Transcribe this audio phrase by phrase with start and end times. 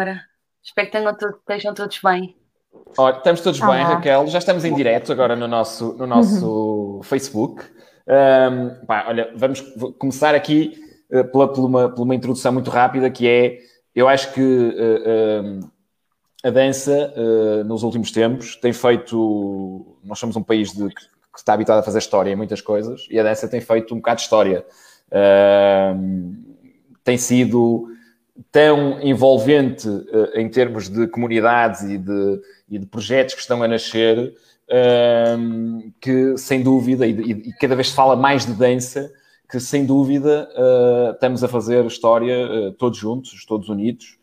[0.00, 0.22] câmara.
[0.62, 2.36] Espero que tenham todos, estejam todos bem.
[2.96, 4.26] Olha, estamos todos bem, Raquel.
[4.28, 7.02] Já estamos em direto agora no nosso, no nosso uhum.
[7.02, 7.62] Facebook.
[8.06, 9.60] Um, pá, olha, vamos
[9.98, 10.80] começar aqui
[11.12, 13.58] uh, pela, por, uma, por uma introdução muito rápida, que é,
[13.94, 15.70] eu acho que uh, uh,
[16.42, 17.12] a dança,
[17.66, 19.98] nos últimos tempos, tem feito...
[20.02, 21.02] Nós somos um país de, que
[21.36, 24.16] está habituado a fazer história em muitas coisas, e a dança tem feito um bocado
[24.16, 24.64] de história.
[27.04, 27.90] tem sido
[28.50, 33.68] tão envolvente uh, em termos de comunidades e de, e de, projetos que estão a
[33.68, 34.34] nascer,
[34.68, 39.10] uh, que sem dúvida, e, e, cada vez se fala mais de dança,
[39.48, 44.18] que sem dúvida uh, estamos a fazer história todos juntos, todos unidos,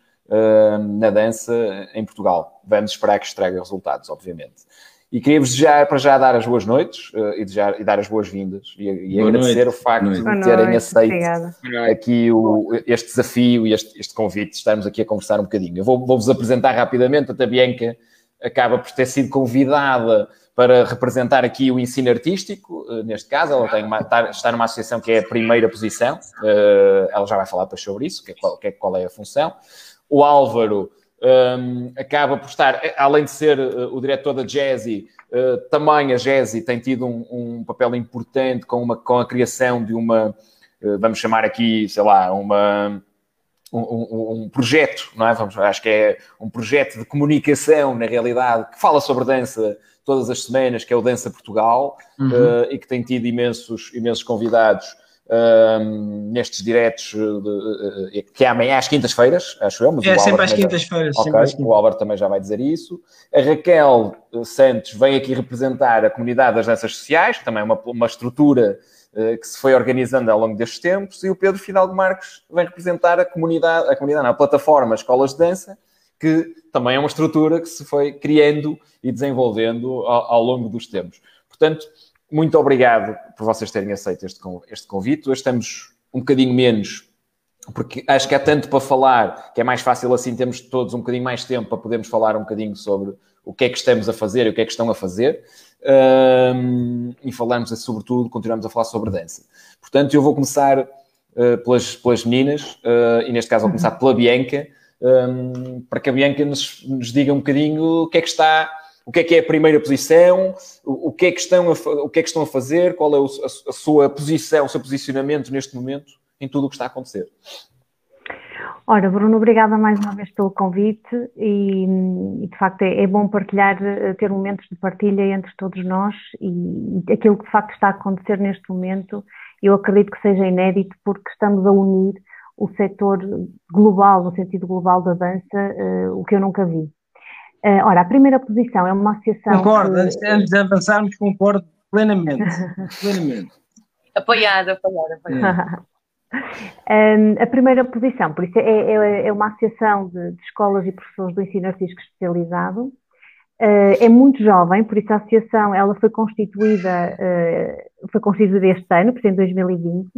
[0.99, 1.53] na dança
[1.93, 2.61] em Portugal.
[2.65, 4.65] Vamos esperar que isto traga resultados, obviamente.
[5.09, 8.09] E queria-vos já, para já dar as boas noites uh, e, já, e dar as
[8.09, 9.67] boas-vindas e, e agradecer noite.
[9.69, 10.75] o facto de terem noite.
[10.75, 11.55] aceito Obrigada.
[11.89, 15.77] aqui o, este desafio e este, este, convite, de estarmos aqui a conversar um bocadinho.
[15.77, 17.95] Eu vou-vos vou apresentar rapidamente, a Bianca
[18.43, 23.69] acaba por ter sido convidada para representar aqui o ensino artístico, uh, neste caso, ela
[23.69, 27.45] tem uma, está, está, numa associação que é a primeira posição, uh, ela já vai
[27.45, 29.53] falar depois sobre isso, que é qual, que é, qual é a função.
[30.09, 35.57] O Álvaro um, acaba por estar, além de ser uh, o diretor da Jazzy, uh,
[35.69, 39.93] também a Jazzy tem tido um, um, papel importante com, uma, com a criação de
[39.93, 40.35] uma,
[40.81, 43.01] uh, vamos chamar aqui, sei lá, uma,
[43.73, 45.33] um, um, projeto, não é?
[45.33, 50.29] Vamos, acho que é um projeto de comunicação, na realidade, que fala sobre dança todas
[50.29, 52.63] as semanas, que é o Dança Portugal, uhum.
[52.71, 54.95] e que tem tido imensos, imensos convidados
[55.29, 59.91] um, nestes diretos de, de, que é amanhã às quintas-feiras, acho eu.
[59.91, 61.15] Mas é sempre às quintas-feiras.
[61.15, 61.21] Já...
[61.21, 62.99] Okay, o Álvaro também já vai dizer isso.
[63.33, 67.79] A Raquel Santos vem aqui representar a comunidade das danças sociais, que também é uma,
[67.85, 68.79] uma estrutura
[69.13, 73.19] que se foi organizando ao longo destes tempos, e o Pedro Fidalgo Marques vem representar
[73.19, 75.77] a comunidade, a comunidade, não, a plataforma Escolas de Dança,
[76.19, 80.85] que também é uma estrutura que se foi criando e desenvolvendo ao, ao longo dos
[80.85, 81.19] tempos.
[81.47, 81.87] Portanto,
[82.31, 84.39] muito obrigado por vocês terem aceito este,
[84.69, 85.29] este convite.
[85.29, 87.09] Hoje estamos um bocadinho menos,
[87.73, 90.99] porque acho que há tanto para falar que é mais fácil assim termos todos um
[90.99, 94.13] bocadinho mais tempo para podermos falar um bocadinho sobre o que é que estamos a
[94.13, 95.43] fazer e o que é que estão a fazer.
[96.55, 99.45] Um, e falamos, sobretudo, continuamos a falar sobre dança.
[99.79, 104.13] Portanto, eu vou começar uh, pelas, pelas meninas, uh, e neste caso vou começar pela
[104.13, 104.67] Bianca,
[105.01, 108.69] um, para que a Bianca nos, nos diga um bocadinho o que é que está
[109.07, 110.53] o que é que é a primeira posição,
[110.83, 111.71] o, o que, é que estão a,
[112.03, 114.69] o que é que estão a fazer, qual é o, a, a, sua posição, o
[114.69, 117.25] seu posicionamento neste momento em tudo o que está a acontecer.
[118.85, 121.85] Ora, Bruno, obrigada mais uma vez pelo convite e,
[122.43, 126.13] e de facto é, é, bom partilhar, eh, ter momentos de partilha entre todos nós
[126.41, 126.49] e,
[127.07, 129.23] e aquilo que de facto está a acontecer neste momento,
[129.63, 132.13] eu acredito que seja inédito porque estamos a unir
[132.57, 133.19] o setor
[133.71, 136.91] global, no sentido global da dança, uh, o que eu nunca vi.
[137.65, 139.57] Uh, ora, a primeira posição é uma associação.
[139.57, 140.25] Concordo, que...
[140.27, 142.43] antes de avançarmos, concordo plenamente.
[143.01, 143.51] plenamente.
[144.15, 145.85] Apoiado, apoiado, apoiado.
[146.89, 150.91] um, a primeira posição, por isso, é, é, é uma associação de, de, escolas e
[150.91, 152.85] professores do ensino artístico especializado.
[153.61, 158.87] Uh, é muito jovem, por isso a associação ela foi constituída, uh, foi constituída este
[158.89, 160.09] ano, por exemplo, em 2020.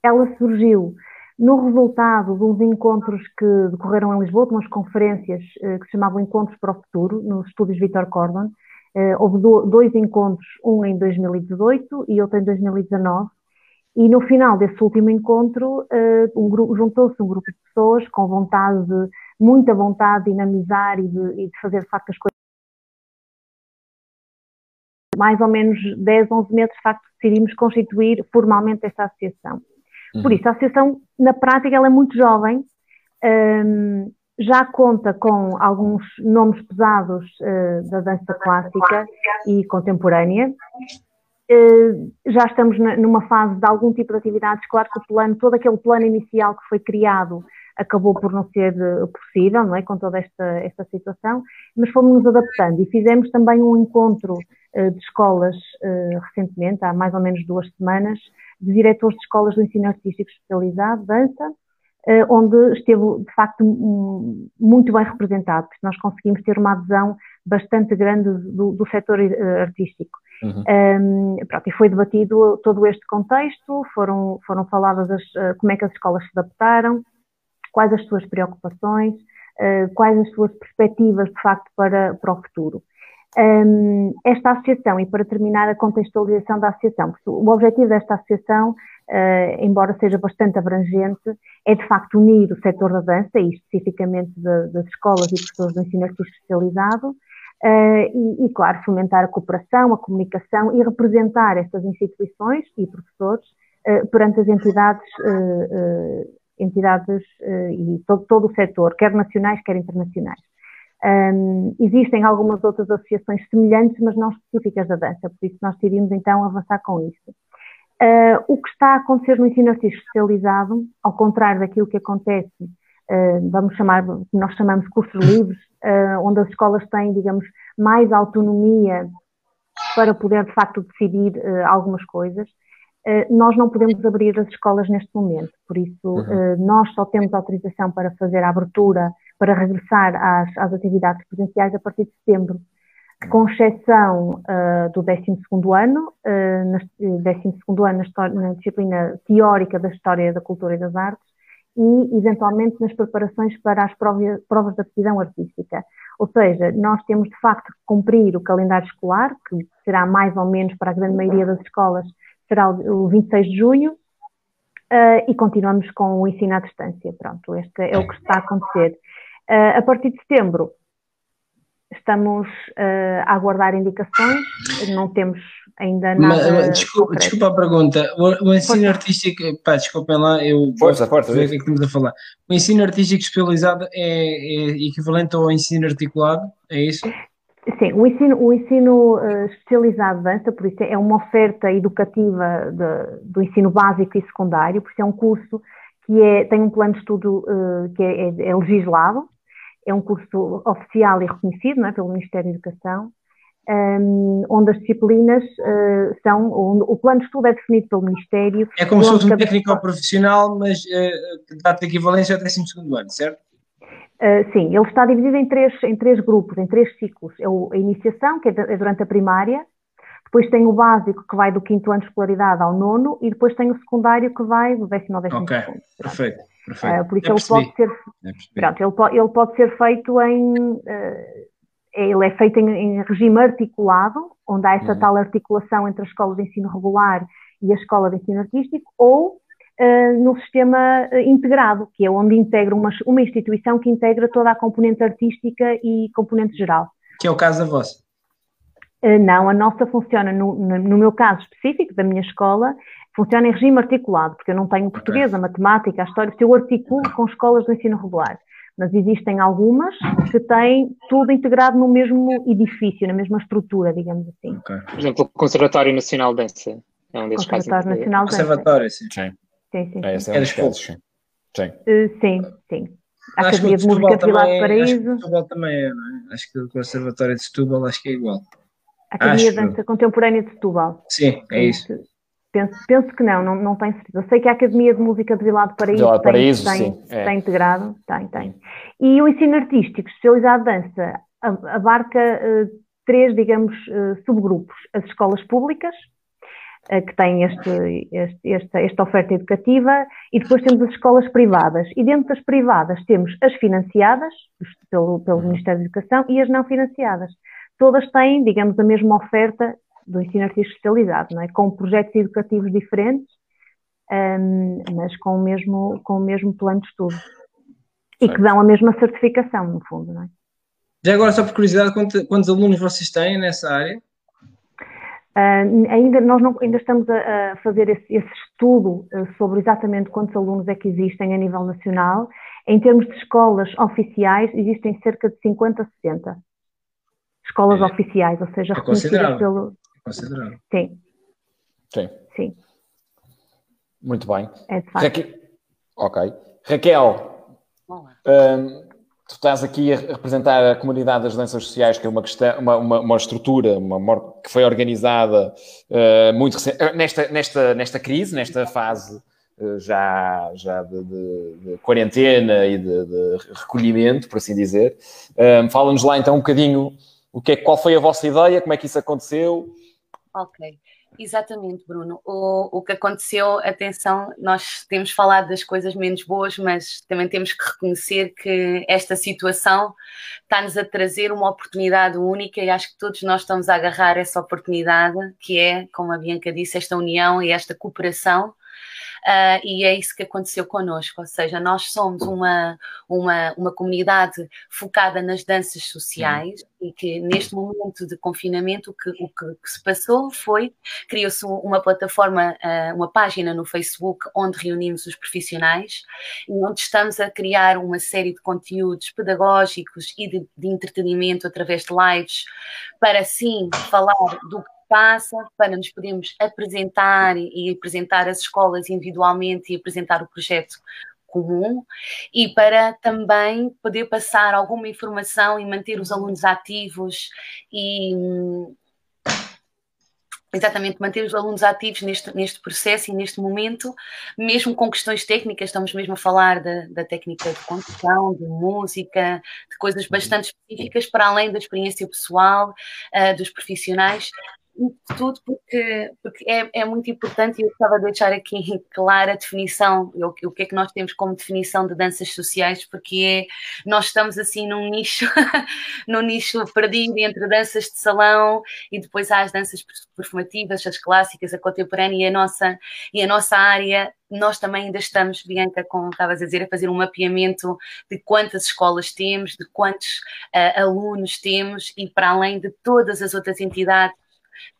[0.00, 0.94] Ela surgiu
[1.38, 5.92] no resultado de uns encontros que decorreram em Lisboa, de umas conferências eh, que se
[5.92, 8.50] chamavam Encontros para o Futuro, nos estúdios Vitor Cordon,
[8.94, 13.30] eh, houve dois encontros, um em 2018 e outro em 2019,
[13.96, 18.86] e no final desse último encontro eh, um juntou-se um grupo de pessoas com vontade,
[18.86, 19.10] de,
[19.40, 22.32] muita vontade de dinamizar e de, e de fazer de facto as coisas
[25.16, 29.60] mais ou menos 10, 11 meses, de facto, decidimos constituir formalmente esta associação.
[30.12, 30.32] Por uhum.
[30.32, 32.64] isso, a associação, na prática, ela é muito jovem,
[33.24, 39.06] um, já conta com alguns nomes pesados uh, da dança clássica
[39.46, 40.52] e contemporânea.
[41.50, 44.66] Uh, já estamos na, numa fase de algum tipo de atividades.
[44.68, 47.44] Claro que o plano, todo aquele plano inicial que foi criado
[47.76, 49.82] acabou por não ser uh, possível, não é?
[49.82, 51.42] Com toda esta, esta situação,
[51.76, 54.34] mas fomos nos adaptando e fizemos também um encontro
[54.74, 55.54] de escolas
[56.34, 58.18] recentemente, há mais ou menos duas semanas,
[58.62, 61.52] de diretores de escolas de ensino artístico especializado, dança,
[62.06, 63.64] eh, onde esteve, de facto,
[64.58, 67.16] muito bem representado, porque nós conseguimos ter uma adesão
[67.46, 70.18] bastante grande do, do setor eh, artístico.
[70.42, 70.64] Uhum.
[70.68, 75.76] Um, pronto, e foi debatido todo este contexto, foram, foram faladas as, eh, como é
[75.76, 77.02] que as escolas se adaptaram,
[77.72, 79.14] quais as suas preocupações,
[79.94, 82.82] quais as suas perspectivas, de facto, para, para o futuro.
[83.38, 88.74] Um, esta associação, e para terminar a contextualização da associação, o objetivo desta associação
[89.10, 94.32] uh, embora seja bastante abrangente, é de facto unir o setor da dança, e especificamente
[94.36, 97.16] de, das escolas e professores de ensino artístico especializado, uh,
[97.64, 103.44] e, e, claro, fomentar a cooperação, a comunicação e representar estas instituições e professores
[103.86, 105.08] uh, perante as entidades,
[106.58, 107.24] entidades
[107.72, 110.38] e todo, todo o setor, quer nacionais, quer internacionais.
[111.04, 116.12] Um, existem algumas outras associações semelhantes, mas não específicas da dança, por isso nós decidimos
[116.12, 117.34] então avançar com isso.
[118.02, 122.50] Uh, o que está a acontecer no ensino artístico especializado, ao contrário daquilo que acontece,
[122.60, 127.44] uh, vamos chamar, nós chamamos cursos livres, uh, onde as escolas têm, digamos,
[127.78, 129.08] mais autonomia
[129.94, 131.32] para poder de facto decidir
[131.64, 132.48] algumas coisas,
[133.30, 136.56] nós não podemos abrir as escolas neste momento, por isso uhum.
[136.64, 139.10] nós só temos autorização para fazer a abertura,
[139.42, 142.60] para regressar às, às atividades presenciais a partir de setembro
[143.28, 145.24] com exceção uh, do 12
[145.74, 150.94] ano, uh, 12 ano na, história, na, disciplina teórica da História da Cultura e das
[150.94, 151.24] Artes,
[151.76, 155.84] e eventualmente nas preparações para as provas, provas de artística.
[156.20, 160.44] Ou seja, nós temos de facto que cumprir o calendário escolar, que será mais ou
[160.44, 162.06] menos para a grande maioria das escolas,
[162.46, 163.92] será o, o 26 de junho,
[164.92, 167.12] uh, e continuamos com o ensino à distância.
[167.18, 168.98] Pronto, este é o que está a acontecer.
[169.50, 170.72] Uh, a partir de setembro,
[171.96, 174.40] Estamos uh, a aguardar indicações,
[174.94, 175.38] não temos
[175.78, 176.52] ainda nada.
[176.52, 178.14] Mas, desculpa, desculpa, a pergunta.
[178.16, 178.88] O, o ensino força.
[178.88, 182.12] artístico, pá, desculpem lá, eu força, força, ver o que estamos a falar.
[182.48, 186.42] O ensino artístico especializado é, é, equivalente ao ensino articulado?
[186.70, 187.06] É isso?
[187.78, 192.72] Sim, o ensino, o ensino uh, especializado de dança, por isso é uma oferta educativa
[192.72, 195.60] de, do ensino básico e secundário, por isso é um curso
[196.12, 199.24] que é, tem um plano de estudo uh, que é, é, é legislado,
[199.86, 203.10] é um curso oficial e reconhecido é, pelo Ministério da Educação,
[203.68, 208.68] um, onde as disciplinas uh, são, onde o plano de estudo é definido pelo Ministério.
[208.78, 212.60] É como se fosse um técnico profissional, mas uh, dá-te equivalência ao 12
[212.94, 213.38] ano, certo?
[214.20, 217.32] Uh, sim, ele está dividido em três, em três grupos, em três ciclos.
[217.40, 219.64] É o, a iniciação, que é, é durante a primária,
[220.32, 223.54] depois tem o básico, que vai do quinto ano de escolaridade ao nono, e depois
[223.54, 225.80] tem o secundário, que vai do décimo ao décimo Ok, segundo.
[225.98, 226.38] perfeito.
[226.70, 227.88] Uh, por isso ele pode ser,
[228.54, 230.80] pronto, ele, pode, ele pode ser feito em, uh,
[231.92, 234.98] ele é feito em, em, regime articulado, onde há essa uhum.
[234.98, 237.26] tal articulação entre a escola de ensino regular
[237.60, 239.36] e a escola de ensino artístico, ou
[239.80, 244.56] uh, no sistema integrado, que é onde integra uma, uma instituição que integra toda a
[244.56, 246.88] componente artística e componente geral.
[247.20, 248.02] Que é o caso da vossa?
[249.20, 252.74] Não, a nossa funciona, no, no, meu caso específico, da minha escola,
[253.16, 257.02] funciona em regime articulado, porque eu não tenho português, a matemática, a história, eu articulo
[257.14, 258.38] com escolas de ensino regular.
[258.78, 259.94] Mas existem algumas
[260.30, 264.56] que têm tudo integrado no mesmo edifício, na mesma estrutura, digamos assim.
[264.58, 264.78] Okay.
[264.78, 266.82] Por exemplo, o Conservatório Nacional de Dança
[267.12, 267.98] é um desses Conservatório casos.
[267.98, 268.42] Nacional de Dança.
[268.42, 269.04] Conservatório, sim.
[269.12, 269.32] Sim,
[269.72, 269.92] sim.
[269.92, 270.00] sim.
[270.04, 270.96] É, esse é um dos sim.
[271.54, 271.68] Sim.
[271.68, 272.98] Uh, sim, sim.
[273.36, 274.82] A Academia de Música de Vila Paraíso.
[274.82, 276.34] Acho que Setúbal também é, não é?
[276.34, 278.40] Acho que o Conservatório de Setúbal acho que é igual.
[279.12, 281.04] A Academia de Dança Contemporânea de Setúbal.
[281.08, 281.92] Sim, é isso.
[282.50, 284.18] Penso, penso que não, não, não tenho certeza.
[284.18, 286.76] Eu sei que a Academia de Música de Vila de Paraíso, Vila de Paraíso tem,
[286.76, 287.34] sim, tem, é.
[287.34, 288.54] integrado, tem, tem.
[289.00, 292.68] E o ensino artístico especializado de dança abarca uh,
[293.06, 294.76] três, digamos, uh, subgrupos.
[294.94, 295.94] As escolas públicas,
[296.92, 301.88] uh, que têm este, este, esta, esta oferta educativa, e depois temos as escolas privadas.
[301.96, 304.32] E dentro das privadas temos as financiadas,
[304.90, 307.30] pelo, pelo Ministério da Educação, e as não financiadas.
[307.78, 309.76] Todas têm, digamos, a mesma oferta
[310.06, 311.48] do ensino artístico especializado, não é?
[311.48, 313.26] com projetos educativos diferentes,
[314.10, 317.14] um, mas com o, mesmo, com o mesmo plano de estudo.
[318.20, 320.28] E que dão a mesma certificação, no fundo, não é?
[321.04, 324.00] Já agora, só por curiosidade, quantos, quantos alunos vocês têm nessa área?
[325.36, 330.10] Uh, ainda, nós não, ainda estamos a, a fazer esse, esse estudo uh, sobre exatamente
[330.10, 332.28] quantos alunos é que existem a nível nacional.
[332.68, 336.36] Em termos de escolas oficiais, existem cerca de 50 a 60
[337.44, 337.84] escolas é.
[337.84, 340.58] oficiais, ou seja, é reconhecidas pelo, considerável.
[340.70, 340.98] Sim.
[341.92, 342.10] Sim.
[342.36, 342.56] Sim.
[344.02, 344.48] Muito bem.
[344.68, 345.04] É de facto.
[345.04, 345.42] Raquel...
[345.96, 346.32] Ok.
[346.64, 347.56] Raquel,
[347.88, 348.82] hum,
[349.28, 352.76] tu estás aqui a representar a comunidade das danças sociais, que é uma, questão, uma,
[352.76, 355.54] uma, uma estrutura uma, que foi organizada
[355.90, 359.20] uh, muito recente, nesta, nesta, nesta crise, nesta fase
[359.58, 364.96] uh, já, já de, de, de, quarentena e de, de, recolhimento, por assim dizer.
[365.36, 366.96] Um, Fala-nos lá então um bocadinho
[367.32, 369.74] o que é, qual foi a vossa ideia, como é que isso aconteceu?
[370.34, 370.78] Ok,
[371.18, 372.20] exatamente, Bruno.
[372.24, 377.52] O, o que aconteceu, atenção, nós temos falado das coisas menos boas, mas também temos
[377.52, 379.94] que reconhecer que esta situação
[380.42, 384.38] está-nos a trazer uma oportunidade única e acho que todos nós estamos a agarrar essa
[384.38, 388.54] oportunidade, que é, como a Bianca disse, esta união e esta cooperação
[389.26, 394.48] uh, e é isso que aconteceu connosco, ou seja, nós somos uma, uma, uma comunidade
[394.70, 396.88] focada nas danças sociais uhum.
[396.88, 400.74] e que neste momento de confinamento o que, o que, que se passou foi,
[401.08, 406.02] criou-se uma plataforma, uh, uma página no Facebook onde reunimos os profissionais
[406.48, 411.82] e onde estamos a criar uma série de conteúdos pedagógicos e de, de entretenimento através
[411.82, 412.44] de lives
[413.00, 414.14] para sim falar
[414.48, 420.28] do que passa, para nos podermos apresentar e apresentar as escolas individualmente e apresentar o
[420.28, 420.74] projeto
[421.26, 421.82] comum
[422.34, 427.30] e para também poder passar alguma informação e manter os alunos ativos
[427.72, 428.12] e
[430.52, 433.94] exatamente manter os alunos ativos neste, neste processo e neste momento,
[434.36, 439.42] mesmo com questões técnicas, estamos mesmo a falar da, da técnica de condução, de música,
[439.70, 442.74] de coisas bastante específicas, para além da experiência pessoal
[443.14, 444.30] uh, dos profissionais,
[445.16, 448.56] tudo porque, porque é, é, muito importante e eu estava a deixar aqui
[448.90, 452.84] clara a definição, o, o que é que nós temos como definição de danças sociais,
[452.84, 455.26] porque é, nós estamos assim num nicho,
[456.08, 459.84] num nicho perdido entre danças de salão e depois há as danças
[460.16, 462.78] performativas, as clássicas, a contemporânea e a nossa,
[463.12, 464.12] e a nossa área.
[464.30, 467.76] Nós também ainda estamos, Bianca, como estavas a dizer, a fazer um mapeamento
[468.10, 470.20] de quantas escolas temos, de quantos
[470.56, 474.21] uh, alunos temos e para além de todas as outras entidades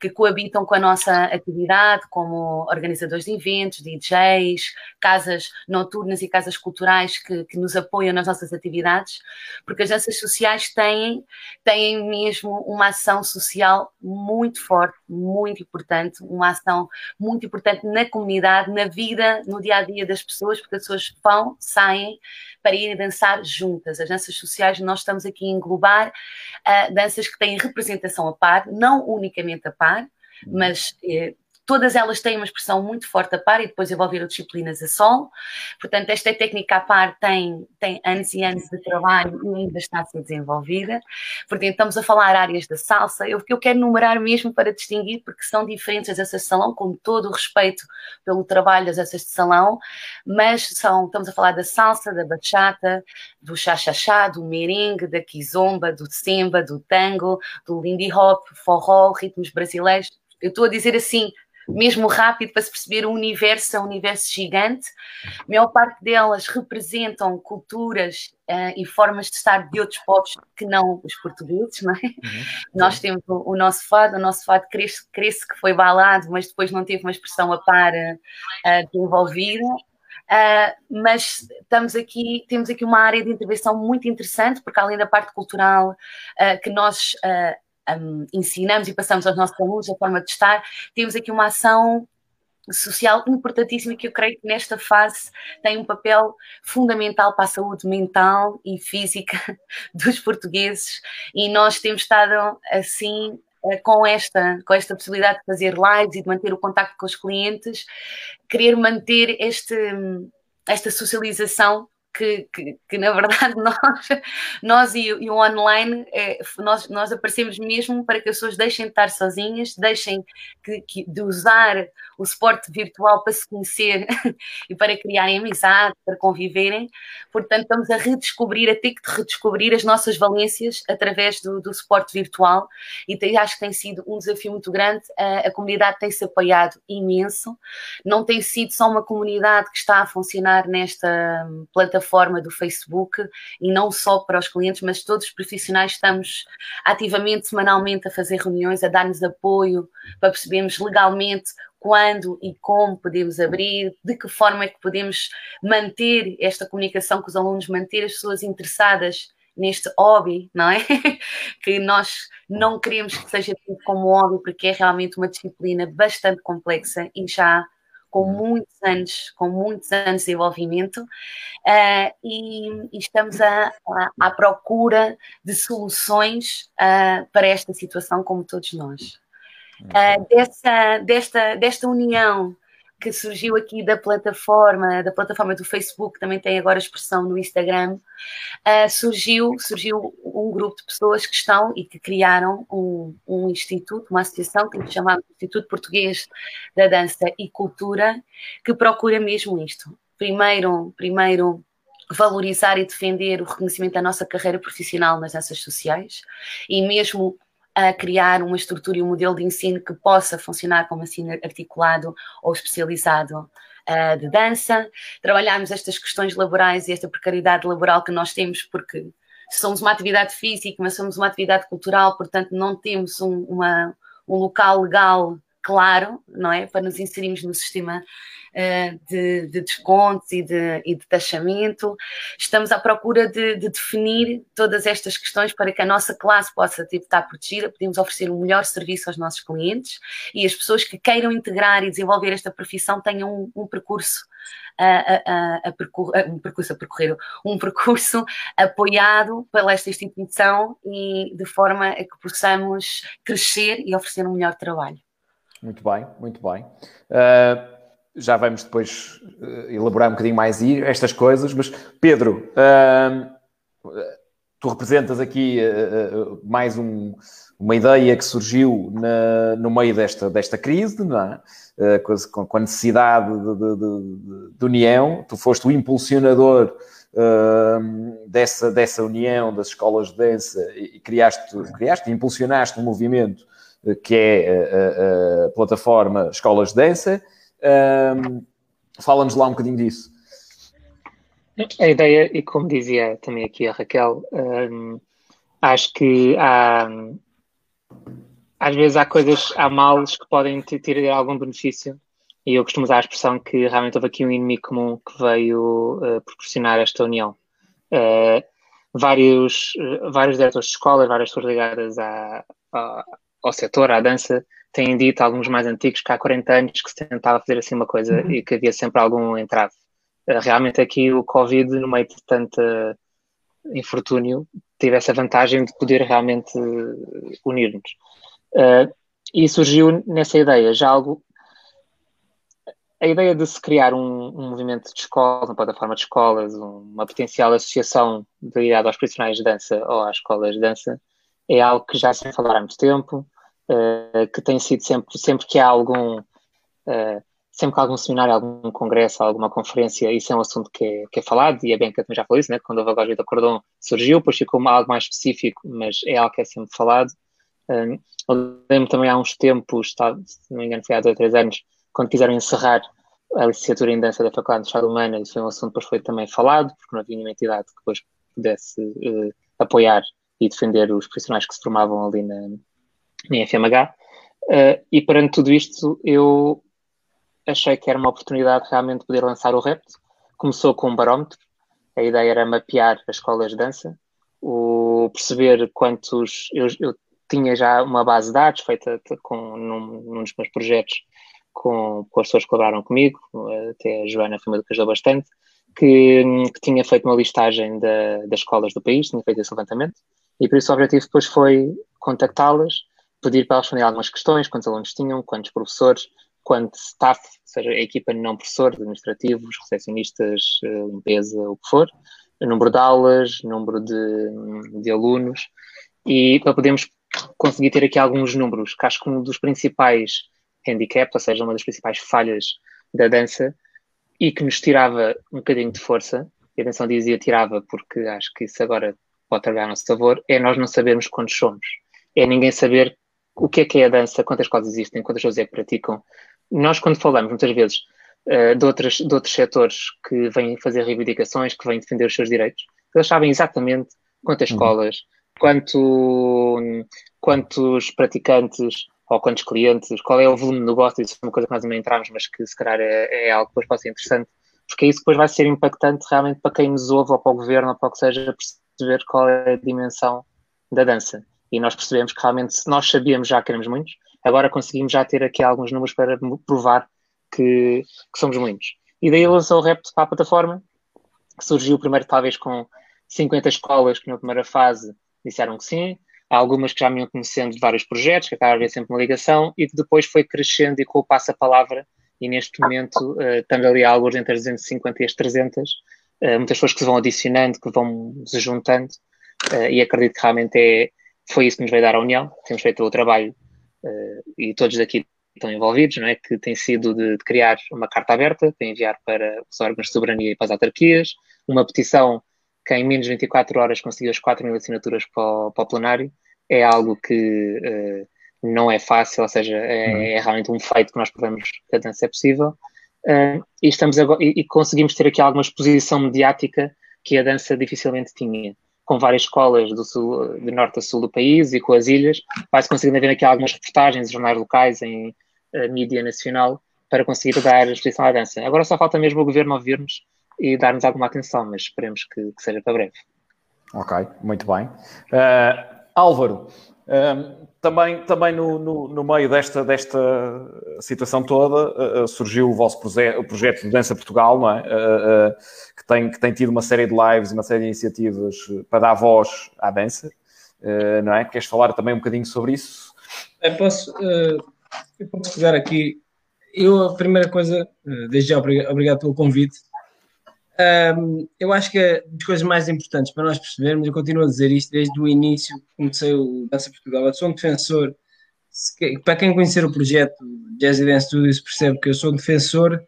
[0.00, 6.56] que coabitam com a nossa atividade, como organizadores de eventos, DJs, casas noturnas e casas
[6.56, 9.20] culturais que, que nos apoiam nas nossas atividades,
[9.66, 11.24] porque as danças sociais têm,
[11.64, 18.70] têm mesmo uma ação social muito forte, muito importante, uma ação muito importante na comunidade,
[18.70, 22.18] na vida, no dia a dia das pessoas, porque as pessoas vão, saem
[22.62, 24.00] para irem dançar juntas.
[24.00, 28.66] As danças sociais, nós estamos aqui a englobar uh, danças que têm representação a par,
[28.66, 30.02] não unicamente a par,
[30.46, 30.52] uhum.
[30.58, 34.82] mas eh, Todas elas têm uma expressão muito forte a par e depois envolveram disciplinas
[34.82, 35.30] a solo.
[35.80, 40.00] Portanto, esta técnica a par tem, tem anos e anos de trabalho e ainda está
[40.00, 41.00] a ser desenvolvida.
[41.48, 45.42] Portanto, estamos a falar áreas da salsa, eu, eu quero numerar mesmo para distinguir, porque
[45.44, 47.84] são diferentes as danças de salão, com todo o respeito
[48.24, 49.78] pelo trabalho das danças de salão,
[50.26, 53.04] mas são, estamos a falar da salsa, da bachata,
[53.40, 59.50] do chá-chá-chá, do merengue, da kizomba, do semba, do tango, do lindy hop, forró, ritmos
[59.50, 60.10] brasileiros.
[60.40, 61.30] Eu estou a dizer assim,
[61.68, 64.88] mesmo rápido para se perceber o universo, é um universo gigante.
[65.40, 70.66] A maior parte delas representam culturas uh, e formas de estar de outros povos que
[70.66, 72.00] não os portugueses, não é?
[72.02, 72.44] Uhum.
[72.74, 76.48] Nós temos o, o, nosso fado, o nosso fado cresce, cresce que foi balado, mas
[76.48, 79.64] depois não teve uma expressão a par uh, desenvolvida.
[80.32, 85.06] Uh, mas estamos aqui, temos aqui uma área de intervenção muito interessante, porque além da
[85.06, 87.54] parte cultural uh, que nós uh,
[87.90, 90.62] um, ensinamos e passamos aos nossos alunos a forma de estar,
[90.94, 92.06] temos aqui uma ação
[92.70, 95.30] social importantíssima que eu creio que nesta fase
[95.62, 99.36] tem um papel fundamental para a saúde mental e física
[99.92, 101.00] dos portugueses
[101.34, 106.22] e nós temos estado assim eh, com esta, com esta possibilidade de fazer lives e
[106.22, 107.84] de manter o contacto com os clientes,
[108.48, 109.76] querer manter este,
[110.68, 114.08] esta socialização que, que, que, na verdade nós,
[114.62, 118.86] nós e, e o online, é, nós, nós aparecemos mesmo para que as pessoas deixem
[118.86, 120.24] de estar sozinhas, deixem
[120.62, 121.86] que, que, de usar
[122.18, 124.06] o suporte virtual para se conhecer
[124.68, 126.88] e para criarem amizade, para conviverem.
[127.32, 132.12] Portanto, estamos a redescobrir, a ter que redescobrir as nossas valências através do, do suporte
[132.12, 132.68] virtual
[133.08, 135.02] e tem, acho que tem sido um desafio muito grande.
[135.18, 137.58] A, a comunidade tem-se apoiado imenso,
[138.04, 143.22] não tem sido só uma comunidade que está a funcionar nesta plataforma plataforma do Facebook
[143.60, 146.44] e não só para os clientes, mas todos os profissionais estamos
[146.84, 149.88] ativamente, semanalmente, a fazer reuniões, a dar-nos apoio
[150.20, 155.30] para percebermos legalmente quando e como podemos abrir, de que forma é que podemos
[155.62, 160.78] manter esta comunicação com os alunos, manter as pessoas interessadas neste hobby, não é?
[161.62, 163.52] que nós não queremos que seja
[163.84, 167.64] como hobby, porque é realmente uma disciplina bastante complexa e já
[168.12, 168.48] com uhum.
[168.48, 175.16] muitos anos, com muitos anos de envolvimento, uh, e, e, estamos a, a, à procura
[175.42, 179.18] de soluções uh, para esta situação, como todos nós.
[179.80, 182.54] Uh, dessa, desta, desta união
[183.02, 187.94] que surgiu aqui da plataforma, da plataforma do Facebook, também tem agora expressão no Instagram,
[187.94, 194.10] uh, surgiu, surgiu um grupo de pessoas que estão e que criaram um, um instituto,
[194.10, 196.28] uma associação que se chama Instituto Português
[196.76, 198.22] da Dança e Cultura,
[198.64, 199.98] que procura mesmo isto.
[200.16, 201.64] Primeiro, primeiro
[202.10, 206.22] valorizar e defender o reconhecimento da nossa carreira profissional nas danças sociais
[206.68, 207.36] e mesmo
[207.74, 212.14] a criar uma estrutura e um modelo de ensino que possa funcionar como ensino articulado
[212.42, 213.50] ou especializado
[213.88, 214.88] uh, de dança,
[215.20, 219.10] trabalharmos estas questões laborais e esta precariedade laboral que nós temos, porque
[219.50, 223.96] somos uma atividade física, mas somos uma atividade cultural, portanto não temos um, uma,
[224.28, 226.66] um local legal claro, não é?
[226.66, 228.02] Para nos inserirmos no sistema
[228.52, 231.96] uh, de, de, descontos e de, e de taxamento.
[232.38, 236.84] Estamos à procura de, de, definir todas estas questões para que a nossa classe possa
[236.84, 239.98] tipo, estar protegida, podemos oferecer um melhor serviço aos nossos clientes
[240.34, 244.26] e as pessoas que queiram integrar e desenvolver esta profissão tenham um, um percurso
[244.78, 248.24] a, a, a, um percurso a percorrer, um percurso
[248.56, 254.54] apoiado pela esta instituição e de forma a que possamos crescer e oferecer um melhor
[254.54, 254.98] trabalho.
[255.62, 256.64] Muito bem, muito bem.
[257.08, 257.72] Uh,
[258.16, 264.00] já vamos depois uh, elaborar um bocadinho mais estas coisas, mas Pedro, uh,
[264.58, 265.58] tu representas aqui
[266.44, 267.14] mais um,
[267.58, 270.96] uma ideia que surgiu na, no meio desta, desta crise,
[271.78, 271.98] é?
[271.98, 276.76] com, com, a necessidade de, de, de, de, união, tu foste o impulsionador
[278.28, 283.44] dessa, dessa união das escolas de dança e criaste, criaste impulsionaste um movimento
[284.02, 287.22] que é a, a, a plataforma Escolas de Dança.
[287.62, 288.44] Um,
[289.00, 290.10] Fala-nos lá um bocadinho disso.
[291.80, 295.00] A ideia, e como dizia também aqui a Raquel, um,
[295.60, 296.88] acho que há,
[298.58, 302.00] às vezes há coisas, há males que podem ter algum benefício,
[302.44, 305.98] e eu costumo usar a expressão que realmente houve aqui um inimigo comum que veio
[305.98, 307.36] uh, proporcionar esta união.
[307.92, 308.42] Uh,
[308.92, 313.04] vários, uh, vários diretores de escolas, várias pessoas ligadas à, à,
[313.42, 316.96] ao setor, à dança, têm dito, alguns mais antigos, que há 40 anos que se
[316.96, 318.30] tentava fazer assim uma coisa uhum.
[318.30, 319.72] e que havia sempre algum entrave.
[320.28, 322.96] Uh, realmente aqui o Covid, no meio de tanta
[323.74, 324.46] infortúnio,
[324.78, 326.52] teve essa vantagem de poder realmente
[327.44, 327.90] unir-nos.
[328.54, 328.92] Uh,
[329.32, 331.22] e surgiu nessa ideia já algo.
[333.00, 337.04] A ideia de se criar um, um movimento de escolas, uma plataforma de escolas, uma
[337.04, 341.00] potencial associação ligada aos profissionais de dança ou às escolas de dança,
[341.48, 343.26] é algo que já se falar há muito tempo,
[343.72, 348.34] uh, que tem sido sempre, sempre que há algum, uh, sempre que há algum seminário,
[348.34, 351.78] algum congresso, alguma conferência, isso é um assunto que é, que é falado, e a
[351.78, 352.58] Bianca também já falou isso, né?
[352.58, 356.44] quando a Gojita Cordon surgiu, depois ficou algo mais específico, mas é algo que é
[356.44, 357.10] sempre falado.
[357.68, 361.12] Um, eu lembro também há uns tempos, tá, se não me engano foi há dois
[361.12, 362.82] ou três anos, quando quiseram encerrar
[363.36, 365.86] a licenciatura em dança da Faculdade de Estado Humana, isso foi um assunto que depois
[365.86, 368.02] foi também falado, porque não havia nenhuma entidade que depois
[368.34, 370.02] pudesse uh, apoiar
[370.40, 372.48] e defender os profissionais que se formavam ali na,
[373.30, 373.94] na FMH.
[374.44, 376.62] Uh, eh, e perante tudo isto, eu
[377.46, 380.00] achei que era uma oportunidade realmente de poder lançar o repto.
[380.36, 381.38] Começou com um barómetro,
[381.96, 383.98] a ideia era mapear as escolas de dança,
[384.40, 386.48] o perceber quantos.
[386.52, 386.94] Eu, eu
[387.30, 391.02] tinha já uma base de dados feita com, num, num dos meus projetos
[391.52, 393.18] com, com as pessoas que colaboraram comigo,
[393.70, 395.28] até a Joana foi uma que ajudou bastante,
[395.76, 399.94] que, que, tinha feito uma listagem da, das escolas do país, tinha feito esse levantamento,
[400.40, 402.82] e por isso o objetivo depois foi contactá-las,
[403.22, 406.08] pedir para responder algumas questões, quantos alunos tinham, quantos professores,
[406.42, 411.88] quanto staff, ou seja, a equipa não professores, administrativos, recepcionistas, eh, limpeza, o que for,
[412.40, 415.48] número de aulas, número de, de alunos,
[416.04, 416.88] e para podermos
[417.38, 420.24] conseguir ter aqui alguns números, que acho que um dos principais
[420.66, 422.44] handicaps, ou seja, uma das principais falhas
[422.92, 423.54] da dança,
[424.18, 428.44] e que nos tirava um bocadinho de força, e atenção dizia tirava, porque acho que
[428.44, 428.96] isso agora
[429.28, 431.66] pode trabalhar a nosso favor, é nós não sabermos quantos somos.
[432.14, 432.96] É ninguém saber
[433.34, 436.02] o que é que é a dança, quantas coisas existem, quantas pessoas é que praticam.
[436.50, 437.80] Nós, quando falamos, muitas vezes,
[438.26, 442.28] uh, de, outras, de outros setores que vêm fazer reivindicações, que vêm defender os seus
[442.28, 442.64] direitos,
[442.94, 443.88] eles sabem exatamente
[444.24, 444.56] quantas uhum.
[444.56, 444.96] escolas,
[445.38, 446.86] quanto,
[447.20, 451.46] quantos praticantes ou quantos clientes, qual é o volume de negócio, isso é uma coisa
[451.46, 453.90] que nós não entramos, mas que se calhar é, é algo que depois pode ser
[453.90, 454.28] interessante,
[454.68, 457.70] porque isso depois vai ser impactante realmente para quem nos ouve, ou para o governo,
[457.70, 458.34] ou para o que seja,
[458.78, 460.24] perceber qual é a dimensão
[460.70, 461.24] da dança.
[461.52, 463.92] E nós percebemos que realmente, nós sabíamos já que éramos muitos,
[464.24, 466.88] agora conseguimos já ter aqui alguns números para provar
[467.30, 468.74] que, que somos muitos.
[469.00, 470.62] E daí lançou o repto para a plataforma,
[471.38, 472.66] que surgiu primeiro talvez com
[473.08, 475.98] 50 escolas que na primeira fase disseram que sim,
[476.30, 478.98] há algumas que já me iam conhecendo de vários projetos, que acaba a sempre uma
[478.98, 481.86] ligação, e que depois foi crescendo e com o passo-a-palavra,
[482.18, 485.70] e neste momento uh, estamos ali a alguns entre as 250 e as 300,
[486.22, 488.88] uh, muitas pessoas que se vão adicionando, que vão se juntando,
[489.52, 490.90] uh, e acredito que realmente é,
[491.30, 492.30] foi isso que nos veio dar a união.
[492.46, 493.34] Temos feito o trabalho
[493.84, 496.14] uh, e todos aqui estão envolvidos, não é?
[496.14, 499.92] Que tem sido de, de, criar uma carta aberta para enviar para os órgãos de
[499.92, 501.14] soberania e para as autarquias,
[501.48, 502.22] uma petição
[502.66, 505.66] que em menos de 24 horas conseguiu as 4 mil assinaturas para o, para o
[505.66, 506.12] plenário.
[506.48, 508.08] É algo que uh,
[508.42, 510.02] não é fácil, ou seja, é, uhum.
[510.02, 512.48] é, realmente um feito que nós podemos que a dança é possível.
[513.06, 517.56] uh, e, estamos agora, e, e, conseguimos ter aqui alguma exposição mediática que a dança
[517.56, 518.56] dificilmente tinha.
[518.84, 522.20] Com várias escolas do sul, de norte a sul do país e com as ilhas,
[522.50, 525.08] vai-se conseguindo ver aqui algumas reportagens, jornais locais em
[525.54, 528.44] uh, mídia nacional para conseguir dar exposição à dança.
[528.44, 530.04] Agora só falta mesmo o governo ouvir-nos
[530.38, 532.92] e dar-nos alguma atenção, mas esperemos que, que, seja para breve.
[533.72, 534.66] Ok, muito bem.
[534.66, 536.48] Uh, Álvaro,
[536.86, 539.98] uh, também, também no, no, no, meio desta, desta
[540.80, 544.62] situação toda uh, surgiu o vosso o projeto de Dança Portugal, não é?
[545.76, 548.36] que, tem, que tem tido uma série de lives e uma série de iniciativas
[548.68, 550.10] para dar voz à dança,
[551.04, 551.24] não é?
[551.24, 552.92] Queres falar também um bocadinho sobre isso?
[553.40, 556.00] Eu posso, eu posso pegar aqui.
[556.54, 557.66] Eu, a primeira coisa,
[558.10, 559.58] desde já, obrigado pelo convite.
[560.62, 564.26] Um, eu acho que é das coisas mais importantes para nós percebermos, eu continuo a
[564.26, 567.94] dizer isto desde o início, comecei o Dança Portugal, eu sou um defensor,
[569.04, 570.14] para quem conhecer o projeto
[570.60, 572.80] Jazzy Dance Studios percebe que eu sou um defensor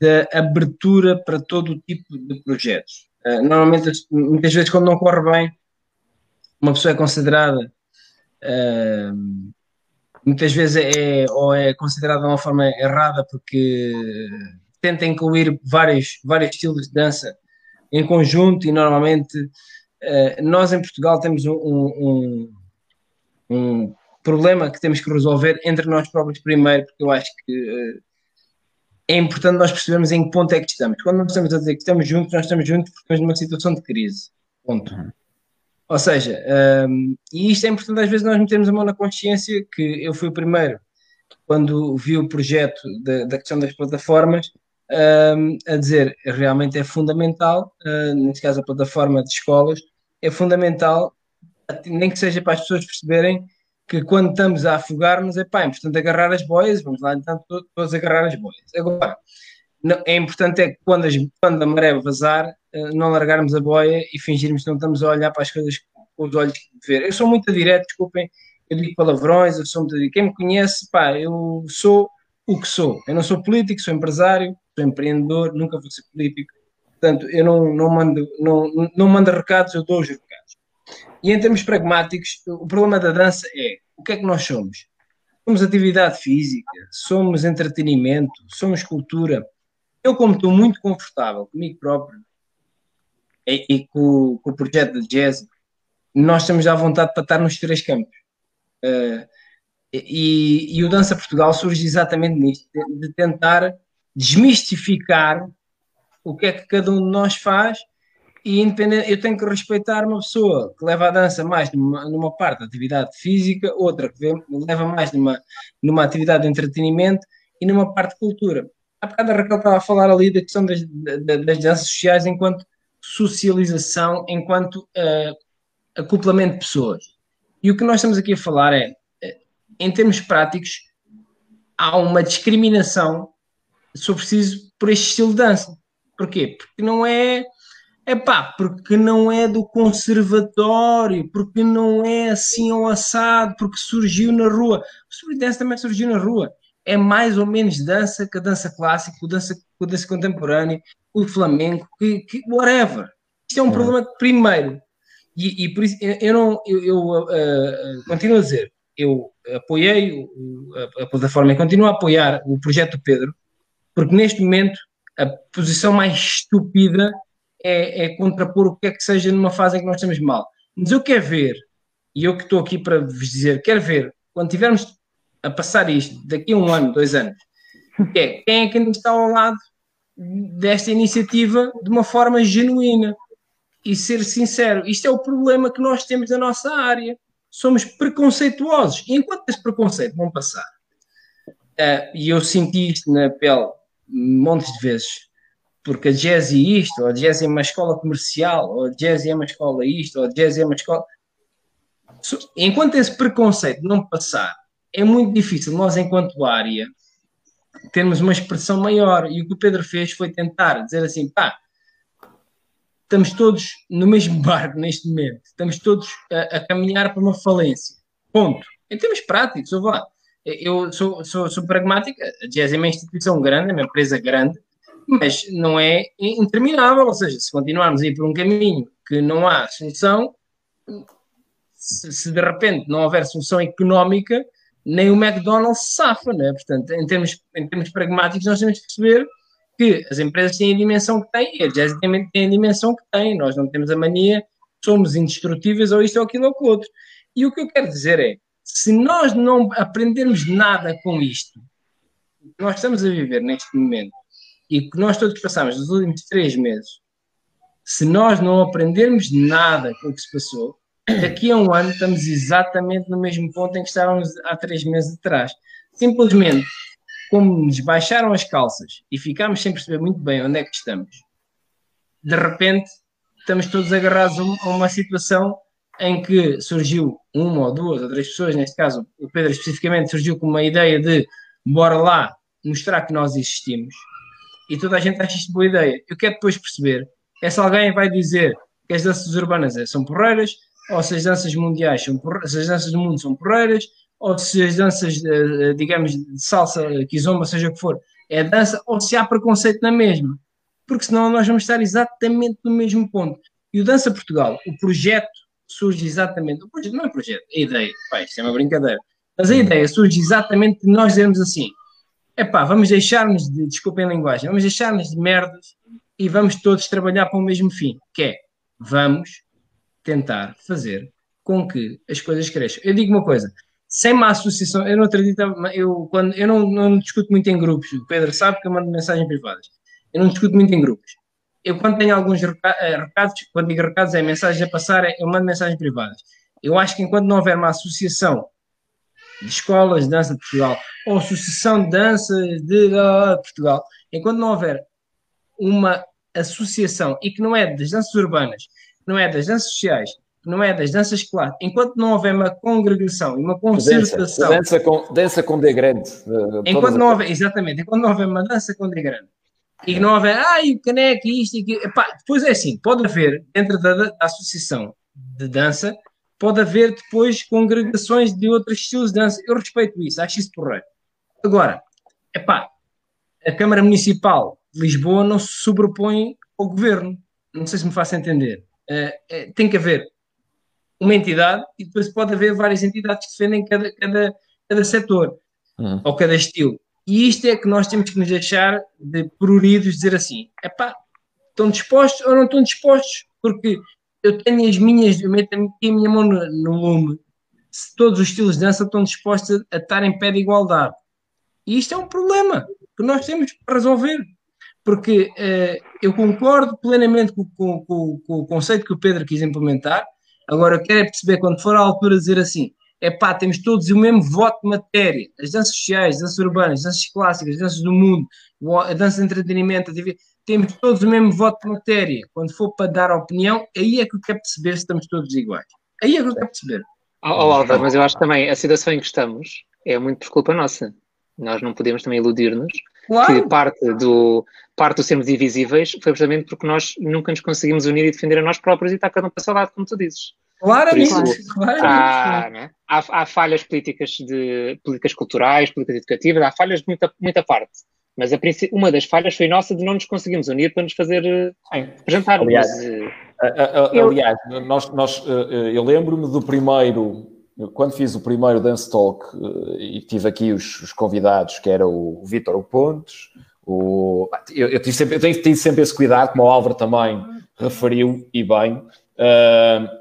[0.00, 3.08] da abertura para todo o tipo de projetos.
[3.26, 5.52] Uh, normalmente, muitas vezes quando não corre bem,
[6.60, 7.72] uma pessoa é considerada
[8.44, 9.52] uh,
[10.24, 13.92] muitas vezes é, ou é considerada de uma forma errada porque
[14.80, 17.36] tenta incluir vários, vários estilos de dança
[17.92, 22.52] em conjunto e normalmente uh, nós em Portugal temos um, um,
[23.50, 28.02] um, problema que temos que resolver entre nós próprios primeiro, porque eu acho que uh,
[29.08, 31.02] é importante nós percebermos em que ponto é que estamos.
[31.02, 33.74] Quando nós estamos a dizer que estamos juntos, nós estamos juntos porque estamos numa situação
[33.74, 34.30] de crise.
[34.64, 34.94] Ponto.
[34.94, 35.10] Uhum.
[35.88, 36.40] Ou seja,
[36.88, 40.14] um, e isto é importante às vezes nós metermos a mão na consciência que eu
[40.14, 40.78] fui o primeiro
[41.44, 44.52] quando vi o projeto da, da questão das plataformas
[45.66, 49.80] a dizer realmente é fundamental, uh, neste caso a plataforma de escolas,
[50.20, 51.14] é fundamental,
[51.86, 53.44] nem que seja para as pessoas perceberem
[53.86, 57.42] que quando estamos a afogar-nos, é pá, é importante agarrar as boias, vamos lá então
[57.74, 58.62] todos agarrar as boias.
[58.76, 59.16] Agora,
[60.06, 64.02] é importante é que quando, as, quando a maré vazar, uh, não largarmos a boia
[64.12, 65.78] e fingirmos que não estamos a olhar para as coisas
[66.16, 67.02] com os olhos de ver.
[67.02, 68.30] Eu sou muito direto, desculpem,
[68.68, 70.12] eu digo palavrões, eu sou muito direto.
[70.12, 72.08] Quem me conhece, pá, eu sou
[72.46, 73.00] o que sou.
[73.06, 76.52] Eu não sou político, sou empresário, sou empreendedor, nunca vou ser político.
[77.00, 80.56] Portanto, eu não, não, mando, não, não mando recados, eu dou os recados.
[81.22, 84.86] E em termos pragmáticos, o problema da dança é o que é que nós somos?
[85.44, 89.46] Somos atividade física, somos entretenimento, somos cultura.
[90.02, 92.20] Eu, como estou muito confortável comigo próprio
[93.46, 95.46] e, e com, com, o projeto de jazz,
[96.14, 98.16] nós estamos à vontade para estar nos três campos.
[98.84, 99.26] Uh,
[99.92, 103.76] e, e, o Dança Portugal surge exatamente nisto, de, de tentar
[104.14, 105.48] desmistificar
[106.24, 107.78] o que é que cada um de nós faz
[108.44, 112.34] e independente, eu tenho que respeitar uma pessoa que leva a dança mais numa, numa
[112.34, 115.40] parte da atividade física, outra que vê, leva mais numa,
[115.82, 117.26] numa atividade de entretenimento
[117.60, 118.70] e numa parte de cultura.
[119.00, 122.64] Há bocado a Raquel estava a falar ali da questão das, das danças sociais enquanto
[123.00, 125.36] socialização, enquanto uh,
[125.96, 127.04] acoplamento de pessoas.
[127.62, 129.38] E o que nós estamos aqui a falar é, eh,
[129.78, 130.86] em termos práticos,
[131.76, 133.30] há uma discriminação
[133.96, 135.76] sou preciso por este estilo de dança.
[136.16, 136.56] Porquê?
[136.58, 137.44] Porque não é.
[138.06, 144.32] É pá, porque não é do conservatório, porque não é assim ou assado, porque surgiu
[144.32, 144.78] na rua.
[144.78, 146.50] O street dance também surgiu na rua.
[146.84, 150.80] É mais ou menos dança que a dança clássica, a dança, a dança contemporânea,
[151.14, 153.08] o flamenco, que, que, whatever.
[153.48, 153.72] Isto é um é.
[153.72, 154.80] problema que, primeiro,
[155.36, 160.12] e, e, por isso eu não eu, eu uh, uh, continuo a dizer, eu apoiei
[160.12, 163.34] o, a, a, plataforma e continuo a apoiar o projeto do Pedro,
[163.94, 164.78] porque neste momento
[165.18, 167.12] a posição mais estúpida
[167.62, 170.48] é, é contrapor o que é que seja numa fase em que nós estamos mal.
[170.74, 171.54] Mas eu quero ver,
[172.14, 174.98] e eu que estou aqui para vos dizer, quero ver, quando tivermos
[175.42, 177.36] a passar isto, daqui a um ano, dois anos,
[178.14, 179.56] é quem é que ainda está ao lado
[180.16, 183.14] desta iniciativa de uma forma genuína
[183.84, 184.86] e ser sincero.
[184.86, 187.18] Isto é o problema que nós temos na nossa área.
[187.50, 189.04] Somos preconceituosos.
[189.08, 190.66] E enquanto esse preconceito não passar,
[191.48, 193.68] uh, e eu senti isto na pele
[194.12, 195.28] montes de vezes,
[195.82, 199.84] porque jazz é isto, ou jazz é uma escola comercial, ou jazz é uma escola
[199.84, 201.04] isto, ou jazz é uma escola.
[202.56, 204.54] Enquanto esse preconceito não passar,
[204.92, 206.86] é muito difícil nós, enquanto área,
[207.92, 209.30] termos uma expressão maior.
[209.30, 211.56] E o que o Pedro fez foi tentar dizer assim: pá,
[213.02, 217.96] estamos todos no mesmo barco neste momento, estamos todos a, a caminhar para uma falência.
[218.32, 218.66] Ponto.
[218.90, 220.06] Em termos práticos, eu vou lá
[220.44, 224.58] eu sou, sou, sou pragmática, a Jazz é uma instituição grande, é uma empresa grande,
[225.06, 229.46] mas não é interminável, ou seja, se continuarmos a ir por um caminho que não
[229.46, 230.34] há solução,
[231.74, 234.44] se, se de repente não houver solução económica,
[234.84, 236.52] nem o McDonald's safa, não é?
[236.52, 239.26] Portanto, em termos, em termos pragmáticos, nós temos que perceber
[239.76, 243.36] que as empresas têm a dimensão que têm a Jazz tem, a dimensão que tem.
[243.36, 244.44] Nós não temos a mania,
[244.84, 246.88] somos indestrutíveis ou isto ou aquilo ou aquilo outro.
[247.34, 251.60] E o que eu quero dizer é, se nós não aprendermos nada com isto,
[252.40, 254.12] que nós estamos a viver neste momento
[254.68, 257.00] e que nós todos passamos nos últimos três meses,
[257.84, 260.78] se nós não aprendermos nada com o que se passou,
[261.20, 265.16] daqui a um ano estamos exatamente no mesmo ponto em que estávamos há três meses
[265.18, 265.52] atrás.
[265.92, 266.66] Simplesmente,
[267.30, 271.10] como nos baixaram as calças e ficámos sem perceber muito bem onde é que estamos,
[272.22, 272.88] de repente
[273.38, 275.56] estamos todos agarrados a uma situação
[276.00, 280.38] em que surgiu uma ou duas ou três pessoas, neste caso o Pedro especificamente surgiu
[280.38, 281.26] com uma ideia de
[281.64, 282.34] bora lá
[282.64, 283.94] mostrar que nós existimos
[284.70, 286.02] e toda a gente acha isto boa ideia.
[286.08, 287.06] Eu quero depois perceber
[287.42, 288.54] é se alguém vai dizer
[288.88, 290.56] que as danças urbanas são porreiras,
[290.90, 293.84] ou se as danças mundiais são porreiras, se as danças do mundo são porreiras,
[294.18, 298.44] ou se as danças, eh, eh, digamos, de salsa, kizomba, seja o que for, é
[298.44, 300.38] dança, ou se há preconceito na mesma.
[300.86, 303.40] Porque senão nós vamos estar exatamente no mesmo ponto.
[303.72, 305.28] E o Dança Portugal, o projeto
[305.72, 308.98] surge exatamente, o projeto não é projeto, é ideia, pai, isto é uma brincadeira,
[309.36, 311.70] mas a ideia surge exatamente de nós dizermos assim,
[312.36, 315.76] é pá, vamos deixar-nos de, desculpem a linguagem, vamos deixar-nos de merdas
[316.18, 318.36] e vamos todos trabalhar para o mesmo fim, que é,
[318.78, 319.42] vamos
[320.02, 322.82] tentar fazer com que as coisas cresçam.
[322.84, 323.52] Eu digo uma coisa,
[323.88, 325.40] sem uma associação, eu não acredito,
[325.74, 328.90] eu, quando, eu não, não discuto muito em grupos, o Pedro sabe que eu mando
[328.90, 329.66] mensagens privadas,
[330.12, 331.19] eu não discuto muito em grupos.
[331.64, 335.44] Eu, quando tenho alguns eh, recados, quando digo recados, é mensagens a passar, eu mando
[335.44, 336.22] mensagens privadas.
[336.62, 338.46] Eu acho que enquanto não houver uma associação
[339.42, 342.90] de escolas de dança de Portugal, ou associação de dança de
[343.42, 344.82] Portugal, enquanto não houver
[345.58, 348.68] uma associação e que não é das danças urbanas,
[349.06, 350.10] não é das danças sociais,
[350.44, 354.48] não é das danças clássicas, enquanto não houver uma congregação e uma concertação.
[354.48, 356.10] Dança, dança, com, dança com D grande.
[356.64, 359.28] Enquanto não houver, exatamente, enquanto não houver uma dança com D grande
[359.86, 361.82] e que não houver, ai, o caneco, isto e aquilo.
[361.82, 365.96] Epá, depois é assim, pode haver, dentro da, da, associação de dança,
[366.38, 369.42] pode haver depois congregações de outros estilos de dança.
[369.46, 370.84] Eu respeito isso, acho isso porreiro.
[371.44, 371.82] Agora,
[372.34, 372.68] epá,
[373.46, 377.18] a Câmara Municipal de Lisboa não se sobrepõe ao governo.
[377.54, 378.64] Não sei se me faço entender.
[378.88, 380.06] Uh, uh, tem que haver
[381.00, 384.34] uma entidade e depois pode haver várias entidades que defendem cada, cada,
[384.68, 385.38] cada setor
[385.78, 386.02] uhum.
[386.04, 386.78] ou cada estilo.
[387.06, 390.94] E isto é que nós temos que nos deixar de pruridos dizer assim: epá,
[391.48, 393.26] estão dispostos ou não estão dispostos?
[393.42, 393.78] Porque
[394.22, 397.18] eu tenho as minhas, eu meto a minha mão no, no lume,
[397.70, 400.94] se todos os estilos de dança estão dispostos a, a estar em pé de igualdade.
[401.66, 404.18] E isto é um problema que nós temos para resolver.
[404.82, 409.42] Porque uh, eu concordo plenamente com, com, com, com, o conceito que o Pedro quis
[409.42, 410.06] implementar.
[410.48, 413.88] Agora, eu quero é perceber, quando for a altura, dizer assim: é pá, temos todos
[413.90, 415.26] o mesmo voto de matéria.
[415.40, 418.26] As danças sociais, as danças urbanas, as danças clássicas, as danças do mundo,
[418.84, 422.20] a dança de entretenimento, a TV, temos todos o mesmo voto de matéria.
[422.34, 425.66] Quando for para dar opinião, aí é que eu quero perceber se estamos todos iguais.
[426.02, 426.82] Aí é que eu quero perceber.
[427.22, 430.30] Oh, oh Álvaro, mas eu acho também a situação em que estamos é muito por
[430.30, 430.94] culpa nossa.
[431.38, 432.72] Nós não podemos também iludir-nos
[433.06, 433.42] claro.
[433.42, 434.44] que parte do,
[434.76, 438.42] parte do sermos invisíveis foi precisamente porque nós nunca nos conseguimos unir e defender a
[438.42, 440.34] nós próprios e está cada um para o seu lado, como tu dizes.
[440.60, 441.86] Claramente, isso, claramente.
[441.86, 442.70] Há, né?
[442.86, 447.70] há, há, falhas políticas de políticas culturais, políticas educativas, há falhas de muita, muita parte.
[448.16, 448.38] Mas a,
[448.72, 451.22] uma das falhas foi nossa de não nos conseguirmos unir para nos fazer
[451.72, 451.88] Sim.
[452.00, 452.40] apresentar.
[452.40, 452.68] Aliás,
[453.40, 457.26] mas, uh, aliás nós, nós, uh, eu lembro-me do primeiro,
[457.72, 459.24] quando fiz o primeiro Dance Talk
[459.78, 463.30] e tive aqui os, os, convidados, que era o Vítor Pontes,
[463.64, 467.24] o, eu, eu, tive sempre, eu tenho, tenho, sempre esse cuidado, como o Álvaro também
[467.56, 468.74] referiu, e bem.
[469.16, 469.99] Uh,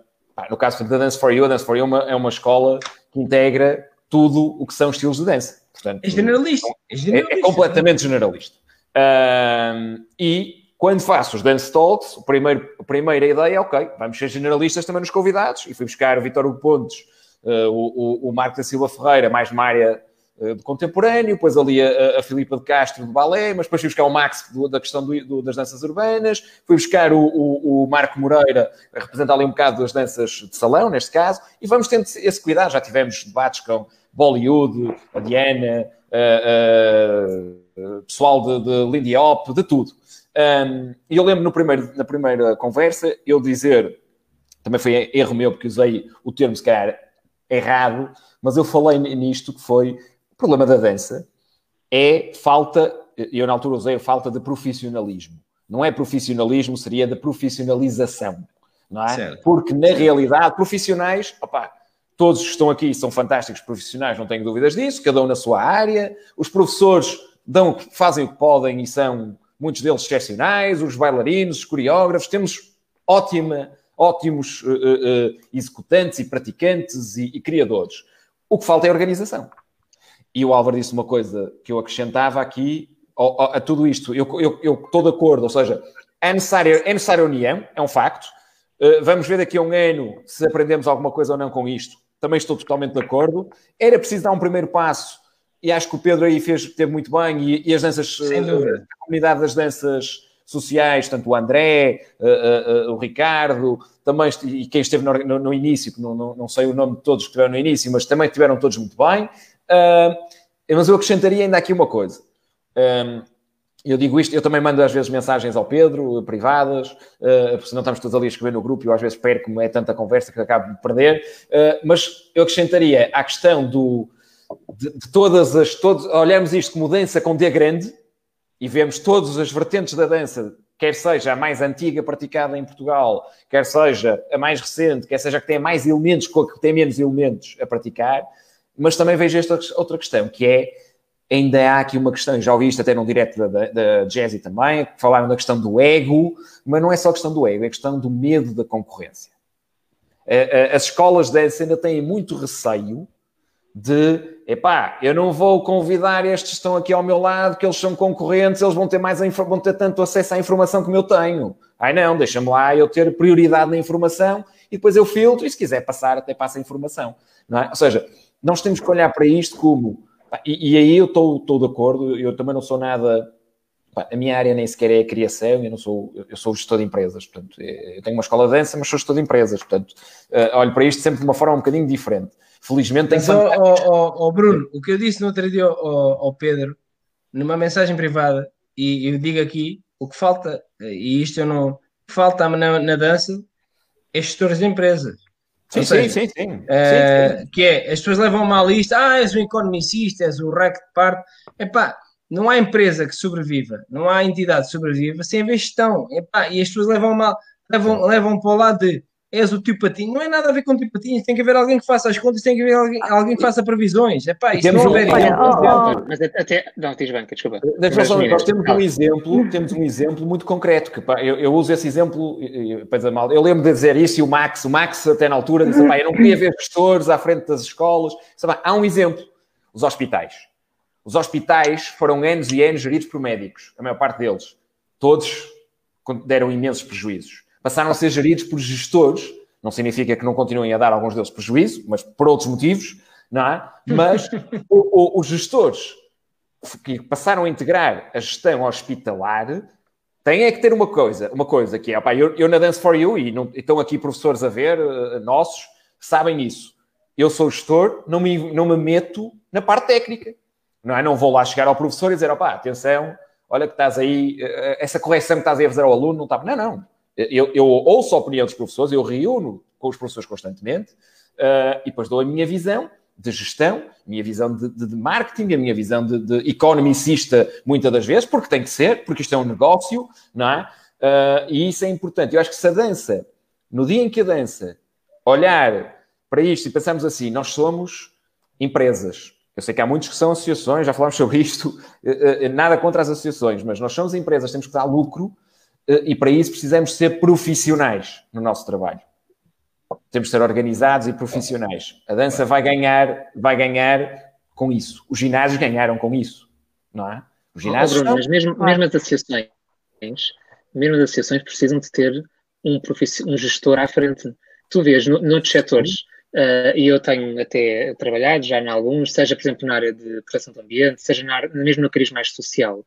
[0.50, 2.80] no caso da Dance for You, a Dance for You é uma, é uma escola
[3.12, 5.62] que integra tudo o que são estilos de dança.
[5.74, 6.68] Portanto, é generalista.
[6.90, 7.36] É, generalista.
[7.36, 8.58] é, é completamente generalista.
[8.96, 14.18] Uh, e quando faço os Dance Talks, o primeiro, a primeira ideia é, ok, vamos
[14.18, 15.66] ser generalistas também nos convidados.
[15.68, 16.98] E fui buscar o Vitor Pontes,
[17.44, 20.02] uh, o, o, o Marco da Silva Ferreira, mais uma área
[20.40, 24.06] de contemporâneo, depois ali a, a Filipa de Castro do balé, mas depois fui buscar
[24.06, 28.20] o Max do, da questão do, do, das danças urbanas, fui buscar o, o, Marco
[28.20, 32.04] Moreira, a representar ali um bocado das danças de salão, neste caso, e vamos tendo
[32.04, 32.72] esse cuidado.
[32.72, 39.64] Já tivemos debates com Bollywood, a Diana, uh, uh, pessoal de, de Lindy Hop, de
[39.64, 39.92] tudo.
[40.38, 44.00] Um, e eu lembro no primeiro, na primeira conversa eu dizer,
[44.64, 46.98] também foi erro meu porque usei o termo se calhar
[47.50, 49.98] errado, mas eu falei nisto que foi o
[50.40, 51.28] problema da dança
[51.92, 55.38] é falta, eu na altura usei a falta de profissionalismo.
[55.70, 58.48] Não é profissionalismo, seria de profissionalização,
[58.90, 59.10] não é?
[59.10, 59.44] Certo.
[59.44, 61.72] Porque na realidade, profissionais, opá,
[62.16, 65.62] todos que estão aqui são fantásticos profissionais, não tenho dúvidas disso, cada um na sua
[65.62, 66.16] área.
[66.38, 71.66] Os professores dão, fazem o que podem e são muitos deles excepcionais, os bailarinos, os
[71.66, 72.74] coreógrafos, temos
[73.06, 78.06] ótima, ótimos uh, uh, executantes e praticantes e, e criadores.
[78.50, 79.50] O que falta é organização.
[80.34, 84.14] E o Álvaro disse uma coisa que eu acrescentava aqui a, a tudo isto.
[84.14, 85.82] Eu, eu, eu, estou de acordo, ou seja,
[86.22, 88.28] é necessária, é necessária união, é um facto.
[88.80, 91.98] Uh, vamos ver daqui a um ano se aprendemos alguma coisa ou não com isto.
[92.20, 93.50] Também estou totalmente de acordo.
[93.80, 95.20] Era preciso dar um primeiro passo
[95.62, 98.88] e acho que o Pedro aí fez, teve muito bem e, e as danças, dúvida.
[98.90, 104.82] a comunidade das danças sociais, tanto o André, uh, uh, o Ricardo, também, e quem
[104.82, 107.52] esteve no, no, no início, não, não, não, sei o nome de todos que estiveram
[107.52, 109.30] no início, mas também estiveram todos muito bem.
[109.70, 110.16] Uh,
[110.76, 112.22] mas eu acrescentaria ainda aqui uma coisa.
[112.76, 113.24] Um,
[113.84, 117.82] eu digo isto, eu também mando às vezes mensagens ao Pedro, privadas, uh, porque senão
[117.82, 120.32] estamos todos ali a escrever no grupo e eu às vezes perco-me, é tanta conversa
[120.32, 121.24] que acabo de perder.
[121.48, 124.10] Uh, mas eu acrescentaria a questão do,
[124.76, 125.76] de, de, todas as.
[125.76, 127.94] Todos, olhamos isto como dança com D grande
[128.60, 133.26] e vemos todas as vertentes da dança, quer seja a mais antiga praticada em Portugal,
[133.50, 137.00] quer seja a mais recente, quer seja a que tem mais elementos, que tem menos
[137.00, 138.24] elementos a praticar,
[138.80, 140.70] mas também vejo esta outra questão, que é
[141.32, 144.40] ainda há aqui uma questão, já ouvi isto até num direto da, da, da Jazzy
[144.40, 147.64] também, que falaram da questão do ego, mas não é só a questão do ego,
[147.64, 149.32] é a questão do medo da concorrência.
[150.74, 153.08] As escolas de dança ainda têm muito receio
[153.74, 157.78] de, epá, eu não vou convidar estes que estão aqui ao meu lado, que eles
[157.78, 161.56] são concorrentes, eles vão ter, mais vão ter tanto acesso à informação como eu tenho.
[161.80, 165.58] Ai não, deixa-me lá eu ter prioridade na informação e depois eu filtro e se
[165.58, 167.16] quiser passar, até passa a informação.
[167.48, 167.70] Não é?
[167.70, 168.06] Ou seja,
[168.42, 170.10] nós temos que olhar para isto como
[170.46, 173.32] e, e aí eu estou de acordo, eu também não sou nada.
[173.94, 176.78] Pá, a minha área nem sequer é a criação, eu não sou, eu sou gestor
[176.78, 179.64] de empresas, portanto, é, eu tenho uma escola de dança, mas sou gestor de empresas,
[179.64, 179.96] portanto,
[180.30, 182.32] uh, olho para isto sempre de uma forma um bocadinho diferente.
[182.62, 186.78] Felizmente tem oh, oh, Bruno, o que eu disse no outro dia ao, ao Pedro,
[187.34, 191.80] numa mensagem privada, e eu digo aqui, o que falta, e isto eu não.
[192.08, 193.44] Falta na, na dança
[194.14, 195.29] é gestores de empresas.
[195.70, 196.56] Sim, seja, sim, sim, sim.
[196.56, 200.50] Uh, sim, Que é, as pessoas levam uma lista, ah, és um economicista, és o
[200.50, 201.24] REC de parte.
[201.60, 201.96] Epá,
[202.30, 206.08] não há empresa que sobreviva, não há entidade que sobreviva sem haver gestão.
[206.12, 207.38] Epá, e as pessoas levam, mal,
[207.70, 210.64] levam, levam para o lado de és o tio Patinho, não é nada a ver
[210.64, 212.74] com o tio Patinho, tem que haver alguém que faça as contas, tem que haver
[212.74, 214.28] alguém, alguém que faça previsões.
[214.28, 215.08] É pá, isso não houver.
[216.08, 216.72] Mas até.
[216.76, 217.60] Não, diz banca, desculpa.
[218.28, 221.88] nós temos um exemplo, temos um exemplo muito concreto, que pá, eu, eu, uso esse
[221.88, 223.32] exemplo, depois a mal.
[223.32, 226.00] Eu lembro de dizer isso e o Max, o Max até na altura disse: pá,
[226.00, 228.14] eu não queria ver gestores à frente das escolas.
[228.42, 229.24] Pá, há um exemplo:
[229.72, 230.50] os hospitais.
[231.06, 234.58] Os hospitais foram anos e anos geridos por médicos, a maior parte deles.
[234.98, 235.48] Todos
[236.26, 239.30] deram imensos prejuízos passaram a ser geridos por gestores.
[239.62, 242.98] Não significa que não continuem a dar alguns deles prejuízo, mas por outros motivos,
[243.32, 243.70] não é?
[243.88, 244.30] Mas
[244.70, 245.96] o, o, os gestores
[246.84, 249.64] que passaram a integrar a gestão hospitalar
[250.24, 252.80] têm é que ter uma coisa, uma coisa que é, opa, eu, eu na Dance
[252.80, 255.68] for You, e não, estão aqui professores a ver, uh, nossos,
[256.00, 256.74] sabem isso.
[257.18, 260.34] Eu sou gestor, não me, não me meto na parte técnica.
[260.84, 261.04] Não é?
[261.04, 263.18] Não vou lá chegar ao professor e dizer, opá, atenção,
[263.50, 266.24] olha que estás aí, uh, essa correção que estás aí a fazer ao aluno não
[266.26, 266.44] está...
[266.44, 266.86] Não, não.
[267.30, 271.90] Eu, eu ouço a opinião dos professores, eu reúno com os professores constantemente uh, e
[271.90, 275.76] depois dou a minha visão de gestão, minha visão de, de, de marketing, a minha
[275.76, 279.44] visão de, de economicista, muitas das vezes, porque tem que ser, porque isto é um
[279.44, 280.62] negócio, não é?
[281.02, 282.36] Uh, e isso é importante.
[282.36, 283.28] Eu acho que se a dança,
[283.70, 284.78] no dia em que a dança
[285.26, 285.96] olhar
[286.30, 288.14] para isto e pensamos assim, nós somos
[288.58, 289.34] empresas.
[289.58, 293.02] Eu sei que há muitos que são associações, já falámos sobre isto, uh, nada contra
[293.02, 295.36] as associações, mas nós somos empresas, temos que dar lucro
[296.06, 299.02] e para isso precisamos ser profissionais no nosso trabalho.
[300.12, 301.96] Temos de ser organizados e profissionais.
[302.08, 305.04] A dança vai ganhar, vai ganhar com isso.
[305.10, 306.48] Os ginásios ganharam com isso,
[306.94, 307.24] não é?
[307.56, 308.00] Os ginásios.
[308.00, 309.48] Oh, Bruno, mas mesmo, mesmo as associações,
[310.76, 312.24] mesmo as associações precisam de ter
[312.64, 312.80] um,
[313.28, 314.32] um gestor à frente.
[314.70, 316.02] Tu vês no, noutros setores,
[316.36, 320.22] uh, e eu tenho até trabalhado já em alguns, seja, por exemplo, na área de
[320.22, 322.86] proteção do ambiente, seja na área, mesmo no cariz mais social.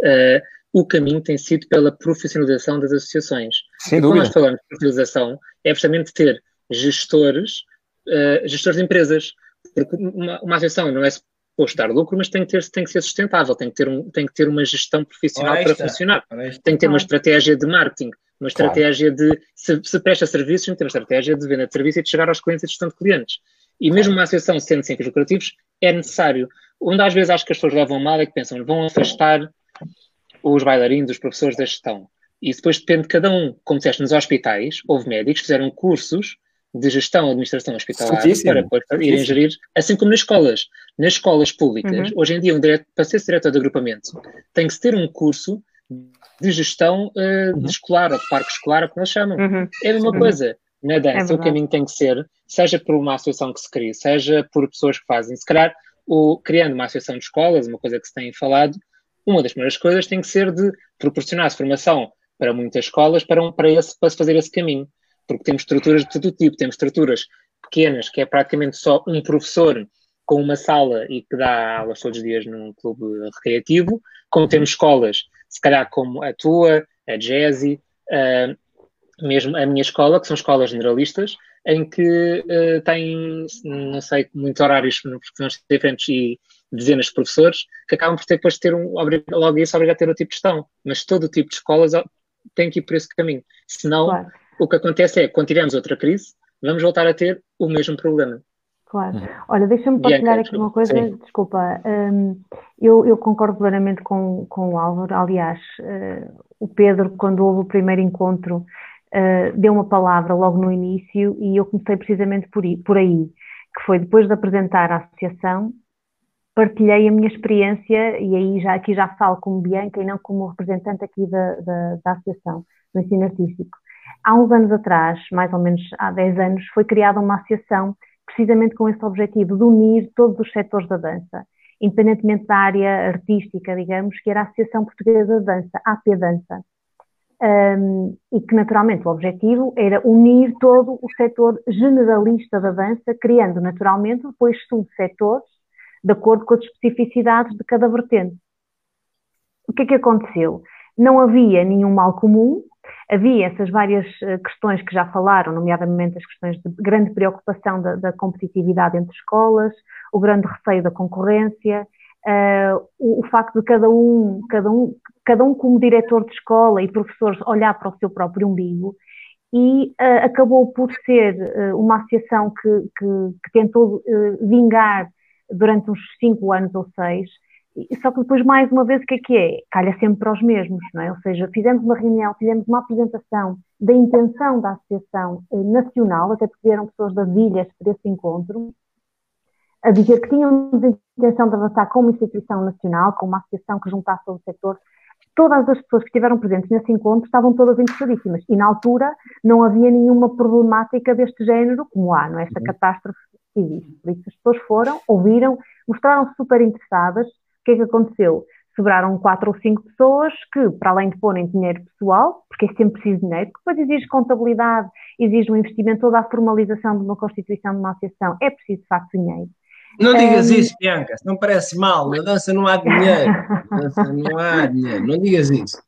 [0.00, 0.40] Uh,
[0.74, 3.58] o caminho tem sido pela profissionalização das associações.
[3.78, 4.18] Sem dúvida.
[4.18, 7.60] Quando nós falamos de profissionalização, é justamente ter gestores,
[8.08, 9.32] uh, gestores de empresas.
[9.72, 12.90] Porque uma, uma associação não é suposto dar lucro, mas tem que, ter, tem que
[12.90, 16.24] ser sustentável, tem que ter, um, tem que ter uma gestão profissional para funcionar.
[16.64, 18.10] Tem que ter uma estratégia de marketing,
[18.40, 19.30] uma estratégia claro.
[19.30, 19.40] de.
[19.54, 22.10] Se, se presta serviços, tem que ter uma estratégia de venda de serviço e de
[22.10, 23.38] chegar aos clientes e gestão de clientes.
[23.80, 26.48] E mesmo uma associação sendo sem fins lucrativos, é necessário.
[26.80, 29.48] Onde às vezes acho que as pessoas levam mal é que pensam, vão afastar
[30.44, 32.06] os bailarinos, os professores da gestão.
[32.40, 33.56] E depois depende de cada um.
[33.64, 36.36] Como disseste, nos hospitais, houve médicos que fizeram cursos
[36.74, 40.66] de gestão, administração hospitalar para, para irem gerir, assim como nas escolas.
[40.98, 42.14] Nas escolas públicas, uhum.
[42.16, 44.20] hoje em dia, um direto, para ser diretor de agrupamento,
[44.52, 45.62] tem que se ter um curso
[46.40, 49.38] de gestão uh, de escolar, ou de parque escolar, como eles chamam.
[49.38, 49.68] Uhum.
[49.84, 50.18] É a mesma uhum.
[50.18, 50.56] coisa.
[50.82, 53.94] Na dança, é o caminho tem que ser, seja por uma associação que se cria,
[53.94, 55.34] seja por pessoas que fazem.
[55.34, 55.74] Se calhar,
[56.06, 58.76] o, criando uma associação de escolas, uma coisa que se tem falado,
[59.26, 63.52] uma das primeiras coisas tem que ser de proporcionar formação para muitas escolas para, um,
[63.52, 64.88] para, esse, para se fazer esse caminho.
[65.26, 67.26] Porque temos estruturas de todo tipo, temos estruturas
[67.62, 69.86] pequenas, que é praticamente só um professor
[70.26, 73.04] com uma sala e que dá aulas todos os dias num clube
[73.34, 74.00] recreativo,
[74.30, 78.56] como temos escolas, se calhar como a tua, a Jazzy, uh,
[79.26, 84.60] mesmo a minha escola, que são escolas generalistas, em que uh, têm, não sei, muitos
[84.60, 86.40] horários, profissões diferentes e
[86.74, 89.98] dezenas de professores, que acabam por ter depois de ter um, logo isso obrigar a
[89.98, 90.66] ter o tipo de gestão.
[90.84, 91.92] Mas todo o tipo de escolas
[92.54, 93.42] tem que ir por esse caminho.
[93.66, 94.28] Senão, claro.
[94.60, 98.40] o que acontece é, quando tivermos outra crise, vamos voltar a ter o mesmo problema.
[98.86, 99.16] Claro.
[99.16, 99.26] Uhum.
[99.48, 101.16] Olha, deixa-me partilhar aqui uma coisa, Sim.
[101.16, 101.80] desculpa.
[101.84, 102.40] Um,
[102.80, 105.12] eu, eu, concordo plenamente com, com o Álvaro.
[105.14, 110.70] Aliás, uh, o Pedro, quando houve o primeiro encontro, uh, deu uma palavra logo no
[110.70, 113.26] início e eu comecei precisamente por por aí,
[113.76, 115.72] que foi depois de apresentar a associação,
[116.54, 120.46] partilhei a minha experiência e aí já aqui já falo como Bianca e não como
[120.46, 123.76] representante aqui da, da, da associação do ensino artístico.
[124.22, 128.74] Há uns anos atrás, mais ou menos há 10 anos, foi criada uma associação precisamente
[128.74, 131.44] com esse objetivo de unir todos os setores da dança,
[131.80, 136.64] independentemente da área artística, digamos, que era a Associação Portuguesa de Dança, AP Dança.
[137.42, 143.60] Um, e que naturalmente o objetivo era unir todo o setor generalista da dança, criando
[143.60, 145.44] naturalmente depois subsetores
[146.04, 148.36] de acordo com as especificidades de cada vertente.
[149.66, 150.62] O que é que aconteceu?
[150.96, 152.62] Não havia nenhum mal comum,
[153.10, 157.96] havia essas várias eh, questões que já falaram, nomeadamente as questões de grande preocupação da,
[157.96, 159.72] da competitividade entre escolas,
[160.12, 161.88] o grande receio da concorrência,
[162.26, 164.94] uh, o, o, facto de cada um, cada um,
[165.24, 168.94] cada um como diretor de escola e professores olhar para o seu próprio umbigo
[169.52, 173.06] e uh, acabou por ser uh, uma associação que, que,
[173.44, 174.02] que tentou
[174.40, 175.08] vingar
[175.50, 177.30] durante uns cinco anos ou seis
[178.00, 179.58] só que depois, mais uma vez, o que é que é?
[179.70, 181.10] Calha sempre para os mesmos, não é?
[181.10, 186.46] Ou seja, fizemos uma reunião, fizemos uma apresentação da intenção da Associação eh, Nacional, até
[186.46, 188.72] porque vieram pessoas das ilhas para esse encontro,
[189.82, 190.88] a dizer que tínhamos a
[191.18, 194.78] intenção de avançar com uma instituição nacional, com uma associação que juntasse todo o setor.
[195.34, 199.64] Todas as pessoas que estiveram presentes nesse encontro estavam todas interessadíssimas e, na altura, não
[199.64, 202.44] havia nenhuma problemática deste género, como há, não é?
[202.44, 202.66] Esta uhum.
[202.66, 203.18] catástrofe
[203.60, 203.92] existe.
[204.02, 207.26] Por isso, as pessoas foram, ouviram, mostraram-se super interessadas
[207.64, 208.44] que é que aconteceu?
[208.76, 213.00] Sobraram quatro ou cinco pessoas que, para além de porem dinheiro pessoal, porque é sempre
[213.00, 214.88] preciso dinheiro, porque depois exige contabilidade,
[215.18, 218.88] exige um investimento, toda a formalização de uma constituição de uma associação, é preciso de
[218.88, 219.48] facto dinheiro.
[220.00, 223.30] Não digas um, isso, Bianca, não parece mal, na dança não há dinheiro,
[223.70, 225.80] na dança não há dinheiro, não digas isso.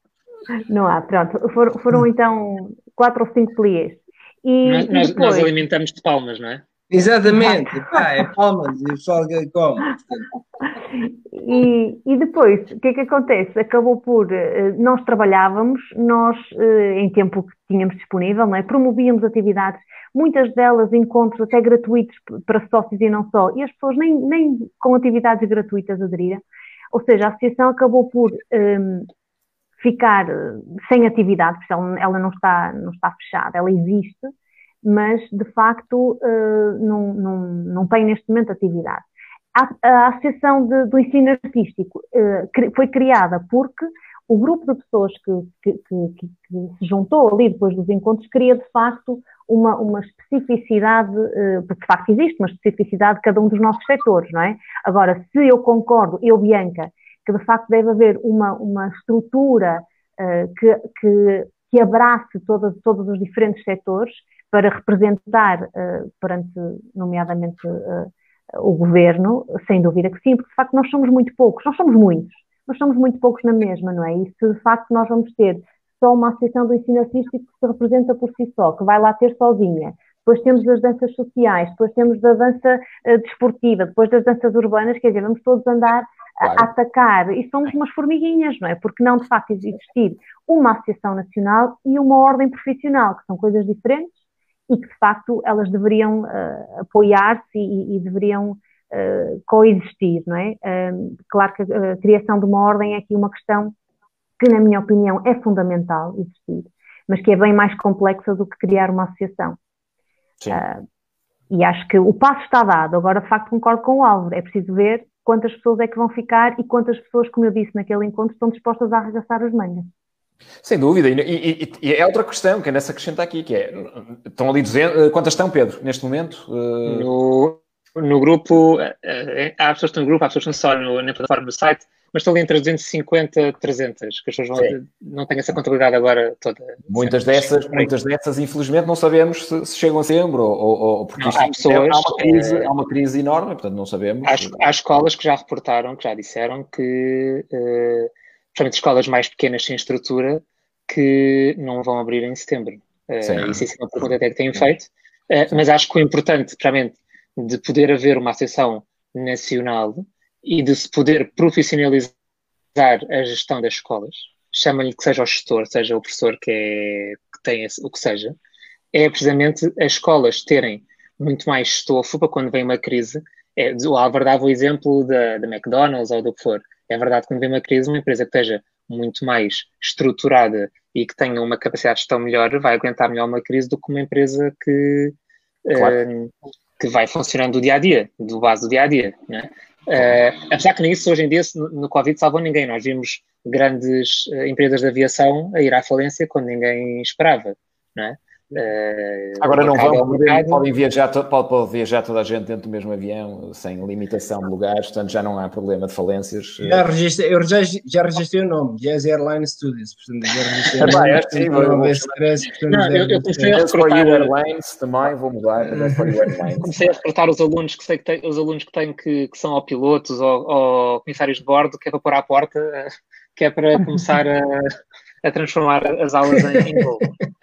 [0.68, 3.94] Não há, pronto, foram, foram então quatro ou cinco pliés.
[4.44, 5.16] E, nós, depois...
[5.16, 6.62] nós alimentamos de palmas, não é?
[6.88, 9.80] Exatamente, pá, é palmas e o pessoal come.
[11.32, 13.58] E, e depois, o que é que acontece?
[13.58, 18.62] Acabou por, eh, nós trabalhávamos, nós, eh, em tempo que tínhamos disponível, não é?
[18.62, 19.80] promovíamos atividades,
[20.14, 22.16] muitas delas encontros até gratuitos
[22.46, 26.40] para sócios e não só, e as pessoas nem, nem com atividades gratuitas aderiram.
[26.92, 29.06] Ou seja, a associação acabou por um, ehm,
[29.82, 30.54] ficar eh,
[30.88, 34.26] sem atividade, porque ela, ela não, está, não está fechada, ela existe,
[34.86, 39.02] mas de facto uh, não, não, não tem neste momento atividade.
[39.54, 43.84] A, a Associação de, do Ensino Artístico uh, foi criada porque
[44.28, 45.32] o grupo de pessoas que,
[45.62, 51.16] que, que, que, se juntou ali depois dos encontros queria de facto uma, uma especificidade,
[51.16, 54.56] uh, porque de facto existe uma especificidade de cada um dos nossos setores, não é?
[54.84, 56.92] Agora, se eu concordo, eu, Bianca,
[57.24, 59.82] que de facto deve haver uma, uma estrutura
[60.20, 64.14] uh, que, que, que abrace todos, todos os diferentes setores,
[64.50, 66.58] para representar uh, perante,
[66.94, 68.10] nomeadamente, uh,
[68.54, 71.94] o governo, sem dúvida que sim, porque de facto nós somos muito poucos, nós somos
[71.94, 72.32] muitos,
[72.66, 74.14] nós somos muito poucos na mesma, não é?
[74.14, 75.60] E se de facto nós vamos ter
[75.98, 79.12] só uma associação do ensino artístico que se representa por si só, que vai lá
[79.14, 84.24] ter sozinha, depois temos as danças sociais, depois temos a dança uh, desportiva, depois das
[84.24, 86.04] danças urbanas, quer dizer, vamos todos andar
[86.36, 86.56] claro.
[86.58, 88.74] a atacar, e somos umas formiguinhas, não é?
[88.74, 90.16] Porque não de facto existir
[90.46, 94.25] uma associação nacional e uma ordem profissional, que são coisas diferentes,
[94.70, 100.52] e que de facto elas deveriam uh, apoiar-se e, e, deveriam uh, coexistir, não é?
[100.52, 103.72] Uh, claro que a criação de uma ordem é aqui uma questão
[104.38, 106.64] que, na minha opinião, é fundamental existir,
[107.08, 109.56] mas que é bem mais complexa do que criar uma associação.
[110.46, 110.86] Uh,
[111.50, 112.96] e acho que o passo está dado.
[112.96, 114.34] Agora, de facto, concordo com o Álvaro.
[114.34, 117.70] É preciso ver quantas pessoas é que vão ficar e quantas pessoas, como eu disse
[117.74, 119.84] naquele encontro, estão dispostas a arregaçar os mangas.
[120.62, 123.72] Sem dúvida, e, e, e, é outra questão que é nessa acrescenta aqui, que é,
[124.24, 126.44] estão ali 200, quantas estão, Pedro, neste momento?
[126.48, 127.60] No,
[127.94, 130.78] no grupo, eh, eh, há pessoas que estão no grupo, há pessoas que estão só
[130.78, 134.48] no, na plataforma do site, mas estão ali entre 250 e 300, que as pessoas
[134.48, 136.60] vão, não têm essa contabilidade agora toda.
[136.88, 141.24] Muitas dessas, muitas dessas, infelizmente, não sabemos se, se chegam a setembro, ou, ou porque
[141.24, 142.66] não, há, pessoas, há, uma crise, é...
[142.66, 144.26] há uma crise enorme, portanto não sabemos.
[144.26, 148.10] Há, há escolas que já reportaram, que já disseram que, uh,
[148.56, 150.42] principalmente escolas mais pequenas sem estrutura,
[150.88, 152.80] que não vão abrir em setembro.
[153.08, 156.56] Uh, isso é uma pergunta até que têm feito, uh, mas acho que o importante,
[156.60, 156.96] realmente,
[157.36, 158.82] de poder haver uma associação
[159.14, 159.94] nacional
[160.42, 162.14] e de se poder profissionalizar
[162.76, 164.14] a gestão das escolas,
[164.52, 167.98] chama-lhe que seja o gestor, seja o professor que, é, que tem esse, o que
[167.98, 168.34] seja,
[168.92, 170.84] é precisamente as escolas terem
[171.18, 173.22] muito mais estofo para quando vem uma crise.
[173.54, 176.62] É, o Álvaro dava o exemplo da, da McDonald's ou do que for.
[176.88, 181.06] É verdade que quando vem uma crise, uma empresa que esteja muito mais estruturada e
[181.06, 184.00] que tenha uma capacidade de gestão melhor vai aguentar melhor uma crise do que uma
[184.00, 185.12] empresa que,
[185.66, 186.24] claro.
[186.24, 186.30] uh,
[186.80, 189.14] que vai funcionando do dia a dia, do base do dia a dia.
[189.28, 189.50] Né?
[189.86, 192.66] Uh, apesar que nisso, hoje em dia, no Covid, salvou ninguém.
[192.66, 197.56] Nós vimos grandes uh, empresas de aviação a ir à falência quando ninguém esperava.
[197.94, 198.12] Né?
[198.12, 198.25] Uh,
[199.40, 202.92] Agora não vão poder, podem viajar, pode, pode, viajar toda a gente dentro do mesmo
[202.92, 206.56] avião, sem limitação de lugares, portanto já não há problema de falências.
[206.56, 210.86] Já registrei, eu já, já registrei o nome, Jazz Airline Studios, portanto já registrei o
[210.86, 211.90] nome.
[212.86, 215.66] É, eu, eu comecei a recrutar Airlines também, vou mudar
[216.60, 219.38] Comecei a recrutar os alunos que sei que tem, os alunos que têm que, que
[219.38, 222.60] são ou pilotos ou, ou comissários de bordo, que é para pôr à porta,
[223.34, 224.40] que é para começar a
[225.24, 226.74] a transformar as aulas em, em.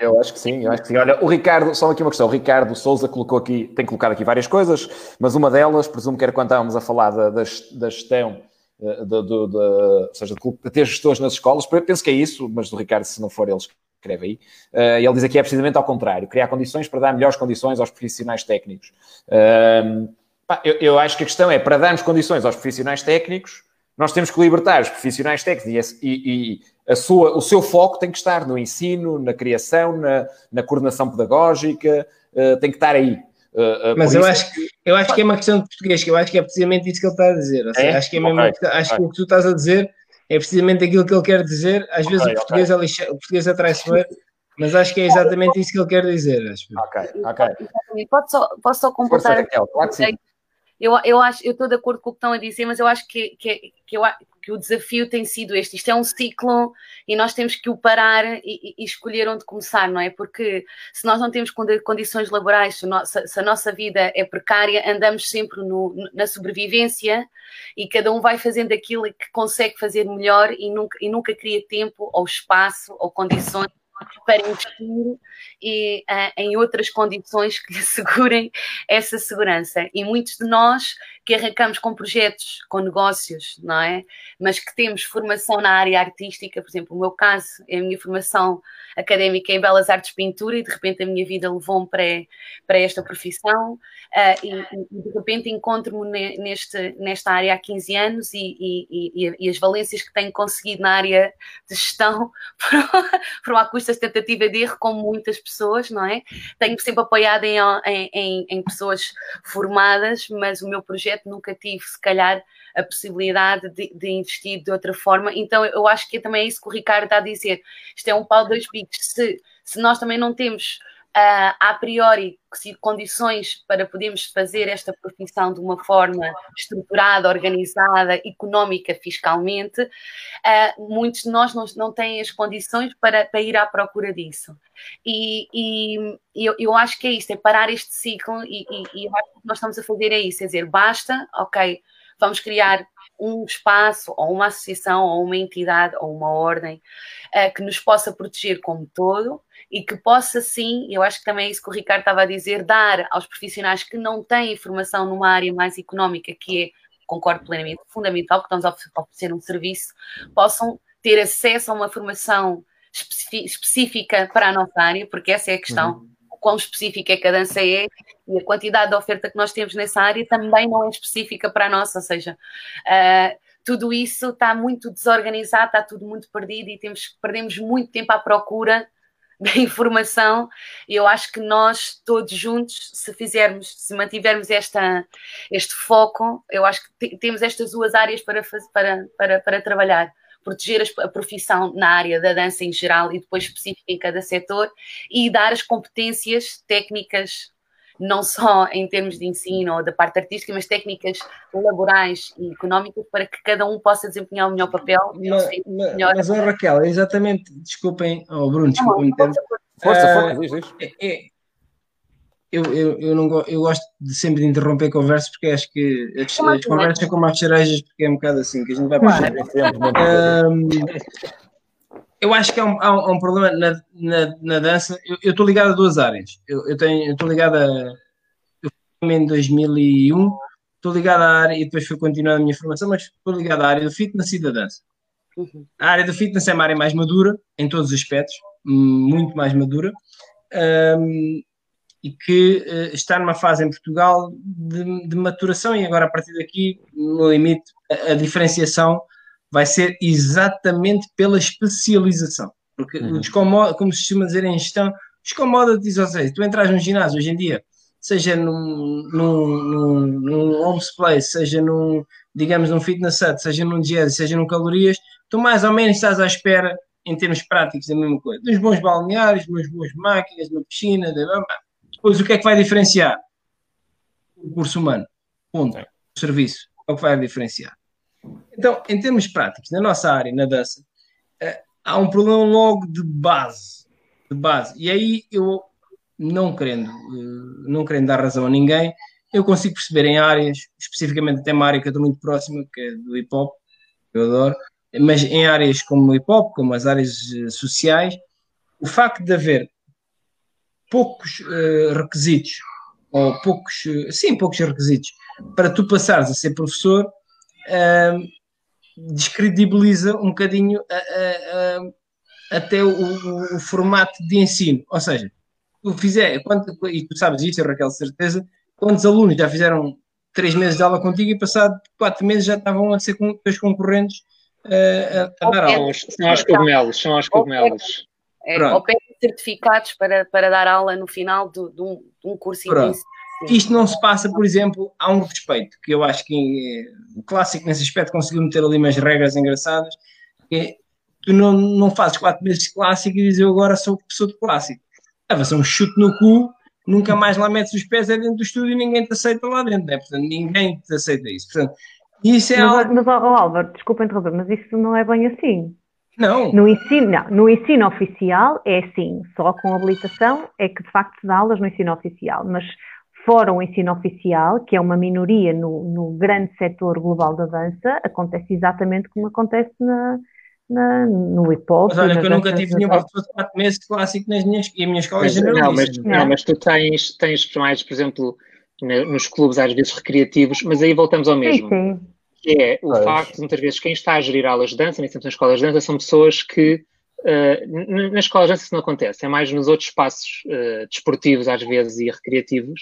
[0.03, 0.97] Eu acho que sim, eu acho que sim.
[0.97, 4.23] Olha, o Ricardo, só aqui uma questão, o Ricardo Souza colocou aqui, tem colocado aqui
[4.23, 7.89] várias coisas, mas uma delas, presumo que era quando estávamos a falar da, da, da
[7.89, 8.41] gestão,
[8.81, 12.75] eh, de, ou seja, de ter gestores nas escolas, penso que é isso, mas do
[12.75, 14.39] Ricardo, se não for, ele escreve aí.
[14.73, 17.89] Uh, ele diz aqui é precisamente ao contrário, criar condições para dar melhores condições aos
[17.89, 18.91] profissionais técnicos.
[19.27, 20.13] Uh,
[20.45, 23.63] pá, eu, eu, acho que a questão é, para darmos condições aos profissionais técnicos,
[23.97, 26.61] nós temos que libertar os profissionais técnicos e, e,
[26.95, 32.05] sua, o seu foco tem que estar no ensino, na criação, na, na coordenação pedagógica,
[32.33, 33.13] uh, tem que estar aí.
[33.53, 34.29] Uh, uh, Mas eu, isso...
[34.29, 36.41] acho que, eu acho que é uma questão de português, que eu acho que é
[36.41, 37.63] precisamente isso que ele está a dizer.
[37.73, 37.95] Seja, é?
[37.95, 38.69] Acho, que, é mesmo, okay.
[38.69, 38.97] acho okay.
[38.97, 39.93] que o que tu estás a dizer
[40.29, 41.87] é precisamente aquilo que ele quer dizer.
[41.91, 42.81] Às vezes okay, o português, okay.
[42.81, 44.05] lixa, o português atrai-se bem,
[44.57, 46.51] mas acho que é exatamente isso que ele quer dizer.
[46.51, 46.67] Acho.
[46.77, 48.07] Ok, ok.
[48.09, 49.37] Posso só, posso só completar?
[49.37, 50.17] Raquel, claro que sim.
[50.79, 52.87] Eu, eu acho, eu estou de acordo com o que estão a dizer, mas eu
[52.87, 54.01] acho que, que, que, eu,
[54.43, 55.77] que o desafio tem sido este.
[55.77, 56.73] Isto é um ciclo
[57.07, 60.09] e nós temos que o parar e, e escolher onde começar, não é?
[60.09, 65.29] Porque se nós não temos condições laborais, se, se a nossa vida é precária, andamos
[65.29, 67.25] sempre no, na sobrevivência
[67.77, 71.65] e cada um vai fazendo aquilo que consegue fazer melhor e nunca, e nunca cria
[71.65, 73.71] tempo ou espaço ou condições
[74.25, 75.17] para investir
[75.61, 78.51] e, uh, em outras condições que assegurem
[78.87, 79.89] essa segurança.
[79.93, 84.03] E muitos de nós que arrancamos com projetos, com negócios, não é?
[84.39, 87.97] Mas que temos formação na área artística, por exemplo, o meu caso é a minha
[87.97, 88.61] formação
[88.95, 92.03] académica em Belas Artes Pintura e de repente a minha vida levou-me para,
[92.67, 98.33] para esta profissão uh, e, e, de repente encontro-me neste, nesta área há 15 anos
[98.33, 101.33] e, e, e, as valências que tenho conseguido na área
[101.69, 102.31] de gestão
[103.43, 106.21] foram à custa de tentativa de erro, como muitas pessoas, não é?
[106.57, 109.13] Tenho sempre apoiado em, em, em pessoas
[109.43, 112.43] formadas, mas o meu projeto nunca tive, se calhar,
[112.75, 115.31] a possibilidade de, de, investir de outra forma.
[115.33, 117.61] Então, eu acho que também é isso que o Ricardo está a dizer.
[117.95, 118.97] Isto é um pau de dois bicos.
[119.01, 120.79] Se, se nós também não temos
[121.15, 122.39] uh, a priori
[122.79, 131.23] condições para podermos fazer esta profissão de uma forma estruturada, organizada, económica, fiscalmente, uh, muitos
[131.23, 134.55] de nós não, não têm as condições para, para ir à procura disso.
[135.05, 139.07] E, e eu, eu, acho que é isso, é parar este ciclo e, e, e
[139.07, 141.81] acho que nós estamos a fazer é isso, é dizer, basta, ok,
[142.19, 142.85] vamos criar
[143.19, 146.81] um espaço, ou uma associação, ou uma entidade, ou uma ordem
[147.35, 149.41] uh, que nos possa proteger como todo
[149.73, 152.25] e que possa sim, eu acho que também é isso que o Ricardo estava a
[152.27, 156.69] dizer, dar aos profissionais que não têm formação numa área mais económica, que é,
[157.07, 159.87] concordo plenamente, fundamental, que estamos a oferecer um serviço,
[160.35, 162.63] possam ter acesso a uma formação
[162.93, 165.93] específica para a nossa área, porque essa é a questão.
[165.93, 166.13] Uhum
[166.43, 167.87] quão específica é que a dança é
[168.27, 171.67] e a quantidade de oferta que nós temos nessa área também não é específica para
[171.67, 172.37] a nossa, ou seja,
[172.85, 178.11] uh, tudo isso está muito desorganizado, está tudo muito perdido e temos, perdemos muito tempo
[178.11, 178.85] à procura
[179.43, 180.47] da informação,
[180.87, 185.05] eu acho que nós todos juntos, se fizermos, se mantivermos esta,
[185.51, 188.41] este foco, eu acho que temos estas duas áreas para,
[188.73, 190.13] para, para, para trabalhar.
[190.43, 194.69] Proteger a profissão na área da dança em geral e depois específica em cada setor
[195.09, 197.53] e dar as competências técnicas
[197.99, 201.19] não só em termos de ensino ou da parte artística, mas técnicas
[201.53, 205.13] laborais e económicas para que cada um possa desempenhar o melhor papel.
[205.15, 206.13] Mas, mas, melhor.
[206.15, 209.09] mas oh, Raquel, exatamente, desculpem, oh, Bruno, desculpem.
[209.09, 209.41] Não, força,
[209.83, 210.73] força, força, diz, diz.
[210.81, 211.33] É, é,
[212.53, 216.39] eu, eu, eu, não, eu gosto de sempre de interromper conversas porque acho que as,
[216.39, 218.99] as conversas são como as cerejas, porque é um bocado assim que a gente vai
[218.99, 219.33] passar.
[220.51, 220.69] Um,
[222.23, 224.97] eu acho que há um, há um problema na, na, na dança.
[225.21, 226.39] Eu estou ligado a duas áreas.
[226.47, 227.93] Eu, estou ligado a.
[228.63, 228.69] Eu
[229.03, 230.31] fui em 2001,
[230.77, 233.67] estou ligado à área e depois fui continuar a minha formação, mas estou ligado à
[233.67, 234.81] área do fitness e da dança.
[235.35, 235.65] Uhum.
[235.77, 239.53] A área do fitness é uma área mais madura, em todos os aspectos, muito mais
[239.53, 239.91] madura,
[240.97, 241.41] um,
[242.01, 246.33] e que uh, está numa fase em Portugal de, de, maturação, e agora a partir
[246.35, 249.01] daqui, no limite, a, a diferenciação
[249.53, 252.51] vai ser exatamente pela especialização.
[252.75, 253.19] Porque uhum.
[253.19, 254.91] os como se costuma dizer em gestão,
[255.23, 257.63] os commodities, ou seja, tu entras num ginásio hoje em dia,
[258.01, 260.89] seja num, num, num, num homes
[261.21, 264.97] seja num, digamos, num fitness set, seja num jazz, seja num calorias,
[265.29, 266.75] tu mais ou menos estás à espera,
[267.05, 268.41] em termos práticos, da mesma coisa.
[268.41, 271.27] Dos bons balneários, umas boas máquinas, uma piscina, de...
[271.91, 273.19] depois o que é que vai diferenciar?
[274.35, 275.05] O curso humano.
[275.51, 275.77] Ponto.
[275.77, 276.67] O serviço.
[276.89, 277.77] É o que vai diferenciar.
[278.57, 280.83] Então, em termos práticos, na nossa área, na dança,
[281.41, 283.85] eh, há um problema logo de base.
[284.29, 284.73] De base.
[284.77, 285.61] E aí eu,
[286.17, 288.93] não querendo, eh, não querendo dar razão a ninguém,
[289.33, 292.81] eu consigo perceber em áreas, especificamente até uma área que eu estou muito próxima, que
[292.81, 293.53] é do hip hop,
[294.13, 294.55] eu adoro,
[295.01, 298.15] mas em áreas como o hip hop, como as áreas eh, sociais,
[298.79, 299.69] o facto de haver
[300.91, 301.41] poucos
[301.95, 302.59] requisitos,
[303.11, 305.11] ou poucos, sim, poucos requisitos,
[305.55, 307.11] para tu passares a ser professor,
[307.67, 311.93] uh, descredibiliza um bocadinho uh, uh,
[312.51, 314.83] até o, o, o, formato de ensino.
[314.89, 315.31] Ou seja,
[315.81, 318.45] tu fizer, quando, e tu sabes isso, Raquel, certeza,
[318.75, 319.97] quantos alunos já fizeram
[320.33, 323.57] três meses de aula contigo e passado quatro meses já estavam a ser com teus
[323.59, 324.19] concorrentes
[324.65, 326.05] uh, a, a dar aulas.
[326.09, 328.07] São aos cogumelos, são aos cogumelos.
[328.45, 332.37] É, ou pedem certificados para, para dar aula no final de, de, um, de um
[332.37, 333.05] curso intensivo.
[333.49, 337.23] Isto não se passa, por exemplo, há um respeito, que eu acho que é, o
[337.23, 339.93] clássico nesse aspecto conseguiu meter ali umas regras engraçadas,
[340.49, 340.75] que é,
[341.21, 344.37] tu não, não fazes quatro meses de clássico e dizes eu agora sou professor de
[344.39, 344.81] clássico.
[345.31, 346.49] Leva-se um chute no cu,
[346.87, 349.63] nunca mais lá metes os pés é dentro do estúdio e ninguém te aceita lá
[349.63, 349.97] dentro, né?
[349.97, 351.47] portanto ninguém te aceita isso.
[351.51, 351.75] Portanto,
[352.23, 352.95] isso é mas, algo...
[352.95, 355.75] mas oh, Álvaro, desculpa interromper, mas isso não é bem assim.
[356.17, 356.51] Não.
[356.53, 361.19] No ensino, não, no ensino oficial é assim, só com habilitação é que de facto
[361.19, 362.63] se dá aulas no ensino oficial, mas
[363.25, 367.99] fora o ensino oficial, que é uma minoria no, no grande setor global da dança,
[368.03, 370.19] acontece exatamente como acontece na,
[370.69, 371.89] na, no hip hop.
[371.89, 374.83] Mas olha, que eu nunca tive nenhum professor de 4 meses clássico nas minhas, e
[374.83, 376.11] a minha escola mas, não, mas, não.
[376.11, 378.37] não, mas tu tens, tens mais, por exemplo,
[378.81, 381.69] nos clubes às vezes recreativos, mas aí voltamos ao mesmo.
[381.69, 382.07] Sim, sim.
[382.41, 385.09] Que é o facto de muitas vezes quem está a gerir aulas de dança, nem
[385.09, 386.83] sempre nas escolas de dança, são pessoas que
[387.19, 391.47] uh, nas escolas de dança isso não acontece, é mais nos outros espaços uh, desportivos
[391.47, 392.81] às vezes e recreativos,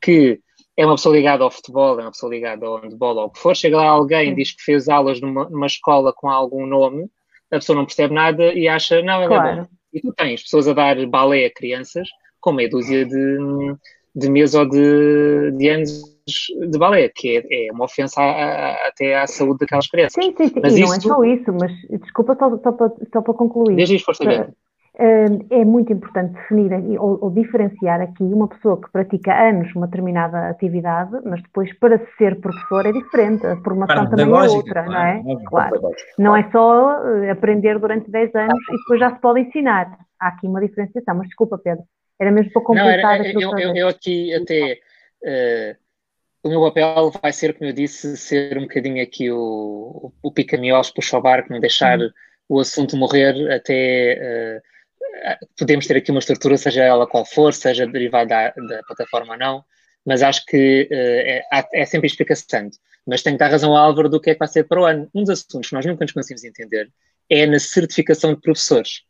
[0.00, 0.40] que
[0.76, 3.38] é uma pessoa ligada ao futebol, é uma pessoa ligada ao handball ou o que
[3.38, 7.08] for, chega lá alguém, diz que fez aulas numa, numa, escola com algum nome,
[7.50, 9.62] a pessoa não percebe nada e acha, não, é claro.
[9.62, 9.68] bom.
[9.92, 12.06] E tu tens pessoas a dar balé a crianças
[12.40, 13.38] com meia dúzia de,
[14.14, 18.88] de meses ou de, de anos de balé, que é, é uma ofensa a, a,
[18.88, 20.22] até à saúde daquelas crianças.
[20.22, 20.60] Sim, sim, sim.
[20.60, 21.72] Mas e não é só isso, mas
[22.02, 23.76] desculpa só, só, para, só para concluir.
[23.76, 24.44] Desde força bem
[24.98, 30.48] é muito importante definir ou, ou, diferenciar aqui uma pessoa que pratica anos uma determinada
[30.48, 35.00] atividade, mas depois para ser professor é diferente, a formação também é outra, claro, não
[35.00, 35.32] é?
[35.32, 35.80] é claro.
[36.18, 39.98] Não é só eh, aprender durante 10 anos e depois já se pode ensinar.
[40.18, 41.84] Há aqui uma diferenciação, mas desculpa, Pedro,
[42.18, 44.78] era mesmo para completar não, era, eu, eu, eu, aqui até
[45.22, 45.76] uh,
[46.42, 50.90] o meu papel vai ser, como eu disse, ser um bocadinho aqui o, o pica-miolos,
[50.90, 52.08] puxar o barco, não deixar hum.
[52.48, 54.62] o assunto morrer até.
[54.62, 54.75] Uh,
[55.58, 59.38] podemos ter aqui uma estrutura, seja ela qual for, seja derivada da, da plataforma ou
[59.38, 59.64] não,
[60.04, 62.70] mas acho que uh, é, é, sempre explicação.
[63.06, 64.84] Mas tenho que dar razão ao Álvaro do que é que vai ser para o
[64.84, 65.08] ano.
[65.14, 66.90] Um dos assuntos que nós nunca nos conseguimos entender
[67.28, 69.02] é na certificação de professores.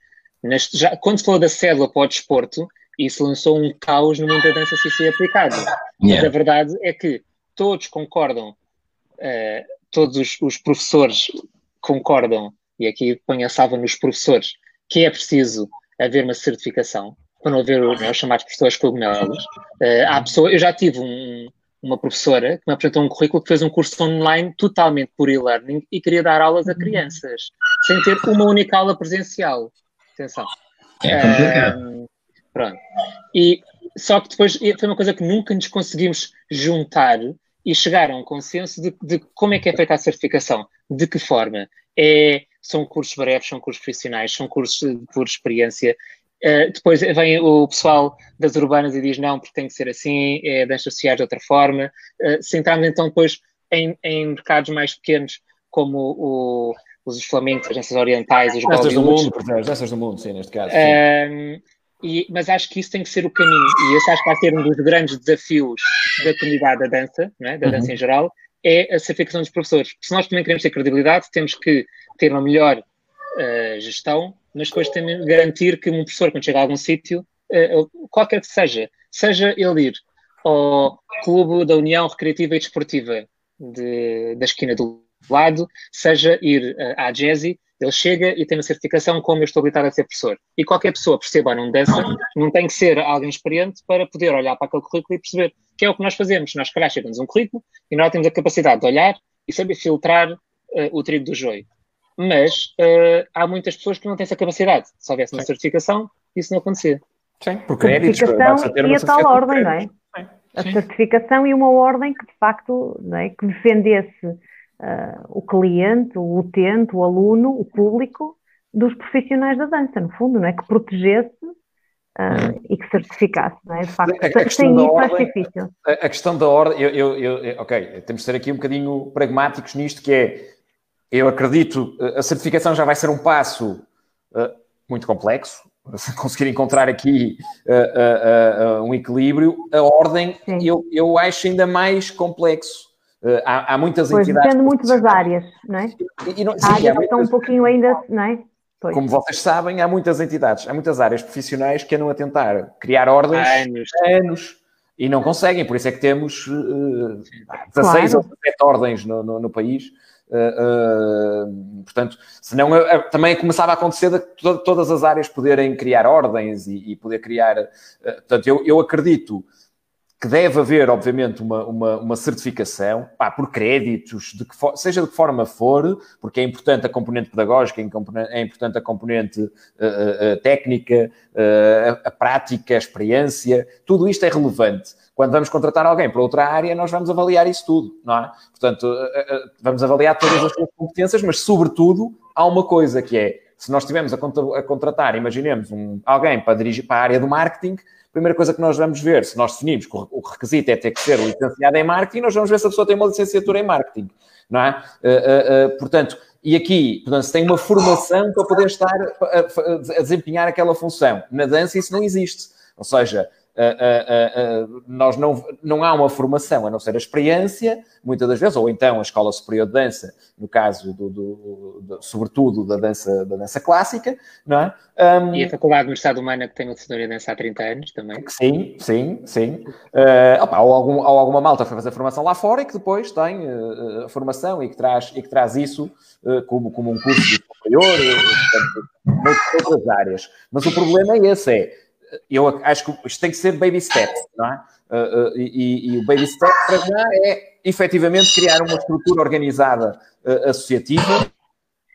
[0.43, 2.67] Neste, já, quando se falou da cédula para o desporto,
[2.99, 5.55] isso lançou um caos no mundo da dança se ser aplicado.
[5.55, 5.77] Yeah.
[6.01, 7.23] Mas a verdade é que
[7.55, 11.29] todos concordam, uh, todos os, os, professores
[11.81, 14.55] concordam, e aqui põe a salva nos professores,
[14.89, 15.69] que é preciso
[16.01, 19.45] haver uma certificação, para não haver né, os chamados professores cogumelos.
[19.81, 21.49] Uh, há pessoa, eu já tive um,
[21.83, 25.87] uma professora que me apresentou um currículo que fez um curso online totalmente por e-learning
[25.91, 26.79] e queria dar aulas a uhum.
[26.79, 27.51] crianças,
[27.87, 29.73] sem ter uma única aula presencial.
[30.15, 30.47] Atenção.
[31.05, 31.79] É complicado.
[31.81, 32.07] Um,
[32.53, 32.79] pronto.
[33.35, 33.63] E,
[33.97, 37.19] só que depois foi uma coisa que nunca nos conseguimos juntar
[37.65, 41.07] e chegar a um consenso de, de como é que é feita a certificação, de
[41.07, 41.69] que forma.
[41.99, 45.97] É, são cursos breves, são cursos profissionais, são cursos por experiência.
[46.45, 50.41] Uh, depois vem o pessoal das urbanas e diz não, porque tem que ser assim,
[50.45, 51.91] é danças sociais de outra forma.
[52.21, 53.41] Uh, se entrarmos então depois
[53.73, 55.41] em, em mercados mais pequenos,
[55.71, 60.21] como o, os flamencos, as danças orientais, os Danças do mundo, portanto, danças do mundo,
[60.21, 60.75] sim, neste caso.
[60.75, 61.61] Uh,
[62.03, 64.37] e, mas acho que isso tem que ser o caminho, e esse acho que vai
[64.37, 65.81] ser um dos grandes desafios
[66.25, 67.59] da comunidade da dança, é?
[67.59, 67.95] da dança uhum.
[67.95, 68.33] em geral,
[68.67, 69.95] é a certificação dos professores.
[70.01, 71.87] Se nós também queremos ter credibilidade, temos que
[72.19, 76.63] ter uma melhor uh, gestão, mas depois também garantir que um professor, quando chega a
[76.63, 79.95] algum sítio, uh, qualquer que seja, seja ele ir
[80.45, 86.95] ao Clube da União Recreativa e Desportiva de, da esquina do lado, seja ir uh,
[86.97, 90.39] à Jazzy, ele chega e tem uma certificação como eu estou habilitado a ser professor.
[90.57, 92.03] E qualquer pessoa perceba ou não dança,
[92.35, 95.85] não tem que ser alguém experiente para poder olhar para aquele currículo e perceber que
[95.85, 96.55] é o que nós fazemos.
[96.55, 99.15] Nós, calhar, chegamos um currículo e nós temos a capacidade de olhar
[99.47, 100.39] e saber filtrar uh,
[100.93, 101.67] o trigo do joio.
[102.17, 104.89] Mas uh, há muitas pessoas que não têm essa capacidade.
[104.99, 105.49] Se houvesse uma Sim.
[105.49, 107.01] certificação, isso não acontecia.
[107.43, 108.19] Sim, por créditos.
[108.19, 109.89] Certificação e a tal ordem, não é?
[110.57, 113.29] A certificação e uma ordem que, de facto, não é?
[113.29, 114.39] que defendesse
[114.81, 118.37] uh, o cliente, o utente, o aluno, o público
[118.73, 120.53] dos profissionais da dança, no fundo, não é?
[120.53, 121.37] Que protegesse
[122.19, 123.83] Uh, e que certificasse, não é?
[123.83, 125.69] De facto, a, a sem isso mais difícil.
[125.87, 129.11] A, a, questão da ordem, eu, eu, eu, ok, temos de ser aqui um bocadinho
[129.13, 130.55] pragmáticos nisto, que é,
[131.13, 133.87] eu acredito, a certificação já vai ser um passo
[134.33, 134.51] uh,
[134.89, 135.61] muito complexo,
[136.17, 142.96] conseguir encontrar aqui uh, um equilíbrio, a ordem eu, eu acho ainda mais complexo.
[143.27, 144.53] Uh, há, há, muitas pois, entidades.
[144.53, 145.87] Depende muito das áreas, não é?
[146.29, 148.39] E, e não, sim, áreas muitas, estão um pouquinho ainda, não é?
[148.79, 148.95] Pois.
[148.95, 153.09] Como vocês sabem, há muitas entidades, há muitas áreas profissionais que andam a tentar criar
[153.09, 153.91] ordens há anos.
[154.07, 154.57] anos
[154.97, 157.21] e não conseguem, por isso é que temos uh,
[157.75, 158.17] 16 claro.
[158.17, 159.91] ou 17 ordens no, no, no país.
[160.29, 164.21] Uh, uh, portanto, senão uh, também começava a acontecer de
[164.65, 167.57] todas as áreas poderem criar ordens e, e poder criar.
[168.03, 169.45] portanto, eu, eu acredito
[170.19, 175.09] que deve haver, obviamente, uma, uma, uma certificação, pá, por créditos, de for, seja de
[175.09, 180.41] que forma for, porque é importante a componente pedagógica, é importante a componente uh, uh,
[180.43, 184.95] técnica, uh, a, a, prática, a experiência, tudo isto é relevante.
[185.15, 188.33] Quando vamos contratar alguém para outra área, nós vamos avaliar isso tudo, não é?
[188.51, 188.87] Portanto,
[189.63, 193.83] vamos avaliar todas as suas competências, mas, sobretudo, há uma coisa que é, se nós
[193.85, 197.77] estivermos a, a contratar, imaginemos, um, alguém para dirigir para a área do marketing,
[198.17, 201.01] primeira coisa que nós vamos ver, se nós definimos que o requisito é ter que
[201.01, 204.09] ser licenciado em marketing, nós vamos ver se a pessoa tem uma licenciatura em marketing,
[204.49, 204.83] não é?
[205.05, 208.91] Uh, uh, uh, portanto, e aqui, portanto, se tem uma formação para poder estar
[209.21, 209.39] a,
[209.99, 211.23] a desempenhar aquela função.
[211.31, 212.49] Na dança isso não existe.
[212.75, 216.99] Ou seja, Uh, uh, uh, nós não, não há uma formação, a não ser a
[216.99, 221.81] experiência, muitas das vezes, ou então a Escola Superior de Dança, no caso, do, do,
[221.81, 224.15] do sobretudo, da dança, da dança clássica,
[224.47, 224.75] não é?
[224.99, 227.93] Um, e a Faculdade de Universidade Humana, que tem uma de dança há 30 anos
[227.93, 228.23] também.
[228.29, 229.65] Sim, sim, sim.
[230.43, 233.41] Opa, ou, algum, ou alguma malta foi fazer formação lá fora e que depois tem
[234.05, 235.91] a formação e que traz, e que traz isso
[236.47, 238.89] como, como um curso superior, portanto,
[239.53, 240.31] noutras áreas.
[240.51, 241.86] Mas o problema é esse, é
[242.31, 244.61] eu acho que isto tem que ser baby steps, não é?
[244.89, 249.99] Uh, uh, e, e, o baby step para já é efetivamente criar uma estrutura organizada
[250.25, 251.27] uh, associativa,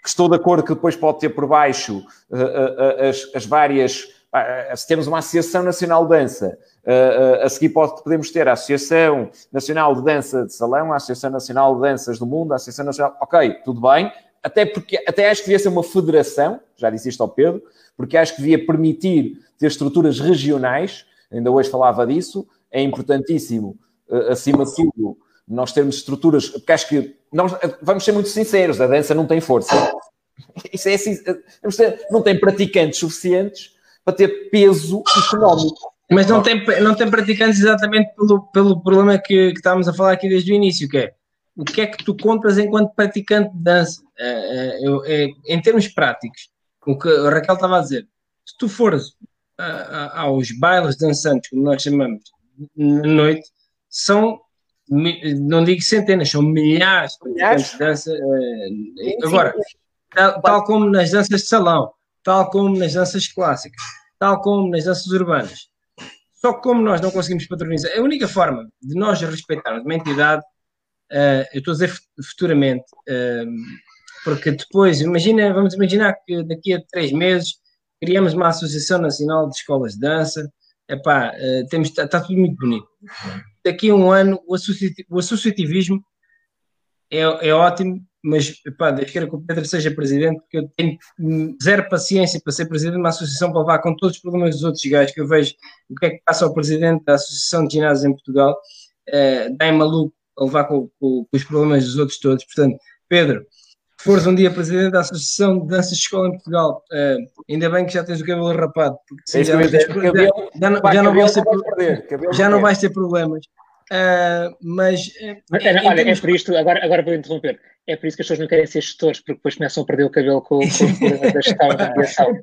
[0.04, 2.04] que estou de acordo que depois pode ter por baixo
[3.08, 4.08] as, as, várias.
[4.76, 6.58] se temos uma Associação Nacional de Dança,
[7.44, 11.76] a seguir pode, podemos ter a Associação Nacional de Dança de Salão, a Associação Nacional
[11.76, 13.16] de Danças do Mundo, a Associação Nacional.
[13.22, 14.12] Ok, tudo bem,
[14.44, 17.62] até porque até acho que devia ser uma federação, já disse isto ao Pedro,
[17.96, 23.78] porque acho que devia permitir ter estruturas regionais, ainda hoje falava disso, é importantíssimo,
[24.10, 25.18] eh, acima de tudo,
[25.48, 29.28] nós termos estruturas, porque acho que, nós, eh, vamos ser muito sinceros, a dança não
[29.28, 29.94] tem força.
[30.74, 35.92] Isso é assim, eh, não tem praticantes suficientes para ter peso económico.
[36.10, 40.12] Mas não tem, não tem praticantes exatamente pelo, pelo problema que, que estávamos a falar
[40.12, 41.14] aqui desde o início, que é
[41.56, 44.02] o que é que tu contas enquanto praticante de dança?
[44.18, 46.50] É, é, é, em termos práticos,
[46.86, 48.08] o que a Raquel estava a dizer,
[48.46, 49.16] se tu fores
[50.14, 52.24] aos bailes dançantes, como nós chamamos,
[52.76, 53.48] na noite,
[53.90, 54.40] são,
[54.90, 58.12] não digo centenas, são milhares de dança.
[58.12, 59.54] Eh, agora,
[60.10, 61.92] tal, tal, como nas danças de salão,
[62.24, 63.82] tal como nas danças clássicas,
[64.18, 65.70] tal como nas danças urbanas.
[66.34, 70.44] Só que como nós não conseguimos padronizar, a única forma de nós respeitarmos uma entidade,
[71.12, 71.94] uh, eu estou a dizer
[72.24, 73.52] futuramente, uh,
[74.24, 77.56] porque depois, imagina, vamos imaginar que daqui a três meses
[78.00, 80.52] criamos uma Associação Nacional de Escolas de Dança,
[80.90, 82.88] epá, uh, temos, está, está tudo muito bonito.
[83.64, 84.56] Daqui a um ano o,
[85.10, 86.04] o associativismo
[87.12, 90.98] é, é ótimo, mas pá, Deus queira que o Pedro seja presidente, porque eu tenho
[91.62, 94.64] zero paciência para ser presidente de uma associação para levar com todos os problemas dos
[94.64, 95.54] outros gajos, que eu vejo
[95.90, 98.56] o que é que passa ao presidente da Associação de Ginásios em Portugal,
[99.10, 102.44] uh, dá em maluco a levar com, com, com, os problemas dos outros todos.
[102.46, 102.78] Portanto,
[103.08, 103.46] Pedro,
[103.98, 107.70] se fores um dia presidente da Associação de Danças de Escola em Portugal, uh, ainda
[107.70, 110.94] bem que já tens o cabelo rapado, porque sim, já, não, tens, cabelo, já, já,
[110.94, 111.44] já, não vais ter,
[112.34, 113.46] já não vais ter problemas.
[113.92, 115.12] Uh, mas.
[115.20, 118.28] É, é, olha, é por isto, agora, agora vou interromper, é por isso que as
[118.28, 121.42] pessoas não querem ser gestores, porque depois começam a perder o cabelo com, com da
[121.42, 122.30] gestão da aviação.
[122.30, 122.42] É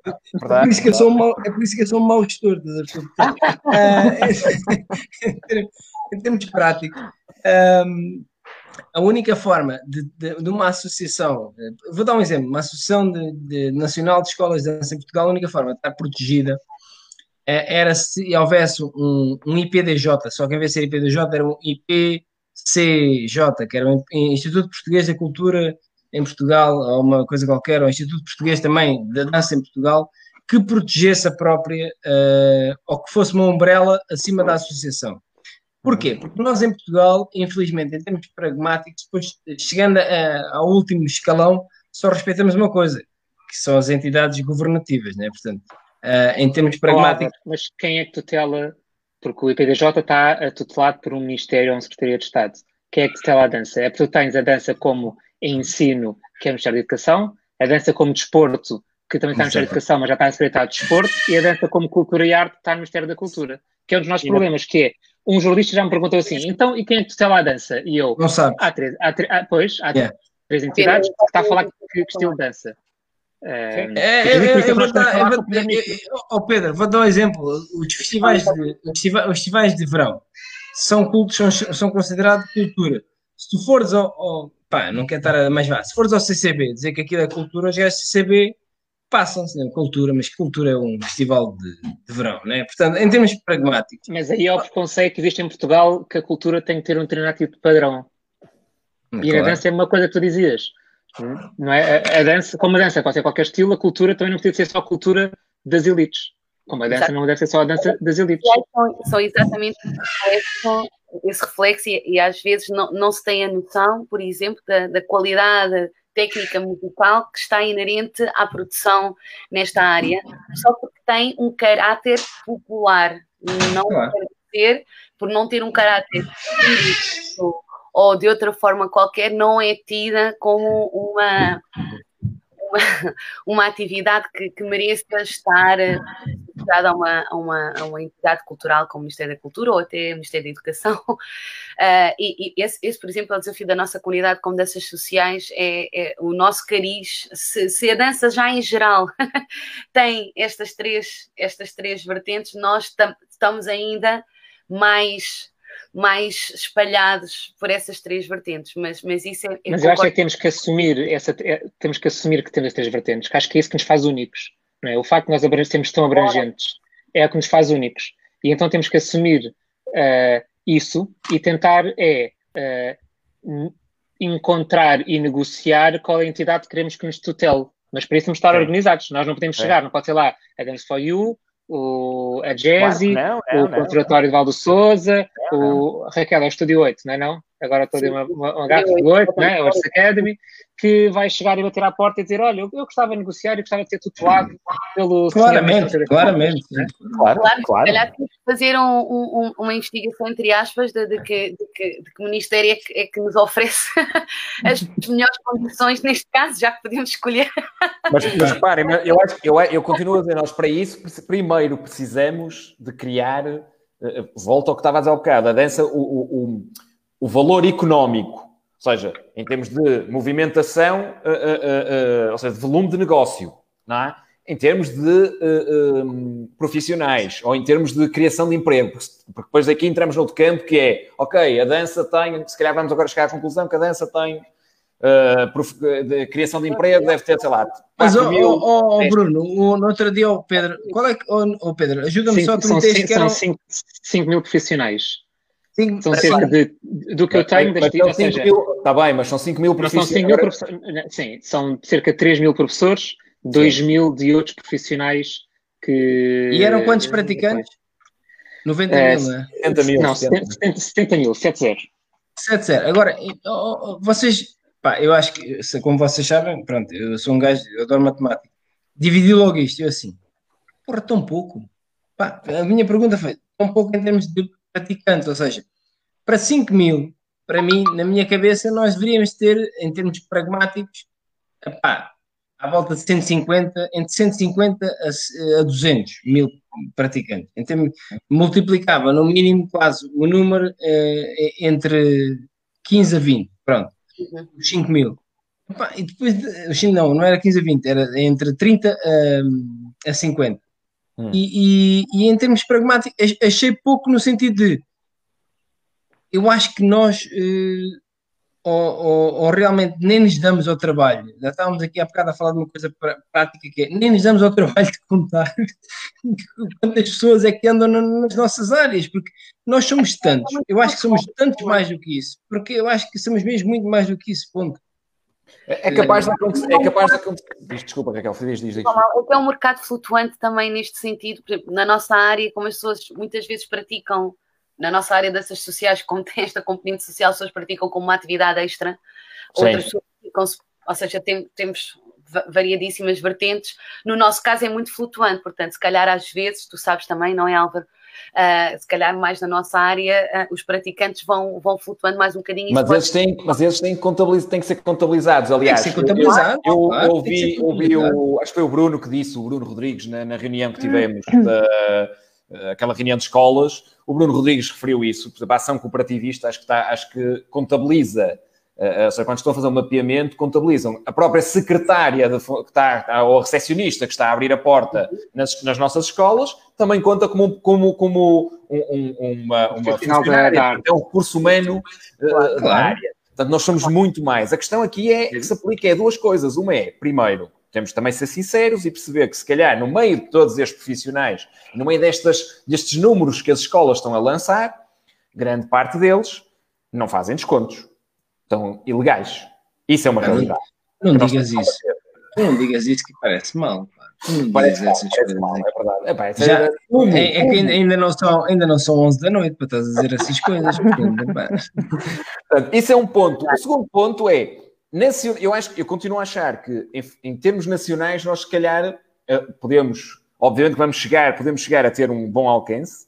[0.60, 2.22] por, isso que eu sou um mau, é por isso que eu sou um mau
[2.22, 2.60] gestor, uh,
[6.12, 7.00] em, termos práticos,
[7.46, 8.24] um,
[8.94, 11.54] a única forma de, de, de, uma associação,
[11.92, 15.30] vou dar um exemplo, uma associação de, Nacional de Escolas de Dança em Portugal, a
[15.30, 16.58] única forma de estar protegida
[17.46, 21.46] é, era se houvesse um, um IPDJ, só que em vez de ser IPDJ era
[21.46, 25.76] um IPCJ, que era o Instituto Português da Cultura
[26.12, 30.10] em Portugal, ou uma coisa qualquer, ou Instituto Português também da Dança em Portugal,
[30.48, 35.20] que protegesse a própria, uh, ou que fosse uma umbrella acima da associação.
[35.88, 36.16] Porquê?
[36.16, 42.10] Porque nós em Portugal, infelizmente, em termos pragmáticos, depois, chegando a, ao último escalão, só
[42.10, 43.00] respeitamos uma coisa,
[43.48, 45.28] que são as entidades governativas, né?
[45.30, 45.62] Portanto,
[46.04, 47.32] uh, em termos pragmáticos.
[47.32, 48.76] Claro, mas quem é que tutela?
[49.18, 52.52] Porque o IPDJ está tutelado por um Ministério ou uma Secretaria de Estado.
[52.92, 53.80] Quem é que tutela a dança?
[53.80, 57.64] É porque tu tens a dança como ensino, que é o Ministério da Educação, a
[57.64, 60.68] dança como desporto, que também está no Ministério da Educação, mas já está na Secretaria
[60.68, 63.58] de Desporto, e a dança como cultura e arte está no Ministério da Cultura.
[63.86, 64.92] Que é um dos nossos problemas, que é,
[65.28, 67.82] um jornalista já me perguntou assim, então, e quem é que tutela a dança?
[67.84, 68.56] E eu, não sabe.
[68.58, 70.16] Há três, há, há, pois, há yeah.
[70.48, 72.74] três entidades que está a falar que, que estilo dança.
[73.44, 75.30] É, é, é, vou dar,
[76.30, 77.44] oh Pedro, vou dar um exemplo.
[77.78, 79.00] Os festivais de, os
[79.38, 80.20] festivais de verão
[80.74, 83.02] são cultos, são, são considerados cultura.
[83.36, 86.18] Se tu fores ao, ao pá, não quero estar a mais vá, se fores ao
[86.18, 88.56] CCB dizer que aquilo é cultura, gajos do CCB
[89.10, 89.70] passam-se, né?
[89.72, 92.64] cultura, mas cultura é um festival de, de, verão, né?
[92.64, 94.08] Portanto, em termos pragmáticos.
[94.08, 96.98] Mas aí é o preconceito que existe em Portugal que a cultura tem que ter
[96.98, 98.06] um determinado tipo de padrão.
[99.10, 99.26] Claro.
[99.26, 100.70] E a dança é uma coisa que tu dizias
[101.58, 101.98] não é?
[101.98, 104.64] A, a, dança, como a dança pode ser qualquer estilo, a cultura também não precisa
[104.64, 105.32] ser só a cultura
[105.64, 106.32] das elites.
[106.66, 107.12] Como a dança Exato.
[107.14, 108.48] não deve ser só a dança das elites.
[108.72, 109.78] São, são exatamente
[111.24, 114.86] esse reflexo e, e, às vezes não, não se tem a noção, por exemplo, da,
[114.86, 119.14] da qualidade técnica musical que está inerente à produção
[119.50, 120.20] nesta área,
[120.54, 123.20] só porque tem um caráter popular,
[123.72, 124.12] não claro.
[124.50, 124.84] ter,
[125.18, 126.24] por não ter um caráter
[127.92, 131.62] ou de outra forma qualquer, não é tida como uma,
[132.56, 132.78] uma,
[133.46, 135.78] uma atividade que, que mereça estar
[136.68, 139.78] associada a uma, a, uma, a uma entidade cultural como o Ministério da Cultura ou
[139.78, 140.94] até o Ministério da Educação.
[141.08, 144.86] Uh, e, e esse, esse, por exemplo, é o desafio da nossa comunidade como danças
[144.86, 147.28] sociais, é, é o nosso cariz.
[147.32, 149.08] Se, se, a dança já em geral
[149.92, 152.94] tem estas três, estas três vertentes, nós
[153.30, 154.24] estamos ainda
[154.68, 155.50] mais
[155.94, 159.58] mais espalhados por essas três vertentes, mas, mas isso é.
[159.70, 162.68] Mas eu acho é que temos que assumir essa, é, temos que assumir que temos
[162.68, 164.52] as três vertentes, que acho que é isso que nos faz únicos.
[164.82, 164.98] Não é?
[164.98, 166.74] O facto de nós sermos tão abrangentes
[167.14, 168.12] é o que nos faz únicos.
[168.44, 169.52] E então temos que assumir
[169.88, 172.32] uh, isso e tentar é
[173.44, 173.74] uh,
[174.20, 177.66] encontrar e negociar qual é a entidade que queremos que nos tutele.
[177.92, 178.58] Mas para isso temos de estar é.
[178.58, 179.10] organizados.
[179.10, 183.12] Nós não podemos chegar, não pode ser lá a Dance for You, o, a Jazzy,
[183.12, 187.14] claro, não, não, o Conservatório de Valdo Souza, o Raquel, é o Estúdio 8, não
[187.14, 187.42] é não?
[187.60, 189.60] Agora estou a uma, uma, uma gafa de 8, né?
[189.60, 190.38] o Arts Academy,
[190.78, 193.54] que vai chegar e bater à porta e dizer, olha, eu, eu gostava de negociar
[193.54, 194.54] e gostava de ser tutelado
[194.94, 195.28] pelo...
[195.28, 196.64] Claramente, claramente.
[196.70, 196.86] Né?
[197.16, 197.62] Claro, claro.
[197.64, 197.86] claro.
[197.86, 201.66] Se calhar temos que fazer um, um, uma investigação, entre aspas, de, de, que, de,
[201.74, 203.88] que, de que Ministério é que, é que nos oferece
[204.64, 207.50] as melhores condições neste caso, já que podemos escolher.
[208.12, 212.76] Mas, mas reparem, eu, acho, eu, eu continuo a dizer, nós para isso, primeiro precisamos
[212.78, 213.62] de criar, eh,
[214.00, 216.64] eh, volta ao que estava a dizer há bocado, a dança, o, o o
[217.26, 222.88] valor económico, ou seja, em termos de movimentação, uh, uh, uh, ou seja, de volume
[222.88, 223.52] de negócio,
[223.86, 224.14] não é?
[224.48, 229.86] em termos de um, profissionais ou em termos de criação de emprego, porque depois aqui
[229.86, 233.26] entramos no outro campo que é, ok, a dança tem, se calhar vamos agora chegar
[233.26, 234.40] à conclusão que a dança tem
[235.00, 237.66] uh, de criação de emprego deve ter, sei lá.
[237.98, 241.24] Mas, mil, oh, oh, Bruno, o, no outro dia, oh, Pedro, qual é que.
[241.28, 243.28] Oh, Pedro, ajuda-me só a são, cinco, eram...
[243.28, 243.54] são
[244.02, 245.18] 5 mil profissionais.
[245.78, 246.74] Cinco, são cerca de,
[247.14, 248.42] do que eu tenho das ou seja...
[248.78, 250.10] Está bem, mas são 5 mil profissionais.
[250.10, 250.80] São mil professores,
[251.14, 253.14] sim, são cerca de 3 mil professores,
[253.44, 255.42] 2 mil de outros profissionais
[255.80, 256.50] que.
[256.52, 257.70] E eram quantos praticantes?
[258.66, 259.46] 90 é, mil, não é?
[259.46, 260.02] 70 mil.
[260.02, 261.76] Não, 70, 70 mil, 7-0.
[262.50, 262.86] 7-0.
[262.86, 263.16] Agora,
[264.00, 268.02] vocês, pá, eu acho que, como vocês sabem, pronto, eu sou um gajo, eu adoro
[268.02, 268.48] matemática.
[268.96, 270.16] Dividi logo isto, eu assim,
[270.84, 271.62] porra, tão pouco.
[272.16, 275.64] Pá, a minha pergunta foi, tão pouco em termos de praticantes, ou seja,
[276.24, 277.14] para 5 mil,
[277.46, 281.06] para mim, na minha cabeça, nós deveríamos ter, em termos pragmáticos,
[281.82, 282.12] pá,
[282.58, 286.48] à volta de 150, entre 150 a, a 200 mil
[286.94, 287.48] praticantes.
[287.56, 287.90] Então,
[288.28, 292.38] multiplicava no mínimo quase o número eh, entre
[292.84, 294.48] 15 a 20, pronto, uhum.
[294.58, 295.18] os 5 mil.
[295.96, 300.60] E depois, de, não, não era 15 a 20, era entre 30 a, a 50.
[301.18, 301.30] Hum.
[301.34, 304.82] E, e, e, em termos pragmáticos, achei pouco no sentido de
[306.30, 307.98] eu acho que nós eh,
[308.62, 311.34] ou, ou, ou, realmente nem nos damos ao trabalho.
[311.40, 312.94] Já estávamos aqui há bocado a falar de uma coisa
[313.32, 315.54] prática que é nem nos damos ao trabalho de contar
[316.82, 319.30] quantas pessoas é que andam nas nossas áreas, porque
[319.66, 320.52] nós somos tantos.
[320.68, 323.70] Eu acho que somos tantos mais do que isso, porque eu acho que somos mesmo
[323.70, 324.78] muito mais do que isso, ponto.
[325.66, 326.72] É, é capaz de acontecer.
[326.72, 327.48] É capaz de acontecer.
[327.60, 328.84] Desculpa, Raquel, diz, diz, diz.
[329.30, 331.42] É um mercado flutuante também neste sentido.
[331.42, 334.34] Por exemplo, na nossa área, como as pessoas muitas vezes praticam
[334.78, 338.14] na nossa área ciências sociais, como tem esta componente social, as pessoas praticam como uma
[338.14, 338.92] atividade extra,
[339.56, 339.64] Sim.
[339.64, 340.44] outras pessoas praticam
[340.88, 342.00] ou seja, tem, temos
[342.48, 343.76] variadíssimas vertentes.
[344.04, 347.46] No nosso caso é muito flutuante, portanto, se calhar às vezes, tu sabes também, não
[347.46, 347.86] é, Álvaro?
[348.34, 352.38] Uh, se calhar mais na nossa área, uh, os praticantes vão, vão flutuando mais um
[352.38, 352.72] bocadinho.
[352.72, 355.82] Mas eles, têm, mas eles têm, contabiliz, têm que ser contabilizados, aliás.
[355.82, 356.60] Tem que ser contabilizados.
[356.64, 359.64] Eu, eu claro, ouvi, ouvi o, acho que foi o Bruno que disse, o Bruno
[359.64, 362.08] Rodrigues, na, na reunião que tivemos da
[362.50, 366.48] eh, aquela reunião de escolas, o Bruno Rodrigues referiu isso, por exemplo, a ação cooperativista
[366.48, 368.38] acho que, está, acho que contabiliza,
[368.78, 373.24] ou seja, quando estão a fazer um mapeamento, contabilizam a própria secretária de, que está,
[373.24, 377.28] ou a recepcionista que está a abrir a porta nas, nas nossas escolas, também conta
[377.28, 382.60] como, como, como um, um, uma, uma funcionária, é um recurso humano uh, claro.
[382.60, 383.10] da área.
[383.28, 384.52] Portanto, nós somos muito mais.
[384.52, 386.56] A questão aqui é que se aplica é duas coisas.
[386.56, 390.30] Uma é, primeiro, temos também ser sinceros e perceber que, se calhar, no meio de
[390.30, 394.74] todos estes profissionais, no meio destas, destes números que as escolas estão a lançar,
[395.34, 396.42] grande parte deles
[396.92, 397.87] não fazem descontos.
[398.48, 399.46] Estão ilegais.
[399.86, 400.58] Isso é uma realidade.
[401.02, 401.78] Não, não digas isso.
[402.38, 403.86] Não digas isso que parece mal.
[404.26, 405.38] Não parece mal, essas coisas.
[405.38, 406.00] Mal, é verdade.
[406.06, 406.70] É, pá, é Já, é,
[407.12, 410.00] é, é, que ainda não, são, ainda não são 11 da noite para estás a
[410.00, 410.76] dizer essas coisas.
[410.78, 413.46] Portanto, isso é um ponto.
[413.46, 414.56] O segundo ponto é
[415.40, 419.38] eu acho eu continuo a achar que em, em termos nacionais nós se calhar eh,
[419.60, 423.06] podemos, obviamente que vamos chegar, podemos chegar a ter um bom alcance,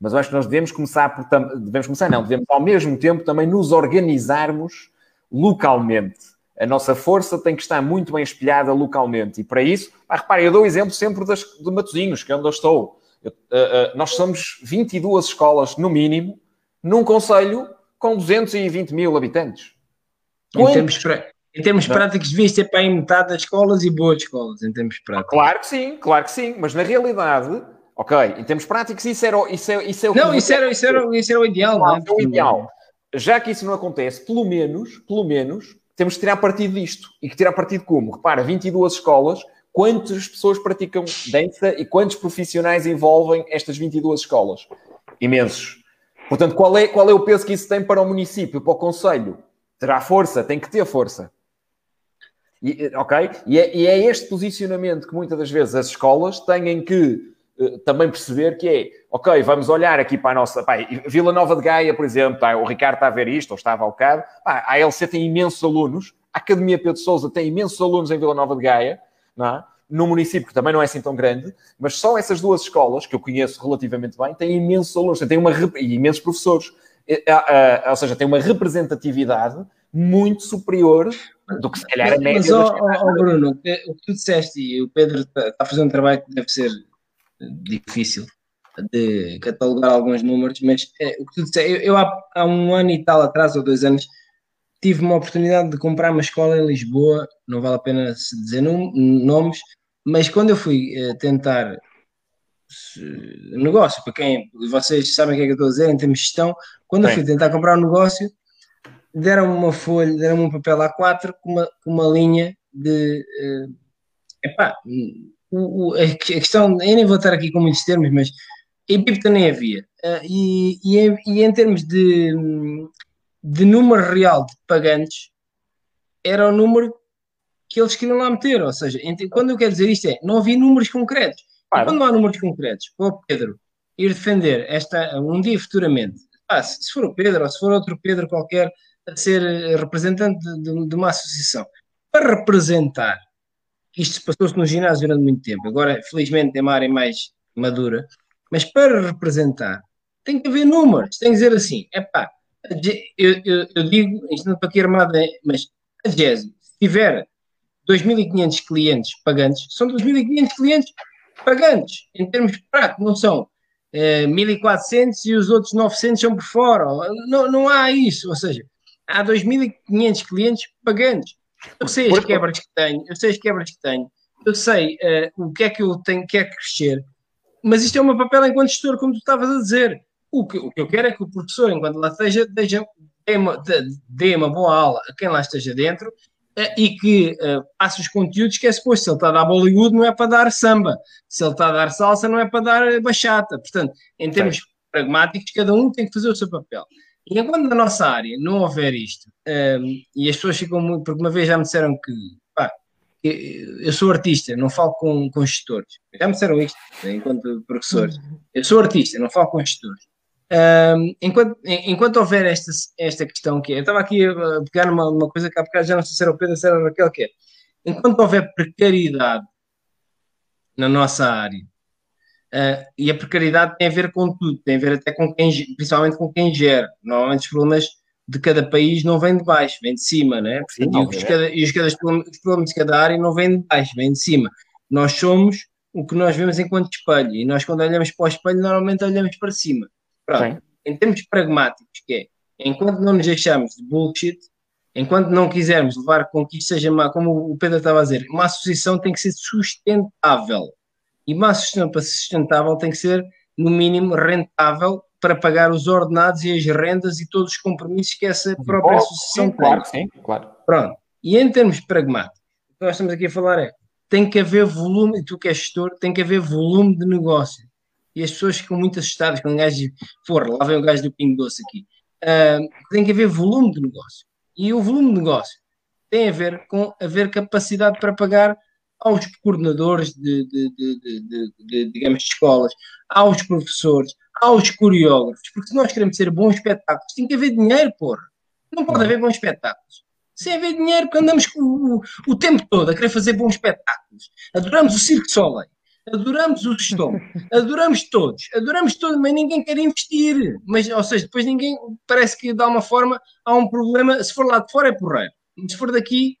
[0.00, 1.24] mas eu acho que nós devemos começar por
[1.58, 4.90] devemos começar, não, devemos ao mesmo tempo também nos organizarmos
[5.30, 6.36] localmente.
[6.58, 9.40] A nossa força tem que estar muito bem espelhada localmente.
[9.42, 12.36] E para isso, ah, reparem, eu dou o exemplo sempre das, de Matosinhos, que é
[12.36, 13.00] onde eu estou.
[13.22, 16.40] Eu, uh, uh, nós somos 22 escolas, no mínimo,
[16.82, 17.68] num conselho
[17.98, 19.72] com 220 mil habitantes.
[20.54, 20.98] Em termos,
[21.54, 24.98] em termos práticos, devias ter para aí metade das escolas e boas escolas, em termos
[25.00, 25.30] práticos.
[25.30, 27.62] Claro que sim, claro que sim, mas na realidade,
[27.96, 30.86] ok, em termos práticos, isso, era, isso, é, isso é o Não, isso era, isso,
[30.86, 32.02] era, isso era o ideal, não é?
[32.08, 32.68] o ideal.
[33.14, 37.08] Já que isso não acontece, pelo menos, pelo menos, temos que tirar partido disto.
[37.22, 38.16] E que tirar partido como?
[38.16, 39.40] Repara, 22 escolas,
[39.72, 44.68] quantas pessoas praticam dança e quantos profissionais envolvem estas 22 escolas?
[45.20, 45.82] Imensos.
[46.28, 48.76] Portanto, qual é, qual é o peso que isso tem para o município, para o
[48.76, 49.38] Conselho?
[49.78, 51.30] terá força, tem que ter força.
[52.62, 53.30] E, ok?
[53.46, 57.34] E é, e é, este posicionamento que muitas das vezes as escolas têm que
[57.84, 60.62] também perceber que é, ok, vamos olhar aqui para a nossa...
[60.62, 60.76] Pá,
[61.06, 63.84] Vila Nova de Gaia, por exemplo, tá, o Ricardo está a ver isto, ou estava
[63.84, 68.10] ao bocado, pá, a ALC tem imensos alunos, a Academia Pedro Sousa tem imensos alunos
[68.10, 69.00] em Vila Nova de Gaia,
[69.36, 69.64] não é?
[69.88, 73.14] no município que também não é assim tão grande, mas só essas duas escolas, que
[73.14, 76.72] eu conheço relativamente bem, têm imensos alunos, têm uma, e imensos professores
[77.88, 81.08] ou seja, tem uma representatividade muito superior
[81.60, 82.40] do que se calhar a média.
[82.40, 85.88] Mas, oh, oh, Bruno, o que tu disseste, e o Pedro está a fazer um
[85.88, 86.70] trabalho que deve ser
[87.62, 88.26] difícil
[88.92, 92.74] de catalogar alguns números, mas é, o que tu disseste, eu, eu há, há, um
[92.74, 94.06] ano e tal atrás, ou dois anos,
[94.82, 99.58] tive uma oportunidade de comprar uma escola em Lisboa, não vale a pena dizer nomes,
[100.04, 101.76] mas quando eu fui uh, tentar
[103.52, 106.18] negócio, para quem vocês sabem o que é que eu estou a dizer em termos
[106.18, 106.54] de gestão,
[106.86, 107.10] quando Sim.
[107.10, 108.28] eu fui tentar comprar um negócio,
[109.14, 113.24] deram-me uma folha, deram-me um papel A4 com uma, com uma linha de.
[113.42, 113.74] Uh,
[114.44, 114.76] epá,
[115.56, 118.30] o, o, a questão, eu nem vou estar aqui com muitos termos, mas
[118.88, 119.84] em PIB também havia.
[120.04, 122.32] Uh, e, e, em, e, em, termos de,
[123.42, 125.30] de número real de pagantes,
[126.24, 126.94] era o número
[127.68, 128.62] que eles queriam lá meter.
[128.62, 128.98] Ou seja,
[129.30, 131.42] quando eu quero dizer isto é, não havia números concretos.
[131.70, 133.58] Quando não há números concretos, para o Pedro
[133.98, 137.98] ir defender esta, um dia futuramente, ah, se for o Pedro ou se for outro
[138.00, 138.72] Pedro qualquer,
[139.08, 139.42] a ser
[139.76, 141.66] representante de, de uma associação,
[142.10, 143.18] para representar,
[143.96, 148.06] isto passou-se no ginásio durante muito tempo, agora felizmente é uma área mais madura,
[148.50, 149.82] mas para representar
[150.22, 152.30] tem que haver números, tem que dizer assim, é pá,
[153.16, 155.12] eu, eu, eu, digo, isto não estou aqui armado,
[155.44, 155.68] mas
[156.04, 157.26] a GESI, se tiver
[157.88, 160.92] 2.500 clientes pagantes, são 2.500 clientes
[161.44, 163.48] pagantes, em termos práticos, não são
[163.92, 166.86] eh, 1.400 e os outros 900 são por fora,
[167.28, 168.64] não, não há isso, ou seja,
[169.06, 171.34] há 2.500 clientes pagantes.
[171.80, 174.10] Eu sei as quebras que tenho, eu sei as quebras que tenho,
[174.44, 177.04] eu sei uh, o que é que eu tenho, quer crescer,
[177.62, 180.00] mas isto é meu papel enquanto gestor, como tu estavas a dizer.
[180.30, 183.62] O que, o que eu quero é que o professor, enquanto lá esteja, dê uma,
[184.08, 188.08] dê uma boa aula a quem lá esteja dentro uh, e que uh, passe os
[188.08, 189.04] conteúdos que é suposto.
[189.04, 190.96] Se ele está a dar Bollywood, não é para dar samba.
[191.28, 193.58] Se ele está a dar salsa, não é para dar bachata.
[193.58, 194.62] Portanto, em termos Sim.
[194.92, 196.84] pragmáticos, cada um tem que fazer o seu papel.
[197.28, 201.20] E enquanto na nossa área não houver isto, um, e as pessoas ficam muito, porque
[201.20, 202.12] uma vez já me disseram que,
[202.54, 202.70] pá,
[203.22, 205.98] eu sou artista, não falo com, com gestores.
[206.14, 208.16] Já me disseram isto, enquanto professores.
[208.54, 210.04] Eu sou artista, não falo com gestores.
[210.52, 215.28] Um, enquanto, enquanto houver esta, esta questão que é, eu estava aqui a pegar uma
[215.28, 217.10] coisa que há bocado já não sei se era o Pedro, se era a Raquel,
[217.10, 217.28] que é,
[217.84, 219.44] enquanto houver precariedade
[220.76, 221.60] na nossa área,
[222.56, 225.50] Uh, e a precariedade tem a ver com tudo, tem a ver até com quem,
[225.76, 226.88] principalmente com quem gera.
[227.02, 227.86] Normalmente os problemas
[228.26, 230.62] de cada país não vêm de baixo, vêm de cima, né?
[230.90, 233.66] Não, e, os, cada, e os, cada, os problemas de cada área não vêm de
[233.66, 234.50] baixo, vêm de cima.
[234.90, 238.60] Nós somos o que nós vemos enquanto espelho, e nós quando olhamos para o espelho
[238.60, 239.86] normalmente olhamos para cima.
[240.24, 240.62] Pronto.
[240.86, 242.26] Em termos pragmáticos, que é,
[242.58, 244.38] enquanto não nos deixamos de bullshit,
[244.94, 248.26] enquanto não quisermos levar com que isto seja, uma, como o Pedro estava a dizer,
[248.30, 250.72] uma associação tem que ser sustentável
[251.26, 253.24] e massa sustentável tem que ser,
[253.56, 258.26] no mínimo, rentável para pagar os ordenados e as rendas e todos os compromissos que
[258.26, 259.56] essa própria associação tem.
[259.56, 260.50] Claro, sim, claro.
[260.64, 260.96] Pronto.
[261.22, 262.38] E em termos pragmáticos,
[262.70, 263.72] o que nós estamos aqui a falar é
[264.08, 267.66] tem que haver volume, e tu que és gestor, tem que haver volume de negócio.
[268.14, 269.90] E as pessoas ficam muito assustadas quando o gajo
[270.26, 271.84] for, lá vem o gajo do Pingo Doce aqui.
[272.22, 274.26] Uh, tem que haver volume de negócio.
[274.56, 275.58] E o volume de negócio
[276.08, 278.56] tem a ver com haver capacidade para pagar
[279.00, 282.72] aos coordenadores de, de, de, de, digamos, de escolas,
[283.08, 287.92] aos professores, aos coreógrafos, porque se nós queremos ser bons espetáculos, tem que haver dinheiro,
[287.98, 288.22] porra.
[288.74, 290.04] Não pode haver bons espetáculos.
[290.34, 294.30] Sem haver dinheiro, porque andamos o, o, tempo todo a querer fazer bons espetáculos.
[294.54, 295.70] Adoramos o Cirque Soleil,
[296.12, 297.20] adoramos o Stone,
[297.52, 300.56] adoramos todos, adoramos todos, mas ninguém quer investir.
[300.66, 304.44] Mas, ou seja, depois ninguém, parece que dá uma forma, há um problema, se for
[304.44, 305.32] lá de fora é porreiro.
[305.70, 306.36] Se for daqui,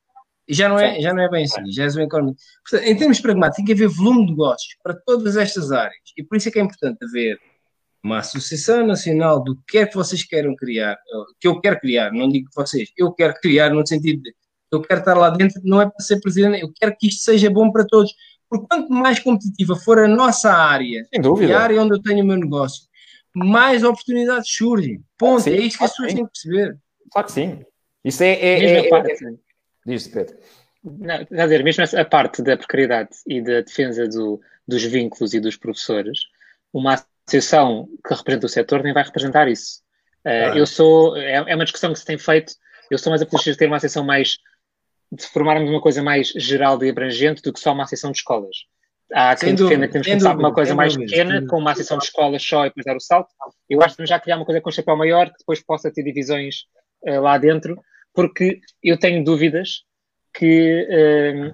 [0.48, 2.34] já não é, já não é bem assim, já é economia.
[2.68, 5.94] Portanto, em termos pragmáticos, tem que haver volume de negócios para todas estas áreas.
[6.16, 7.38] E por isso é que é importante haver
[8.02, 10.96] uma associação nacional do que é que vocês querem criar,
[11.40, 14.34] que eu quero criar, não digo vocês, eu quero criar no sentido de
[14.70, 17.50] eu quero estar lá dentro, não é para ser presidente, eu quero que isto seja
[17.50, 18.12] bom para todos.
[18.48, 21.04] Porque quanto mais competitiva for a nossa área,
[21.54, 22.84] a área onde eu tenho o meu negócio,
[23.34, 25.02] mais oportunidades surgem.
[25.18, 25.42] Ponto.
[25.42, 26.78] Sim, é isso que as pessoas têm que perceber.
[27.10, 27.60] Claro que sim.
[28.04, 28.90] Isso é, é, é, é,
[29.86, 30.36] Diz, Pedro.
[30.82, 35.40] Não, quer dizer, mesmo a parte da precariedade e da defesa do, dos vínculos e
[35.40, 36.20] dos professores,
[36.72, 39.80] uma associação que representa o setor nem vai representar isso.
[40.24, 42.52] Uh, Eu sou, é, é, uma discussão que se tem feito,
[42.90, 44.38] eu sou mais apologista de ter uma associação mais,
[45.10, 48.56] de formarmos uma coisa mais geral e abrangente do que só uma associação de escolas.
[49.12, 51.70] Há quem defenda que temos que começar com uma coisa mais dúvida, pequena, com uma
[51.70, 53.28] associação de escolas só e depois dar o salto.
[53.70, 56.64] Eu acho que já criar uma coisa com chapéu maior, que depois possa ter divisões
[57.06, 57.80] uh, lá dentro,
[58.16, 59.82] porque eu tenho dúvidas
[60.32, 61.52] que um,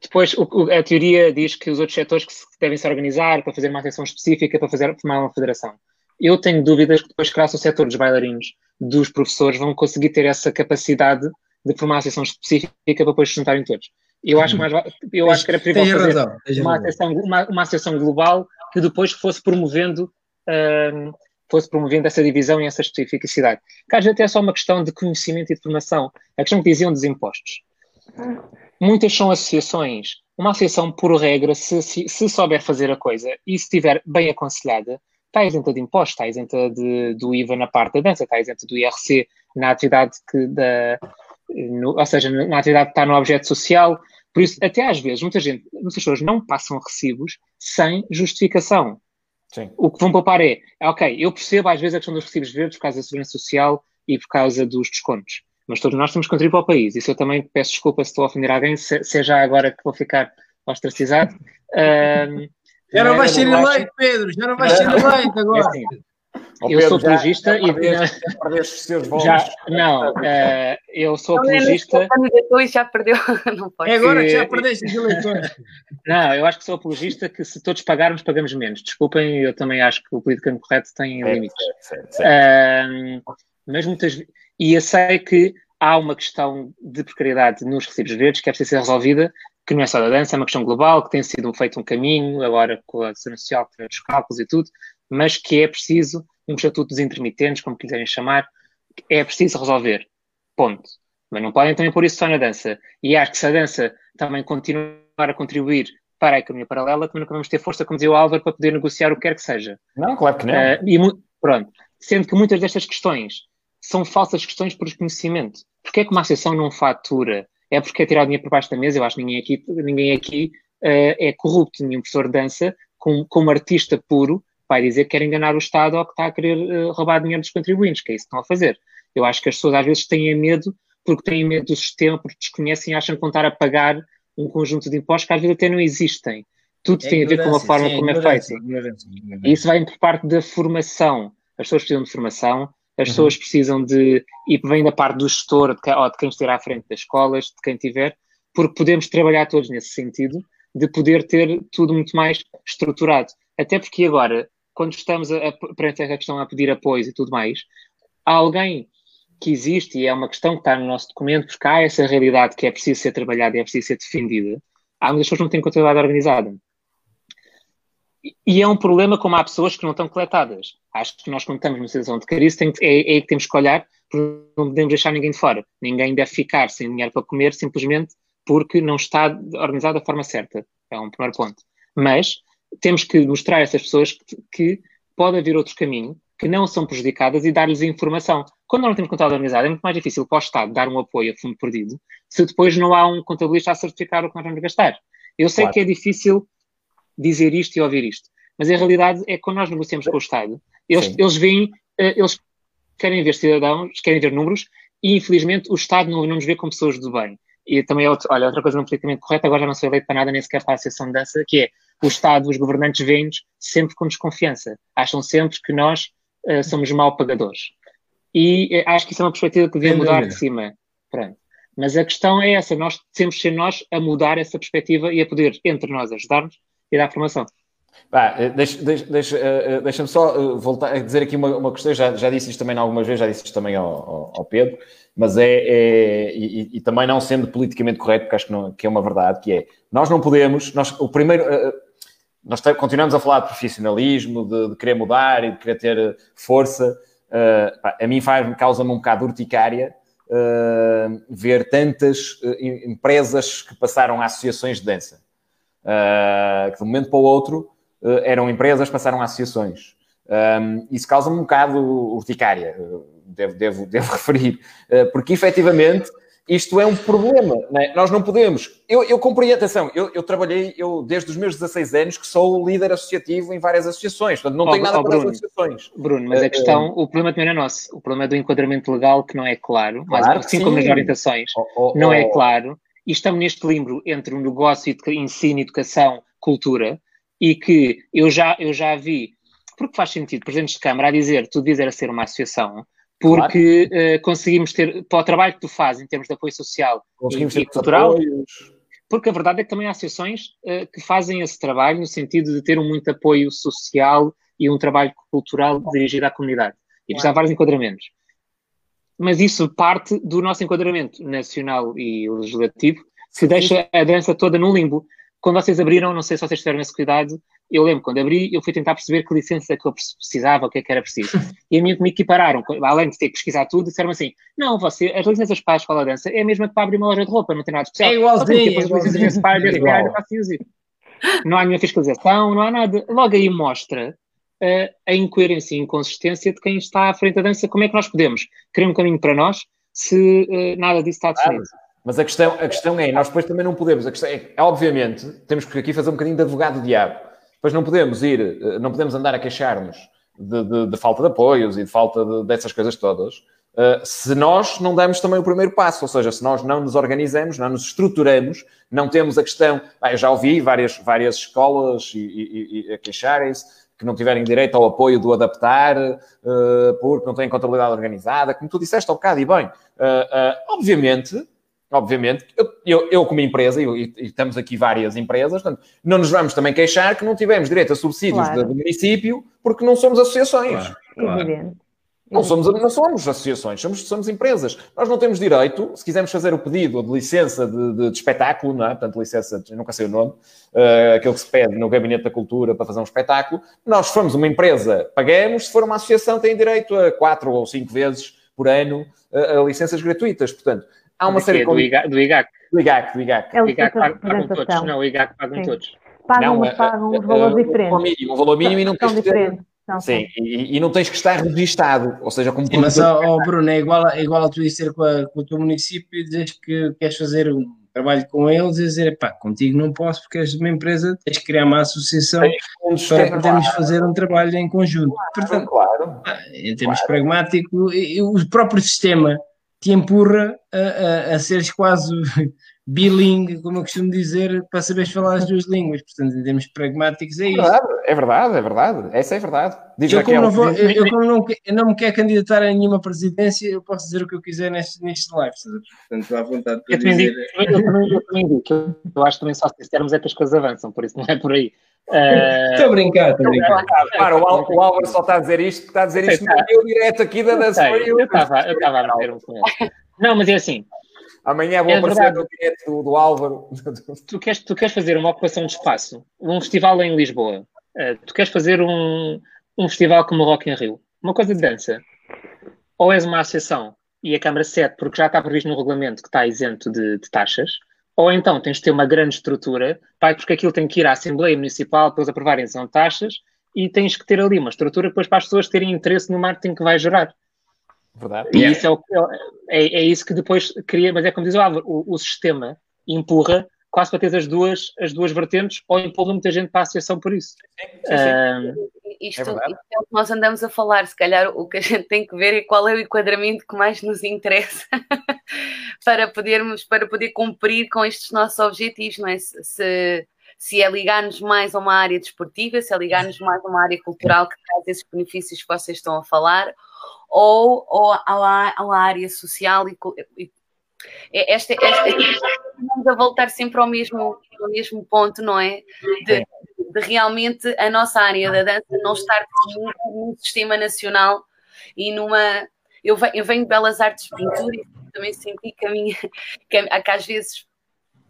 [0.00, 3.54] depois o, a teoria diz que os outros setores que se devem se organizar para
[3.54, 5.74] fazer uma atenção específica, para fazer formar uma federação.
[6.20, 10.26] Eu tenho dúvidas que depois, graças ao setor dos bailarinos, dos professores, vão conseguir ter
[10.26, 11.26] essa capacidade
[11.64, 13.90] de formar uma associação específica para depois se juntarem todos.
[14.22, 14.72] Eu acho, mais,
[15.12, 19.12] eu acho que era preferível fazer razão, uma, associação, uma, uma associação global que depois
[19.12, 20.10] fosse promovendo
[20.48, 21.12] um,
[21.50, 23.60] fosse promovendo essa divisão e essa especificidade.
[23.88, 26.10] Que às vezes é só uma questão de conhecimento e de formação.
[26.36, 27.62] A questão que diziam dos impostos.
[28.80, 30.16] Muitas são associações.
[30.36, 34.28] Uma associação, por regra, se, se, se souber fazer a coisa e se estiver bem
[34.28, 38.38] aconselhada, está isenta de impostos, está isenta de, do IVA na parte da dança, está
[38.38, 40.98] isenta do IRC na atividade que da,
[41.48, 43.98] no, ou seja, na atividade que está no objeto social.
[44.32, 49.00] Por isso, até às vezes, muita gente, muitas pessoas não passam recibos sem justificação.
[49.56, 49.70] Sim.
[49.78, 52.76] O que vão poupar é, ok, eu percebo às vezes a questão dos recibos verdes
[52.76, 56.30] por causa da segurança social e por causa dos descontos, mas todos nós temos que
[56.30, 56.94] contribuir para o país.
[56.94, 59.70] Isso eu também peço desculpa se estou a ofender alguém, se, se é já agora
[59.70, 60.30] que vou ficar
[60.66, 61.34] ostracizado.
[61.68, 62.48] Um,
[62.94, 65.58] já não vais ser eleito, Pedro, já não vais ser eleito agora.
[65.58, 65.84] É assim,
[66.62, 67.66] Oh, eu sou apologista e.
[69.22, 72.08] Já, não, uh, eu sou apologista.
[72.60, 73.16] e já perdeu.
[73.56, 73.90] Não pode.
[73.90, 75.54] É agora que já perdeste os eleitores.
[76.06, 78.82] Não, eu acho que sou apologista que se todos pagarmos, pagamos menos.
[78.82, 81.56] Desculpem, eu também acho que o politicamente correto tem é, limites.
[82.18, 83.22] Uh,
[83.66, 84.22] mas muitas
[84.58, 88.70] E eu sei que há uma questão de precariedade nos recibos verdes que é preciso
[88.70, 89.32] ser resolvida,
[89.66, 91.82] que não é só da dança, é uma questão global, que tem sido feito um
[91.82, 94.70] caminho, agora com a Segurança Social, com os cálculos e tudo,
[95.10, 98.48] mas que é preciso um estatuto dos intermitentes, como quiserem chamar,
[99.10, 100.06] é preciso resolver.
[100.54, 100.88] Ponto.
[101.30, 102.78] Mas não podem também pôr isso só na dança.
[103.02, 105.88] E acho que se a dança também continuar a contribuir
[106.18, 108.72] para a economia paralela, também nunca vamos ter força, como dizia o Álvaro, para poder
[108.72, 109.78] negociar o que quer que seja.
[109.96, 110.54] Não, claro que não.
[110.54, 110.98] Uh, e,
[111.40, 111.70] pronto.
[112.00, 113.42] Sendo que muitas destas questões
[113.80, 115.60] são falsas questões por desconhecimento.
[115.82, 117.46] Porquê é que uma associação não fatura?
[117.70, 118.98] É porque é tirar dinheiro por baixo da mesa?
[118.98, 120.52] Eu acho que ninguém aqui, ninguém aqui
[120.82, 121.84] uh, é corrupto.
[121.84, 125.96] Nenhum professor de dança, como, como artista puro, vai dizer que quer enganar o Estado
[125.96, 128.40] ou que está a querer uh, roubar dinheiro dos contribuintes, que é isso que estão
[128.40, 128.78] a fazer.
[129.14, 130.74] Eu acho que as pessoas às vezes têm medo
[131.04, 133.96] porque têm medo do sistema, porque desconhecem e acham que vão estar a pagar
[134.36, 136.44] um conjunto de impostos que às vezes até não existem.
[136.82, 138.46] Tudo é tem a ver com a forma sim, como é feito.
[139.44, 141.32] E isso vem por parte da formação.
[141.58, 143.04] As pessoas precisam de formação, as uhum.
[143.04, 144.24] pessoas precisam de.
[144.48, 147.46] E vem da parte do gestor, de, ou de quem estiver à frente das escolas,
[147.46, 148.16] de quem tiver,
[148.54, 150.38] porque podemos trabalhar todos nesse sentido,
[150.74, 153.32] de poder ter tudo muito mais estruturado.
[153.58, 157.30] Até porque agora quando estamos a, a, perante essa questão a pedir apoios e tudo
[157.30, 157.60] mais,
[158.24, 158.88] há alguém
[159.40, 162.54] que existe e é uma questão que está no nosso documento, porque há essa realidade
[162.54, 164.62] que é preciso ser trabalhada e é preciso ser defendida,
[165.00, 166.54] há muitas pessoas que não têm contabilidade organizada.
[168.46, 170.74] E é um problema como há pessoas que não estão coletadas.
[170.92, 173.56] Acho que nós, quando estamos numa situação de crise, tem, é, é que temos que
[173.56, 175.64] olhar, porque não podemos deixar ninguém de fora.
[175.80, 180.66] Ninguém deve ficar sem dinheiro para comer simplesmente porque não está organizado da forma certa.
[180.90, 181.62] É um primeiro ponto.
[181.94, 182.42] Mas
[182.80, 184.80] temos que mostrar a essas pessoas que, que
[185.14, 188.44] pode haver outro caminho, que não são prejudicadas e dar-lhes informação.
[188.66, 190.98] Quando nós não temos contabilidade organizada, é muito mais difícil para o Estado dar um
[190.98, 191.98] apoio a fundo perdido
[192.28, 194.98] se depois não há um contabilista a certificar o que nós vamos gastar.
[195.38, 195.74] Eu sei claro.
[195.74, 196.46] que é difícil
[197.16, 198.28] dizer isto e ouvir isto,
[198.58, 202.18] mas a realidade é que quando nós negociamos com o Estado, eles, eles veem, eh,
[202.18, 202.38] eles
[202.98, 204.68] querem ver cidadãos, querem ver números
[205.02, 207.38] e infelizmente o Estado não, não nos vê como pessoas do bem.
[207.66, 210.06] E também, é outro, olha, outra coisa não politicamente correta, agora já não sou eleito
[210.06, 211.70] para nada, nem sequer para a Associação de Dança, que é
[212.02, 214.78] o Estado, os governantes veem-nos sempre com desconfiança.
[214.94, 216.10] Acham sempre que nós
[216.46, 217.70] uh, somos mal pagadores.
[218.34, 220.74] E uh, acho que isso é uma perspectiva que devia mudar de cima.
[221.10, 221.36] Pronto.
[221.76, 225.20] Mas a questão é essa, nós temos que ser nós a mudar essa perspectiva e
[225.20, 226.58] a poder, entre nós, ajudar-nos
[226.90, 227.44] e dar formação.
[228.12, 232.30] Eh, deixa-me deixa, deixa, deixa só voltar a dizer aqui uma, uma questão, já, já
[232.30, 234.78] disse isto também algumas vezes, já disse isto também ao, ao, ao Pedro,
[235.14, 238.86] mas é, é e, e, também não sendo politicamente correto, porque acho que, não, que,
[238.86, 241.44] é uma verdade, que é, nós não podemos, nós, o primeiro,
[242.46, 246.96] nós continuamos a falar de profissionalismo, de, de, querer mudar e de querer ter força.
[247.26, 248.22] Uh, pá, a mim
[248.56, 249.92] causa-me um bocado urticária
[250.28, 255.20] uh, ver tantas uh, empresas que passaram a associações de dança.
[256.70, 257.68] que de um momento para o outro
[258.22, 259.96] eram empresas, passaram a associações.
[260.28, 261.78] Um, isso causa-me um bocado
[262.14, 262.76] urticária,
[263.24, 264.60] devo, devo, devo referir,
[265.12, 266.10] porque efetivamente
[266.48, 267.56] isto é um problema.
[267.70, 267.92] Não é?
[267.94, 268.80] Nós não podemos.
[268.88, 272.64] Eu, eu compreendo, atenção, eu, eu, trabalhei, eu desde os meus 16 anos que sou
[272.66, 275.90] líder associativo em várias associações, portanto não oh, tenho nada oh, para Bruno, associações.
[275.96, 277.88] Bruno, mas a eh, questão, uh, o problema também não é nosso.
[277.96, 280.86] O problema é do enquadramento legal que não é claro, claro mas assim como nas
[280.86, 282.30] orientações, oh, oh, não é oh.
[282.30, 282.78] claro.
[283.04, 287.00] E estamos neste limbo entre o um negócio, ensino, educação, cultura,
[287.40, 289.30] e que eu já, eu já vi,
[289.76, 292.84] porque faz sentido, presidentes de Câmara a dizer, tu dizer a ser uma associação,
[293.20, 294.16] porque claro.
[294.16, 297.02] uh, conseguimos ter, para o trabalho que tu fazes em termos de apoio social
[297.32, 298.72] e, e cultural, apoios.
[299.08, 302.52] porque a verdade é que também há associações uh, que fazem esse trabalho no sentido
[302.52, 306.76] de ter um muito apoio social e um trabalho cultural dirigido à comunidade.
[307.08, 307.28] E claro.
[307.28, 308.06] há vários enquadramentos.
[309.18, 313.02] Mas isso parte do nosso enquadramento nacional e legislativo,
[313.38, 315.06] que deixa a dança toda no limbo.
[315.40, 317.40] Quando vocês abriram, não sei se vocês tiveram esse cuidado,
[317.70, 320.70] eu lembro, quando abri, eu fui tentar perceber que licença é que eu precisava, o
[320.70, 321.30] que é que era preciso.
[321.68, 325.12] E a mim me equipararam, além de ter que pesquisar tudo, disseram assim, não, você,
[325.16, 327.24] as licenças para a escola de dança é a mesma que para abrir uma loja
[327.24, 328.12] de roupa, não tem nada especial.
[328.12, 328.80] É igualzinho.
[328.80, 330.66] É igualzinho.
[331.44, 333.02] Não há nenhuma fiscalização, não há nada.
[333.08, 334.14] Logo aí mostra
[334.62, 337.66] uh, a incoerência e inconsistência de quem está à frente da dança.
[337.66, 339.62] Como é que nós podemos criar um caminho para nós
[339.94, 341.64] se uh, nada disso está definido?
[342.04, 345.26] Mas a questão, a questão é, nós depois também não podemos, a questão é, obviamente,
[345.48, 346.80] temos que aqui fazer um bocadinho de advogado
[347.66, 349.96] Depois não podemos ir, eh, não podemos andar a queixar-nos
[350.38, 353.38] de, de, de, falta de apoios e de falta de, dessas coisas todas,
[353.74, 356.94] uh, se nós não damos também o primeiro passo, ou seja, se nós não nos
[356.94, 359.80] organizamos, não nos estruturamos, não temos a questão.
[360.00, 363.64] Ah, eu já ouvi várias, várias escolas e, e, e a queixarem-se
[363.98, 368.70] que não tiverem direito ao apoio do adaptar, uh, porque não têm contabilidade organizada, como
[368.70, 369.68] tu disseste ao bocado, e bem,
[370.68, 371.44] obviamente
[371.90, 376.30] obviamente, eu, eu, eu como empresa, e, e, estamos aqui várias empresas, portanto, não nos
[376.30, 378.64] vamos também queixar que não tivemos direito a subsídios claro.
[378.64, 380.88] do município porque não somos associações.
[381.14, 381.76] Claro, claro.
[382.28, 384.76] Não somos, não somos associações, somos, somos empresas.
[384.96, 388.74] Nós não temos direito, se quisermos fazer o pedido de licença de, de, de espetáculo,
[388.74, 388.88] não é?
[388.90, 392.74] Portanto, licença, nunca sei o nome, uh, aquele que se pede no Gabinete da Cultura
[392.74, 393.62] para fazer um espetáculo.
[393.86, 397.64] Nós, se formos uma empresa, pagamos, se for uma associação, tem direito a quatro ou
[397.64, 400.50] cinco vezes por ano uh, a licenças gratuitas.
[400.50, 400.84] Portanto,
[401.18, 402.50] Há uma série do, IGAC, do IGAC.
[402.72, 403.56] Do IGAC, do IGAC.
[403.56, 404.82] É o IGAC pagam todos.
[404.84, 405.70] Não, o IGAC pagam Sim.
[405.70, 405.96] todos.
[406.26, 407.92] Pagam, não, mas é, pagam os valores diferentes.
[407.92, 409.64] Um mínimo, um valor mínimo e não tens diferentes.
[409.88, 413.38] Não, sim, e, e, não tens que estar registado, ou seja, como sim, Mas, oh,
[413.46, 416.18] Bruno, é igual, a, é igual a tu dizer com, a, com o teu município
[416.18, 417.64] e dizes que queres fazer um
[417.94, 421.44] trabalho com eles e dizer, pá, contigo não posso porque és uma empresa, tens que
[421.44, 422.42] criar uma associação
[423.08, 425.14] para podermos fazer um trabalho em conjunto.
[425.32, 426.20] Portanto, claro.
[426.52, 427.06] em termos claro.
[427.06, 429.38] pragmáticos, o próprio sistema
[429.80, 432.14] te empurra a, a, a seres quase
[432.86, 436.02] bilingue, como eu costumo dizer, para saberes falar as duas línguas.
[436.02, 437.80] Portanto, em termos pragmáticos, é, é isso.
[438.04, 439.76] É verdade, é verdade, essa é verdade.
[439.98, 442.66] Diz eu, como, não, vou, eu, eu, como não, eu não me quero candidatar a
[442.66, 445.56] nenhuma presidência, eu posso dizer o que eu quiser neste, neste live.
[446.08, 449.54] Portanto, à vontade eu também, digo, eu, também, eu também digo que eu, acho também
[449.54, 451.72] só se dissermos é que as coisas avançam, por isso não é por aí.
[452.08, 452.74] Uh...
[452.74, 453.84] Estou a brincar, estou a brincar.
[454.16, 454.46] Para, o,
[454.80, 457.56] Álvaro só está a dizer isto está a dizer isto no meu direto aqui da
[457.56, 457.90] dança.
[457.90, 459.40] Eu estava a meter um
[460.20, 460.86] Não, mas é assim,
[461.46, 463.68] Amanhã vou é aparecer no direto do, do, Álvaro.
[464.26, 468.34] Tu queres, tu queres fazer uma ocupação de espaço, um festival em Lisboa, uh, tu
[468.34, 469.40] queres fazer um,
[469.78, 472.02] um festival como o Rock in Rio, uma coisa de dança,
[472.98, 476.28] ou és uma associação e a Câmara cede porque já está previsto no regulamento que
[476.28, 477.70] está isento de, de taxas,
[478.16, 481.56] ou então tens de ter uma grande estrutura, porque aquilo tem que ir à Assembleia
[481.56, 483.34] Municipal para eles aprovarem são taxas,
[483.72, 486.74] e tens que ter ali uma estrutura depois para as pessoas terem interesse no marketing
[486.74, 487.32] que vai gerar.
[488.18, 488.48] Verdade.
[488.52, 488.76] E yeah.
[488.76, 489.02] isso é, o,
[489.68, 492.78] é, é, isso que depois cria, mas é como diz o Álvaro, o, o, sistema
[493.06, 496.82] empurra quase para ter as duas, as duas vertentes ou empurra muita gente para a
[496.82, 497.54] associação por isso.
[497.78, 499.06] Sim, sim, sim.
[499.20, 501.80] Isto, é isto, é o que nós andamos a falar, se calhar o que a
[501.80, 504.86] gente tem que ver é qual é o enquadramento que mais nos interessa
[506.04, 509.38] para podermos, para poder cumprir com estes nossos objetivos, não é?
[509.38, 510.26] Se,
[510.58, 513.98] se é ligar-nos mais a uma área desportiva, se é ligar-nos mais a uma área
[514.02, 516.74] cultural que traz esses benefícios que vocês estão a falar,
[517.28, 519.96] ou, ou à, à área social e,
[520.36, 520.50] e
[521.32, 522.04] esta, esta,
[522.78, 525.82] vamos a voltar sempre ao mesmo, ao mesmo ponto, não é?
[526.24, 526.44] De,
[526.90, 529.44] de, realmente a nossa área da dança não estar
[530.06, 531.44] num sistema nacional
[531.96, 532.66] e numa.
[533.04, 536.16] Eu venho, eu venho de Belas Artes de Pintura e também senti que a minha.
[536.68, 537.66] que, a, que às vezes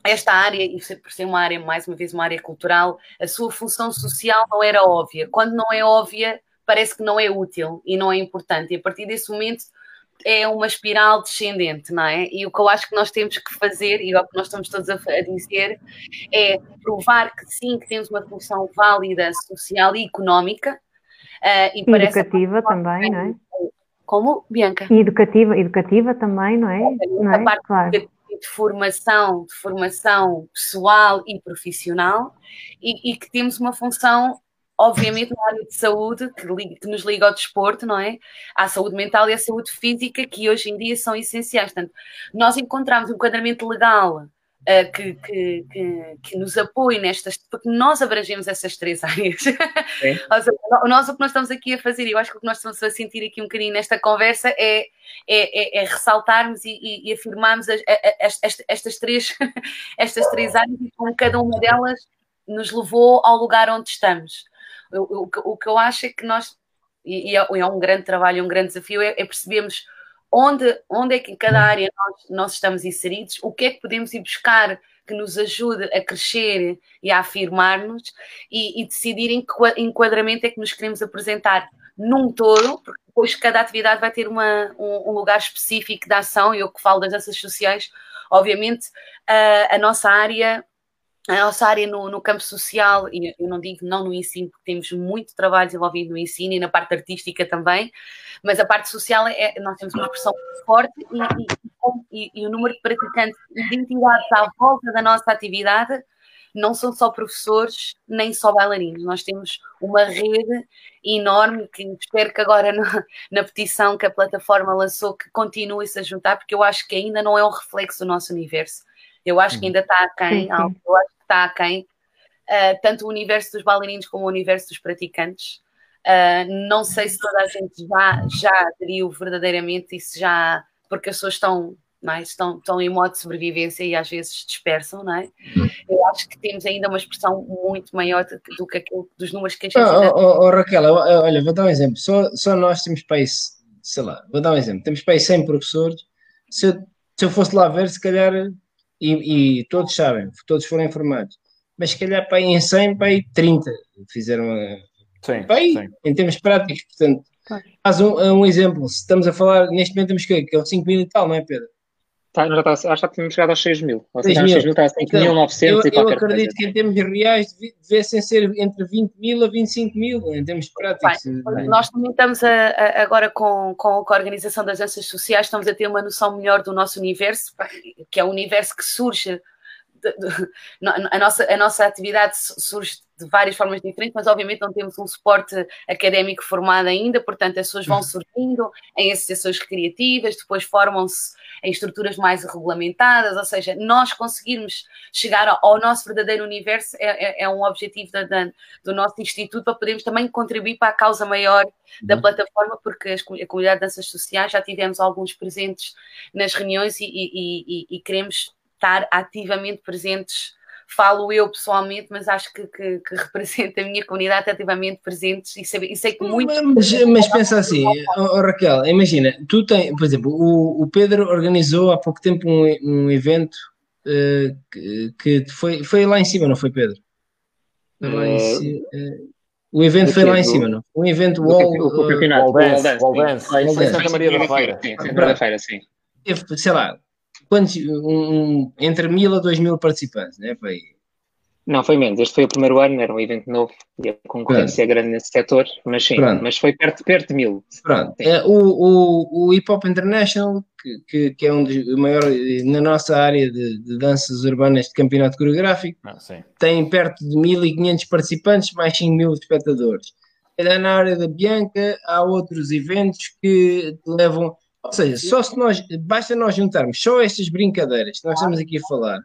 [0.05, 3.51] esta área, e por ser uma área, mais uma vez, uma área cultural, a sua
[3.51, 5.28] função social não era óbvia.
[5.28, 8.74] Quando não é óbvia, parece que não é útil e não é importante.
[8.74, 9.64] E a partir desse momento
[10.24, 12.28] é uma espiral descendente, não é?
[12.30, 14.47] E o que eu acho que nós temos que fazer, e é o que nós
[14.47, 15.80] estamos todos a, dizer,
[16.32, 20.78] é provar que sim, que temos uma função válida social e económica.
[21.43, 23.34] Uh, e educativa também, não é?
[24.05, 24.86] Como, Bianca?
[24.90, 26.80] E educativa, educativa também, não é?
[27.09, 27.36] Não é?
[27.36, 27.90] A parte claro.
[27.90, 28.09] de
[28.48, 32.34] formação, de formação pessoal e profissional,
[32.80, 34.40] e, e que temos uma função
[34.78, 36.46] obviamente na área de saúde, que,
[36.76, 38.18] que, nos liga ao desporto, não é?
[38.54, 41.72] À saúde mental e à saúde física, que hoje em dia são essenciais.
[41.72, 41.92] Portanto,
[42.34, 45.66] nós encontramos um enquadramento legal uh, que, que,
[46.22, 49.42] que, nos apoie nestas, porque nós abrangemos essas três áreas.
[50.84, 52.58] nós, o que nós estamos aqui a fazer, e eu acho que o que nós
[52.58, 54.88] estamos a sentir aqui um bocadinho nesta conversa é, é,
[55.78, 57.80] é, é ressaltarmos e, e, e afirmarmos as,
[58.20, 59.34] as, as, estas, três,
[59.96, 62.06] estas três áreas e como cada uma delas
[62.46, 64.44] nos levou ao lugar onde estamos
[64.92, 66.56] o, o, o que eu acho é que nós,
[67.04, 69.84] e, e é, é um grande trabalho, um grande desafio, é, é percebermos
[70.30, 73.80] onde, onde é que em cada área nós, nós estamos inseridos, o que é que
[73.80, 78.12] podemos ir buscar que nos ajude a crescer e a afirmar-nos
[78.50, 83.34] e, e, decidir em que enquadramento é que nos queremos apresentar num todo, porque depois
[83.36, 87.00] cada atividade vai ter uma, um, um, lugar específico de ação, e eu que falo
[87.00, 87.90] das danças sociais,
[88.30, 88.88] obviamente
[89.26, 90.64] a, a nossa área
[91.28, 94.72] a nossa área no, no, campo social, e eu não digo não no ensino, porque
[94.72, 97.90] temos muito trabalho desenvolvido no ensino e na parte artística também,
[98.42, 100.32] mas a parte social, é, nós temos uma expressão
[100.64, 100.92] forte
[102.12, 106.00] e, e, e o número de praticantes e de entidades à volta da nossa atividade
[106.56, 109.04] não são só professores, nem só bailarinos.
[109.04, 110.66] Nós temos uma rede
[111.04, 116.02] enorme que espero que agora na, na petição que a plataforma lançou que continue-se a
[116.02, 118.84] juntar, porque eu acho que ainda não é um reflexo do nosso universo.
[119.24, 119.68] Eu acho que uhum.
[119.68, 121.86] ainda está aquém, eu acho está aquém,
[122.48, 125.60] uh, tanto o universo dos bailarinos como o universo dos praticantes.
[126.06, 131.10] Uh, não sei se toda a gente já, já aderiu verdadeiramente e se já, porque
[131.10, 132.22] as pessoas estão, não é?
[132.22, 135.28] estão, estão em modo de sobrevivência e às vezes dispersam, não é?
[135.88, 138.24] Eu acho que temos ainda uma expressão muito maior
[138.56, 139.80] do, que aquilo dos números que a gente.
[139.80, 141.96] Oh, oh, oh, Raquel, olha, vou dar um exemplo.
[141.96, 144.84] Só, só nós temos país, sei lá, vou dar um exemplo.
[144.84, 146.02] Temos país 100 professores.
[146.48, 146.86] Se eu,
[147.16, 148.32] se eu fosse lá ver, se calhar
[149.01, 151.36] e, e, todos sabem, todos foram informados,
[151.77, 153.70] mas se calhar para aí em 100, para aí 30
[154.10, 154.77] fizeram a,
[155.23, 155.89] sim, para aí, sim.
[156.05, 157.23] em termos práticos, portanto,
[157.82, 160.64] faz um, um, exemplo, se estamos a falar, neste momento temos que, que é o
[160.64, 161.68] 5 mil e tal, não é Pedro?
[162.36, 164.06] Tá, já está, acho que tínhamos chegado aos 6 mil.
[164.22, 166.56] 6 mil, 6 mil está a 5.900 então, e qualquer Eu acredito coisa.
[166.56, 167.56] que em termos reais
[167.88, 171.24] devessem ser entre 20 mil a 25 mil, em termos práticos.
[171.24, 175.66] Bem, nós também estamos a, a, agora com, com, a Organização das Danças Sociais, estamos
[175.66, 177.54] a ter uma noção melhor do nosso universo,
[178.10, 179.40] que é o universo que surge
[181.10, 185.06] a nossa, a nossa atividade surge de várias formas diferentes, mas obviamente não temos um
[185.06, 185.55] suporte
[185.88, 188.02] académico formado ainda, portanto as pessoas vão uhum.
[188.02, 195.59] surgindo em associações recreativas, depois formam-se em estruturas mais regulamentadas, ou seja, nós conseguirmos chegar
[195.62, 198.51] ao, nosso verdadeiro universo é, é, é um objetivo da, da,
[198.84, 201.64] do nosso instituto para podermos também contribuir para a causa maior
[202.02, 202.20] da uhum.
[202.20, 205.94] plataforma, porque as, a comunidade de danças sociais já tivemos alguns presentes
[206.34, 210.55] nas reuniões e, e, e, e queremos estar ativamente presentes
[210.86, 215.64] falo eu pessoalmente, mas acho que, que, que representa a minha comunidade ativamente presentes e
[215.64, 216.52] sei, e sei que muito.
[216.74, 217.84] Mas, mas pensa assim,
[218.16, 222.76] oh, Raquel, imagina, tu tens, por exemplo, o, o Pedro organizou há pouco tempo um,
[222.82, 223.56] um evento
[224.06, 226.96] uh, que, que, foi, foi lá em cima, não foi, Pedro?
[227.98, 228.78] Foi lá em eh, cima.
[228.78, 229.36] Uh,
[229.72, 230.82] o evento foi lá em cima, não?
[230.94, 234.78] Um evento wall, o campeonato, wall dance, wall dance, foi em Santa Maria da Feira.
[234.82, 235.80] Sim, Santa Maria da Feira, sim.
[236.56, 236.98] Sei lá,
[237.48, 240.56] quantos, um, entre mil a dois mil participantes, né?
[240.58, 240.78] Foi.
[241.66, 242.20] Não, foi menos.
[242.20, 243.72] Este foi o primeiro ano, era um evento novo
[244.02, 246.40] e a concorrência é grande nesse setor, mas sim, Pronto.
[246.40, 247.64] mas foi perto, perto de mil.
[247.82, 248.14] Pronto.
[248.20, 252.80] É, o, o, o Hip Hop International, que, que, que é um dos maiores na
[252.80, 256.16] nossa área de, de danças urbanas de campeonato coreográfico, ah,
[256.56, 260.12] tem perto de 1500 participantes, mais 5.000 espectadores.
[260.80, 264.56] Na área da Bianca, há outros eventos que levam
[264.86, 268.78] ou seja, só se nós, basta nós juntarmos só estas brincadeiras que nós estamos aqui
[268.78, 269.20] a falar.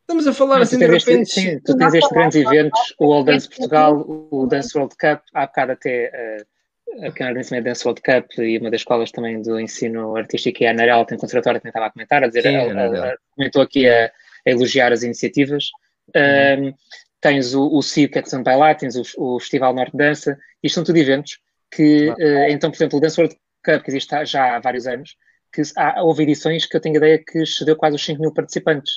[0.00, 1.22] Estamos a falar não, assim de repente.
[1.22, 5.20] Este, sim, tu tens estes grandes eventos, o All Dance Portugal, o Dance World Cup,
[5.32, 9.58] há bocado até uh, a Canadense Dance World Cup e uma das escolas também do
[9.58, 12.62] ensino artístico e a Anarel tem conservatório também estava a comentar, a dizer, sim, a,
[12.62, 14.10] a, a, comentou aqui a,
[14.44, 15.70] elogiar as iniciativas.
[16.14, 16.68] Uhum.
[16.68, 16.74] Um,
[17.20, 20.74] tens o, o CIO, que é by lá, tens o, o Festival Norte Dança, isto
[20.74, 21.38] são tudo eventos
[21.70, 25.16] que, uh, então, por exemplo, o Dance World Que existe já há vários anos,
[25.52, 28.92] que há, houve edições que eu tenho ideia que excedeu quase os 5 mil participantes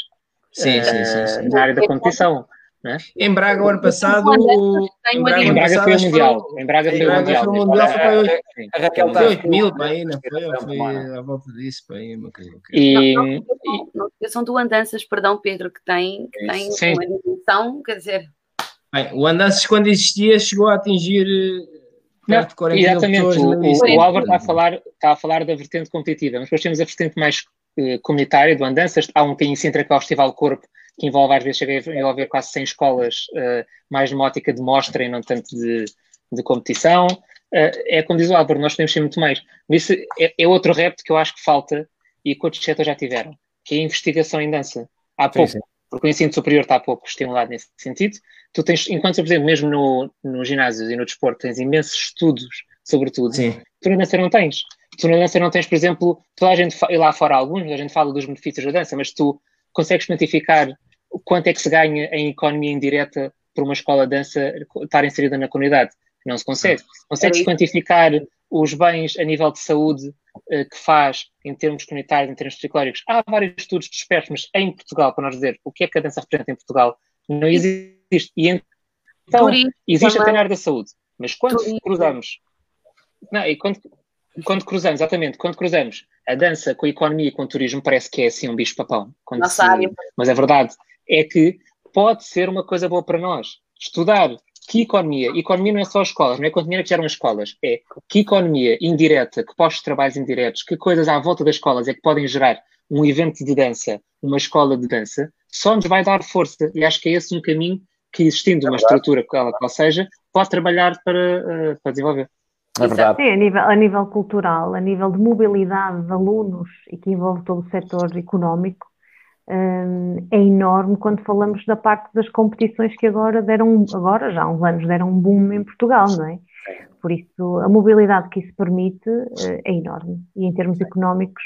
[0.51, 2.47] sim, uh, sim, sim, sim, na área da competição.
[2.85, 2.97] É?
[3.17, 4.31] Em Braga, o ano passado.
[5.11, 6.47] Em Braga, em Braga foi o Mundial.
[6.55, 7.43] Em Braga foi o Mundial.
[7.43, 8.43] Foi o Mundial foi 8,
[8.75, 10.77] a Raquel 8 mil para aí, não foi?
[10.77, 12.61] Foi à volta disso para aí, meu querido.
[12.71, 13.15] E.
[13.95, 18.29] Não esqueçam do Andanças, perdão, Pedro, que tem, que tem uma dimensão, quer dizer.
[18.93, 21.25] Bem, o Andanças, quando existia, chegou a atingir
[22.25, 25.89] perto de 40 Exatamente, o, o, Álvaro está a, falar, está a falar da vertente
[25.89, 27.45] competitiva, mas depois temos a vertente mais
[27.77, 29.07] uh, comunitária do Andanças.
[29.13, 30.67] Há um bocadinho em Sintra que é o Festival Corpo,
[30.99, 34.61] que envolve às vezes chega a envolver quase 100 escolas, uh, mais numa ótica de
[34.61, 35.85] mostra e não tanto de,
[36.31, 37.07] de competição.
[37.07, 39.41] Uh, é como diz o Álvaro, nós podemos ser muito mais.
[39.69, 41.87] Isso é, é, outro repto que eu acho que falta
[42.23, 44.89] e que outros setores já tiveram, que é a investigação em dança.
[45.17, 45.65] Há pouco, sim, sim.
[45.89, 48.17] porque o ensino superior está pouco estimulado nesse sentido
[48.55, 52.63] tu tens, enquanto, por exemplo, mesmo no, no ginásio e no desporto, tens imensos estudos
[52.85, 53.61] sobre tudo, Sim.
[53.81, 54.61] tu na dança não tens.
[54.97, 57.77] Tu na dança não tens, por exemplo, toda a gente, e lá fora alguns, a
[57.77, 59.39] gente fala dos benefícios da dança, mas tu
[59.73, 60.69] consegues quantificar
[61.25, 65.37] quanto é que se ganha em economia indireta por uma escola de dança estar inserida
[65.37, 65.91] na comunidade.
[66.25, 66.81] Não se consegue.
[67.09, 68.11] Consegue-se quantificar
[68.49, 73.03] os bens a nível de saúde uh, que faz em termos comunitários, em termos psicológicos.
[73.07, 76.01] Há vários estudos dispersos, mas em Portugal, para nós dizer o que é que a
[76.01, 78.31] dança representa em Portugal, não existe existe.
[78.35, 78.61] E
[79.27, 79.49] então,
[79.87, 80.91] existe até na área da saúde.
[81.17, 82.39] Mas quando cruzamos.
[83.31, 83.79] Não, e quando,
[84.43, 88.09] quando cruzamos, exatamente, quando cruzamos a dança com a economia e com o turismo, parece
[88.09, 89.13] que é assim um bicho-papão.
[89.89, 89.95] Se.
[90.17, 90.75] Mas a verdade
[91.09, 91.57] é que
[91.93, 93.59] pode ser uma coisa boa para nós.
[93.79, 94.35] Estudar
[94.67, 97.55] que economia, economia não é só escolas, não é quanto dinheiro que geram as escolas,
[97.63, 101.87] é que economia indireta, que postos de trabalhos indiretos, que coisas à volta das escolas
[101.87, 102.59] é que podem gerar
[102.89, 106.71] um evento de dança, uma escola de dança, só nos vai dar força.
[106.73, 107.79] E acho que é esse um caminho
[108.15, 112.29] que, existindo é uma estrutura qual, qual seja, pode trabalhar para, uh, para desenvolver.
[112.79, 113.17] É verdade.
[113.17, 117.43] Sim, a nível, a nível cultural, a nível de mobilidade de alunos e que envolve
[117.43, 118.87] todo o setor económico,
[119.47, 124.49] um, é enorme quando falamos da parte das competições que agora deram, agora já há
[124.49, 126.39] uns anos, deram um boom em Portugal, não é?
[127.01, 130.19] Por isso, a mobilidade que isso permite uh, é enorme.
[130.35, 131.43] E em termos económicos.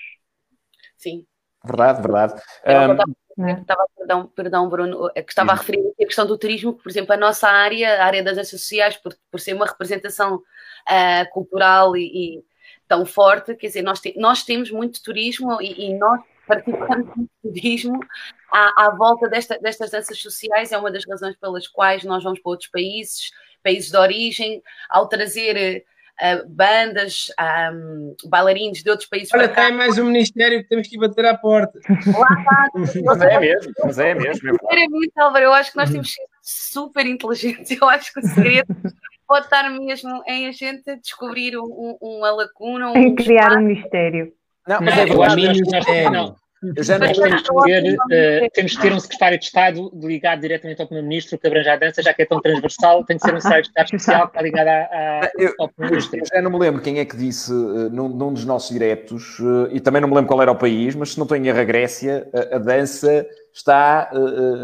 [0.98, 1.26] Sim.
[1.64, 2.42] Verdade, verdade.
[2.66, 6.84] Um, estava, perdão, perdão, Bruno, que estava a referir aqui a questão do turismo, que,
[6.84, 10.36] por exemplo, a nossa área, a área das redes sociais, por, por ser uma representação
[10.36, 12.44] uh, cultural e, e,
[12.88, 17.32] tão forte, quer dizer, nós, te, nós temos muito turismo e, e nós participamos muito
[17.42, 18.00] turismo
[18.52, 22.40] à, à volta desta, destas danças sociais, é uma das razões pelas quais nós vamos
[22.40, 23.32] para outros países,
[23.64, 25.86] países de origem, ao trazer
[26.22, 27.28] uh, bandas,
[27.74, 29.34] um, bailarinos de outros países.
[29.34, 31.80] Olha, tem mais um ministério que temos que ir bater à porta.
[32.08, 32.68] Lá
[33.06, 34.58] mas é mesmo, mas é mesmo.
[34.60, 37.72] Sinceramente, Álvaro, eu acho que nós temos sido super inteligentes.
[37.80, 38.76] Eu acho que o segredo
[39.28, 42.92] pode estar mesmo em a gente descobrir um, um, uma lacuna.
[42.92, 44.34] Um em criar um ministério.
[44.68, 46.12] Não, mas é verdade.
[46.12, 46.36] Não,
[46.76, 50.42] eu já não temos que ter, uh, temos que ter um secretário de Estado ligado
[50.42, 53.34] diretamente ao Primeiro-Ministro que abrange a dança, já que é tão transversal, tem que ser
[53.34, 56.20] um secretário de Estado especial que está ligado à, à, ao Primeiro-Ministro.
[56.20, 59.40] Eu já não me lembro quem é que disse uh, num, num, dos nossos diretos,
[59.40, 61.48] uh, e também não me lembro qual era o país, mas se não estou em
[61.48, 64.12] erro, a Grécia, a, a dança está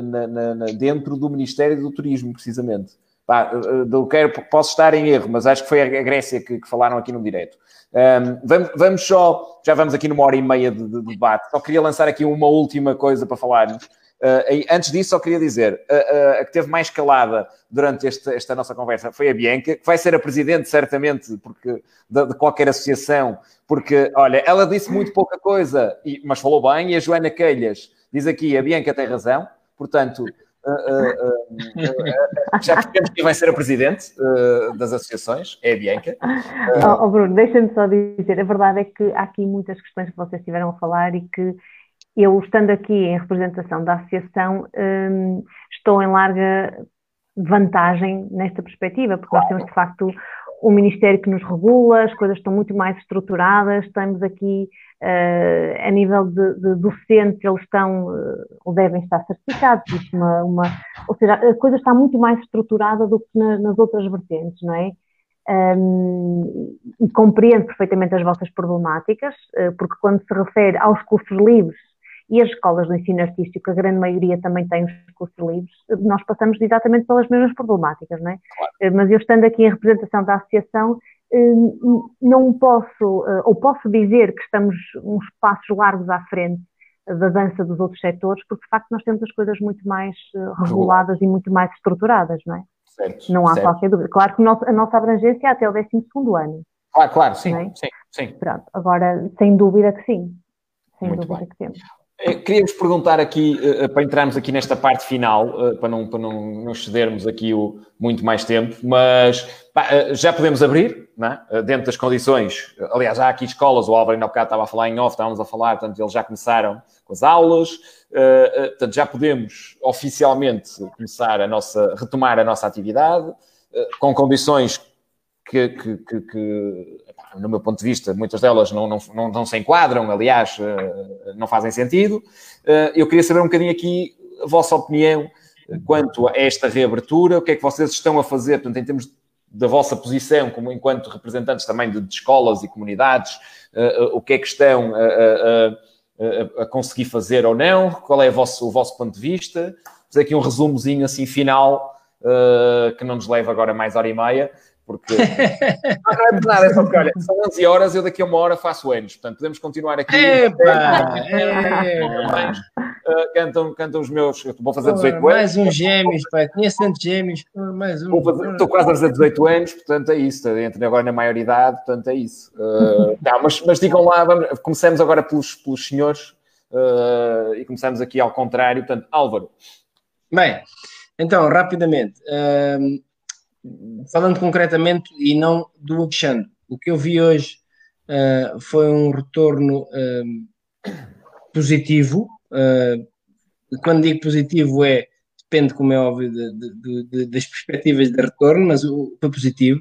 [0.03, 2.93] na, na, na, dentro do Ministério do Turismo, precisamente.
[3.25, 3.51] Pá,
[3.91, 6.97] eu quero, posso estar em erro, mas acho que foi a Grécia que, que falaram
[6.97, 7.57] aqui no direto.
[7.95, 11.61] Um, vamos, vamos, só, já vamos aqui numa hora e meia de, de, debate, só
[11.61, 13.85] queria lançar aqui uma última coisa para falarmos.
[14.21, 18.53] Uh, antes disso, só queria dizer, uh, a que teve mais calada durante este, esta
[18.53, 22.67] nossa conversa foi a Bianca, que vai ser a presidente, certamente, porque, de, de, qualquer
[22.67, 27.29] associação, porque, olha, ela disse muito pouca coisa, e, mas falou bem, e a Joana
[27.29, 29.47] Queilhas diz aqui, a Bianca tem razão,
[29.77, 30.25] portanto,
[32.61, 34.13] já percebemos quem vai ser a presidente
[34.77, 36.17] das associações, é a Bianca.
[36.21, 40.17] Oh, oh Bruno, deixa-me só dizer, a verdade é que há aqui muitas questões que
[40.17, 41.55] vocês estiveram a falar e que
[42.15, 46.85] eu, estando aqui em representação da associação, um, estou em larga
[47.35, 50.09] vantagem nesta perspectiva, porque nós temos de facto
[50.65, 54.67] um Ministério que nos regula, as coisas estão muito mais estruturadas, estamos aqui
[55.03, 60.63] uh, a nível de, de docentes, eles estão uh, ou devem estar certificados, uma, uma,
[61.07, 64.73] ou seja, a coisa está muito mais estruturada do que na, nas outras vertentes, não
[64.73, 64.91] é?
[65.47, 71.77] Um, e compreendo perfeitamente as vossas problemáticas, uh, porque quando se refere aos cursos livres
[72.29, 75.71] e as escolas de ensino artístico, a grande maioria também tem os cursos livres,
[76.01, 78.37] nós passamos exatamente pelas mesmas problemáticas, não é?
[78.57, 78.95] Claro.
[78.95, 80.97] Mas eu estando aqui em representação da associação,
[81.33, 86.61] Hum, não posso, eh, ou posso dizer que estamos uns passos largos à frente
[87.05, 90.63] da dança dos outros setores, porque de facto nós temos as coisas muito mais eh,
[90.63, 92.63] reguladas e muito mais estruturadas, não é?
[92.85, 93.65] Certo, não há certo.
[93.65, 94.09] qualquer dúvida.
[94.09, 95.89] Claro que a nossa abrangência é até o 12
[96.41, 96.61] ano.
[96.95, 97.71] Ah, claro, sim, é?
[97.75, 98.27] sim, sim.
[98.39, 100.33] Pronto, agora, sem dúvida que sim.
[100.99, 101.49] Sem muito dúvida bem.
[101.49, 101.79] que temos.
[102.19, 103.59] Eh, queríamos perguntar aqui,
[103.93, 108.23] para entrarmos aqui nesta parte final, para não, para não, não excedermos aqui o, muito
[108.23, 109.41] mais tempo, mas
[109.73, 111.09] pá, já podemos abrir,
[111.51, 111.61] é?
[111.61, 112.73] dentro das condições.
[112.91, 115.39] Aliás, há aqui escolas, o Álvaro ainda há bocado estava a falar em off, estávamos
[115.39, 117.79] a falar, portanto, eles já começaram com as aulas,
[118.09, 123.31] portanto, já podemos oficialmente começar a nossa, retomar a nossa atividade,
[123.99, 124.79] com condições
[125.45, 127.05] que, que, que, que,
[127.37, 130.57] no meu ponto de vista, muitas delas não, não, não, não se enquadram, aliás,
[131.35, 132.23] não fazem sentido.
[132.93, 135.29] eu queria saber um bocadinho aqui a vossa opinião
[135.85, 139.09] quanto a esta reabertura, o que é que vocês estão a fazer, portanto, em termos
[139.55, 143.35] da vossa posição como enquanto representantes também de, de escolas e comunidades,
[143.73, 148.31] uh, o que é que estão a, a, conseguir fazer ou não, qual é o
[148.31, 149.75] vosso, o vosso ponto de vista.
[150.09, 151.93] Fazer aqui um resumozinho assim final,
[152.97, 154.49] que não nos leva agora mais hora e meia,
[154.85, 158.37] porque não, é nada, é só que olha, são 11 horas, eu daqui a uma
[158.37, 160.15] hora faço anos, portanto podemos continuar aqui.
[160.15, 160.63] Epa,
[161.27, 164.43] é, uh, cantam, cantam os meus.
[164.59, 165.23] Vou fazer 18 anos.
[165.23, 166.47] Mais uns gêmeos, pai.
[166.49, 167.43] Conheço tantos gêmeos.
[167.55, 168.23] Mais um.
[168.23, 170.47] Fazer, estou quase a fazer 18 anos, portanto é isso.
[170.49, 172.51] Entro agora na maioridade, portanto é isso.
[172.55, 176.35] Uh, não, mas, mas digam lá, vamos, começamos agora pelos, pelos senhores
[176.71, 178.85] uh, e começamos aqui ao contrário.
[178.85, 179.49] Portanto, Álvaro.
[180.31, 180.61] Bem,
[181.17, 182.21] então, rapidamente.
[184.11, 187.57] Falando concretamente e não do Alexandre, o que eu vi hoje
[188.59, 189.87] foi um retorno
[191.53, 193.07] positivo Uh,
[193.83, 195.07] quando digo positivo é
[195.43, 199.79] depende, como é óbvio, de, de, de, das perspectivas de retorno, mas foi positivo.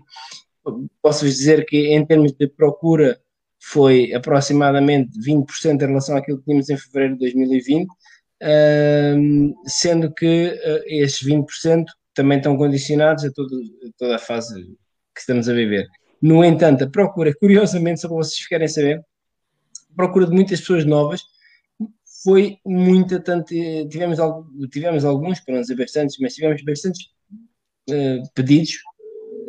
[1.00, 3.18] Posso-vos dizer que, em termos de procura,
[3.62, 7.88] foi aproximadamente 20% em relação àquilo que tínhamos em fevereiro de 2020,
[9.66, 11.84] sendo que uh, esses 20%
[12.14, 14.54] também estão condicionados a, todo, a toda a fase
[15.14, 15.86] que estamos a viver.
[16.22, 20.60] No entanto, a procura, curiosamente, só para vocês ficarem a saber, a procura de muitas
[20.60, 21.22] pessoas novas
[22.24, 23.48] foi muita, tanto,
[23.88, 24.18] tivemos,
[24.72, 27.02] tivemos alguns, para não dizer bastantes, mas tivemos bastantes
[27.90, 28.78] uh, pedidos,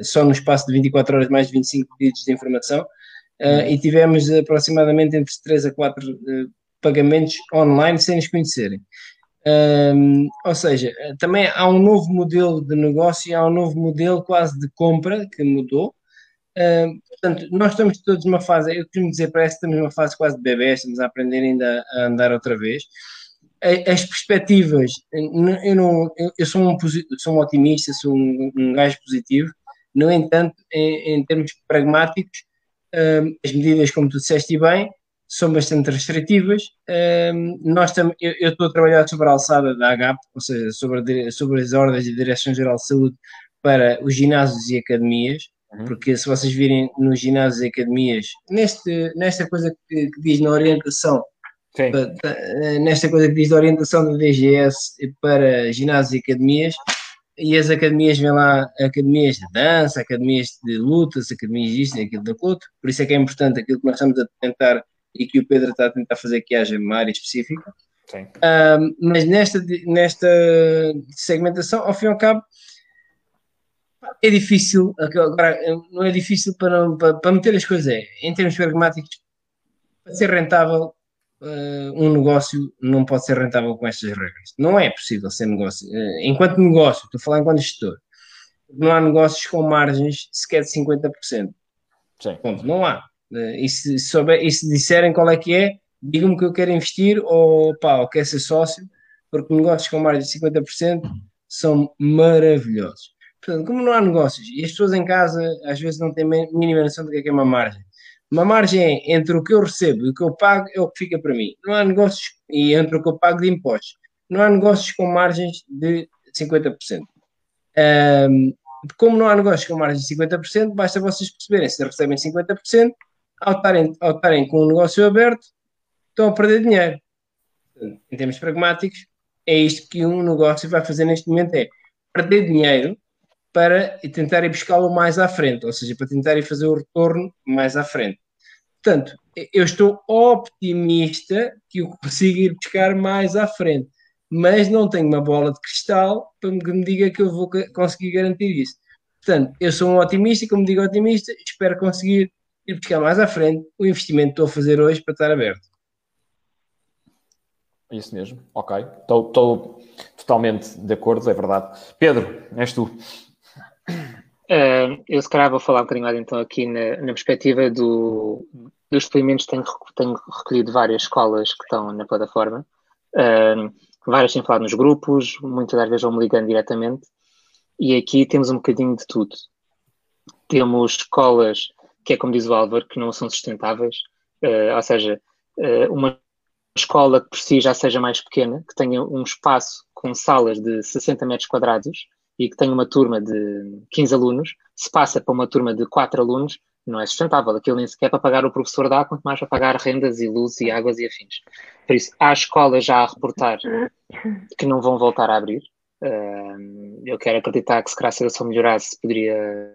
[0.02, 4.30] só no espaço de 24 horas, mais de 25 pedidos de informação, uh, e tivemos
[4.30, 6.46] aproximadamente entre 3 a 4 uh, eh,
[6.82, 8.82] pagamentos online sem nos conhecerem.
[9.48, 14.60] Um, ou seja, também há um novo modelo de negócio, há um novo modelo quase
[14.60, 15.94] de compra que mudou.
[16.58, 20.18] Um, portanto, nós estamos todos numa fase, eu costumo dizer, parece que estamos numa fase
[20.18, 22.84] quase de bebê, estamos a aprender ainda a andar outra vez.
[23.88, 26.78] As perspectivas, eu, não, eu sou, um,
[27.18, 29.52] sou um otimista, sou um, um gajo positivo,
[29.94, 32.44] no entanto, em, em termos pragmáticos,
[33.44, 34.90] as medidas, como tu disseste bem,
[35.28, 36.64] são bastante restritivas.
[37.34, 40.72] Um, nós tam, eu, eu, estou a trabalhar sobre a alçada da AGAP, ou seja,
[40.72, 43.16] sobre, a, sobre as ordens da Direção-Geral de Saúde
[43.62, 45.86] para os ginásios e academias, uhum.
[45.86, 50.52] porque se vocês virem nos ginásios e academias, neste, nesta coisa que, que diz na
[50.52, 51.24] orientação,
[52.82, 56.76] nesta coisa que diz da orientação da DGS para ginásios e academias,
[57.38, 62.24] e as academias vêm lá, academias de dança, academias de lutas, academias disto e aquilo
[62.24, 64.84] da outro, por isso é que é importante aquilo que nós estamos a tentar
[65.16, 67.74] e que o Pedro está a tentar fazer que haja uma área específica.
[68.44, 70.28] Um, mas nesta, nesta
[71.10, 72.44] segmentação, ao fim e ao cabo,
[74.22, 75.60] é difícil, agora
[75.92, 79.22] não é difícil para, para, para meter as coisas, é, em termos pragmáticos,
[80.04, 80.94] para ser rentável,
[81.42, 84.54] uh, um negócio não pode ser rentável com estas regras.
[84.58, 85.88] Não é possível ser negócio.
[85.90, 87.98] Uh, enquanto negócio, estou a falar enquanto gestor,
[88.72, 91.54] não há negócios com margens sequer de 50%.
[92.22, 92.36] Sim.
[92.42, 93.04] Ponto, não há.
[93.36, 96.72] Uh, e, se souber, e se disserem qual é que é, digam-me que eu quero
[96.72, 98.88] investir ou, pá, ou quero ser sócio,
[99.30, 101.02] porque negócios com margem de 50%
[101.48, 103.14] são maravilhosos.
[103.42, 106.82] Portanto, como não há negócios e as pessoas em casa às vezes não têm mínima
[106.82, 107.84] noção do que é, que é uma margem,
[108.32, 110.90] uma margem é entre o que eu recebo e o que eu pago é o
[110.90, 111.54] que fica para mim.
[111.64, 113.98] Não há negócios, e entre o que eu pago de impostos,
[114.30, 117.02] não há negócios com margens de 50%.
[118.30, 118.54] Um,
[118.98, 122.92] como não há negócios com margens de 50%, basta vocês perceberem se recebem 50%,
[123.42, 125.48] ao estarem, ao estarem com o negócio aberto,
[126.10, 127.00] estão a perder dinheiro.
[128.12, 129.06] Em termos pragmáticos,
[129.46, 131.68] é isto que um negócio vai fazer neste momento: é
[132.14, 132.98] perder dinheiro
[133.52, 137.34] para tentar ir buscá-lo mais à frente, ou seja, para tentar ir fazer o retorno
[137.46, 138.20] mais à frente.
[138.84, 139.16] Portanto,
[139.54, 143.90] eu estou optimista que eu consiga ir buscar mais à frente,
[144.30, 148.12] mas não tenho uma bola de cristal para que me diga que eu vou conseguir
[148.12, 148.76] garantir isso.
[149.26, 152.32] Portanto, eu sou um otimista como digo otimista, espero conseguir
[152.68, 155.68] ir buscar mais à frente o investimento que estou a fazer hoje para estar aberto.
[157.92, 158.78] Isso mesmo, ok.
[159.02, 159.32] Estou,
[160.18, 161.80] totalmente de acordo, é verdade.
[162.00, 162.86] Pedro, és tu.
[164.50, 168.48] Uh, eu se calhar vou falar um bocadinho mais então aqui na, na perspectiva do,
[168.92, 169.46] dos depoimentos.
[169.46, 169.64] Tenho,
[169.96, 172.66] tenho recolhido várias escolas que estão na plataforma,
[173.16, 173.74] uh,
[174.06, 177.08] várias têm falado nos grupos, muitas das vezes vão me ligando diretamente,
[177.80, 179.36] e aqui temos um bocadinho de tudo.
[180.48, 181.70] Temos escolas
[182.06, 183.98] que é como diz o Álvaro, que não são sustentáveis,
[184.44, 185.20] uh, ou seja,
[185.90, 186.20] uma
[186.78, 190.84] escola que por si já seja mais pequena, que tenha um espaço com salas de
[190.84, 192.08] 60 metros quadrados,
[192.38, 196.22] e que tem uma turma de 15 alunos, se passa para uma turma de 4
[196.22, 197.56] alunos, não é sustentável.
[197.56, 200.28] Aquilo nem sequer é para pagar o professor dá, quanto mais para pagar rendas e
[200.28, 201.42] luz e águas e afins.
[201.88, 203.58] Por isso, há escolas já a reportar
[204.58, 205.64] que não vão voltar a abrir.
[207.06, 209.72] Eu quero acreditar que se calhar a situação melhorasse, poderia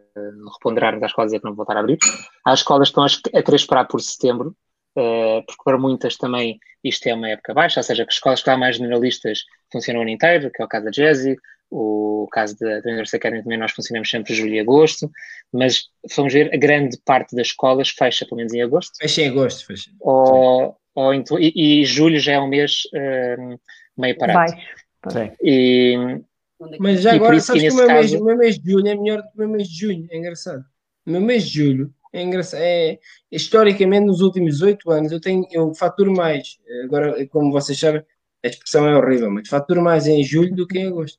[0.55, 1.99] reponderar-nos às escolas e que não voltar a abrir.
[2.47, 4.55] Há escolas que estão a querer esperar por setembro,
[4.97, 8.51] uh, porque para muitas também isto é uma época baixa, ou seja, que escolas que
[8.51, 11.37] há mais generalistas funcionam o ano inteiro, que é o caso da Jazzy,
[11.71, 15.11] o caso da, da Universidade Academy também nós funcionamos sempre julho e agosto,
[15.53, 15.85] mas
[16.17, 18.93] vamos ver, a grande parte das escolas fecha pelo menos em agosto.
[18.99, 19.91] Fecha em agosto, fecha.
[20.01, 22.83] Ou, ou e, e, julho já é um mês
[23.39, 23.57] um,
[23.97, 24.53] meio parado.
[25.09, 25.31] Sim.
[25.43, 25.97] E,
[26.79, 27.99] mas já agora, sabes que o meu, caso...
[27.99, 30.07] mês, o meu mês de julho é melhor do que o meu mês de junho,
[30.11, 30.65] é engraçado.
[31.07, 32.61] O meu mês de julho é engraçado.
[32.61, 32.99] É,
[33.31, 36.59] historicamente, nos últimos oito anos, eu tenho, eu faturo mais.
[36.85, 38.03] Agora, como vocês sabem,
[38.45, 41.19] a expressão é horrível, mas faturo mais em julho do que em agosto.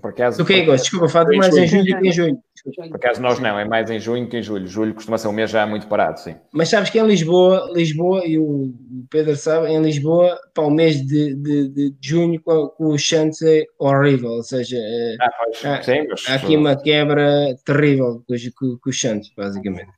[0.00, 0.84] Por acaso, do que é agosto?
[0.84, 2.38] Desculpa, falo mais em julho que em junho.
[2.64, 4.66] Por acaso nós não, é mais em junho que em julho.
[4.66, 6.34] Julho costuma ser um mês já muito parado, sim.
[6.50, 8.72] Mas sabes que em Lisboa, Lisboa, e o
[9.10, 13.42] Pedro sabe, em Lisboa, para o mês de, de, de junho com, com o Chantes
[13.42, 16.24] é horrível, ou seja, é, ah, pois, há, sim, mas...
[16.26, 19.90] há, aqui uma quebra terrível com, com, com o Chantes, basicamente.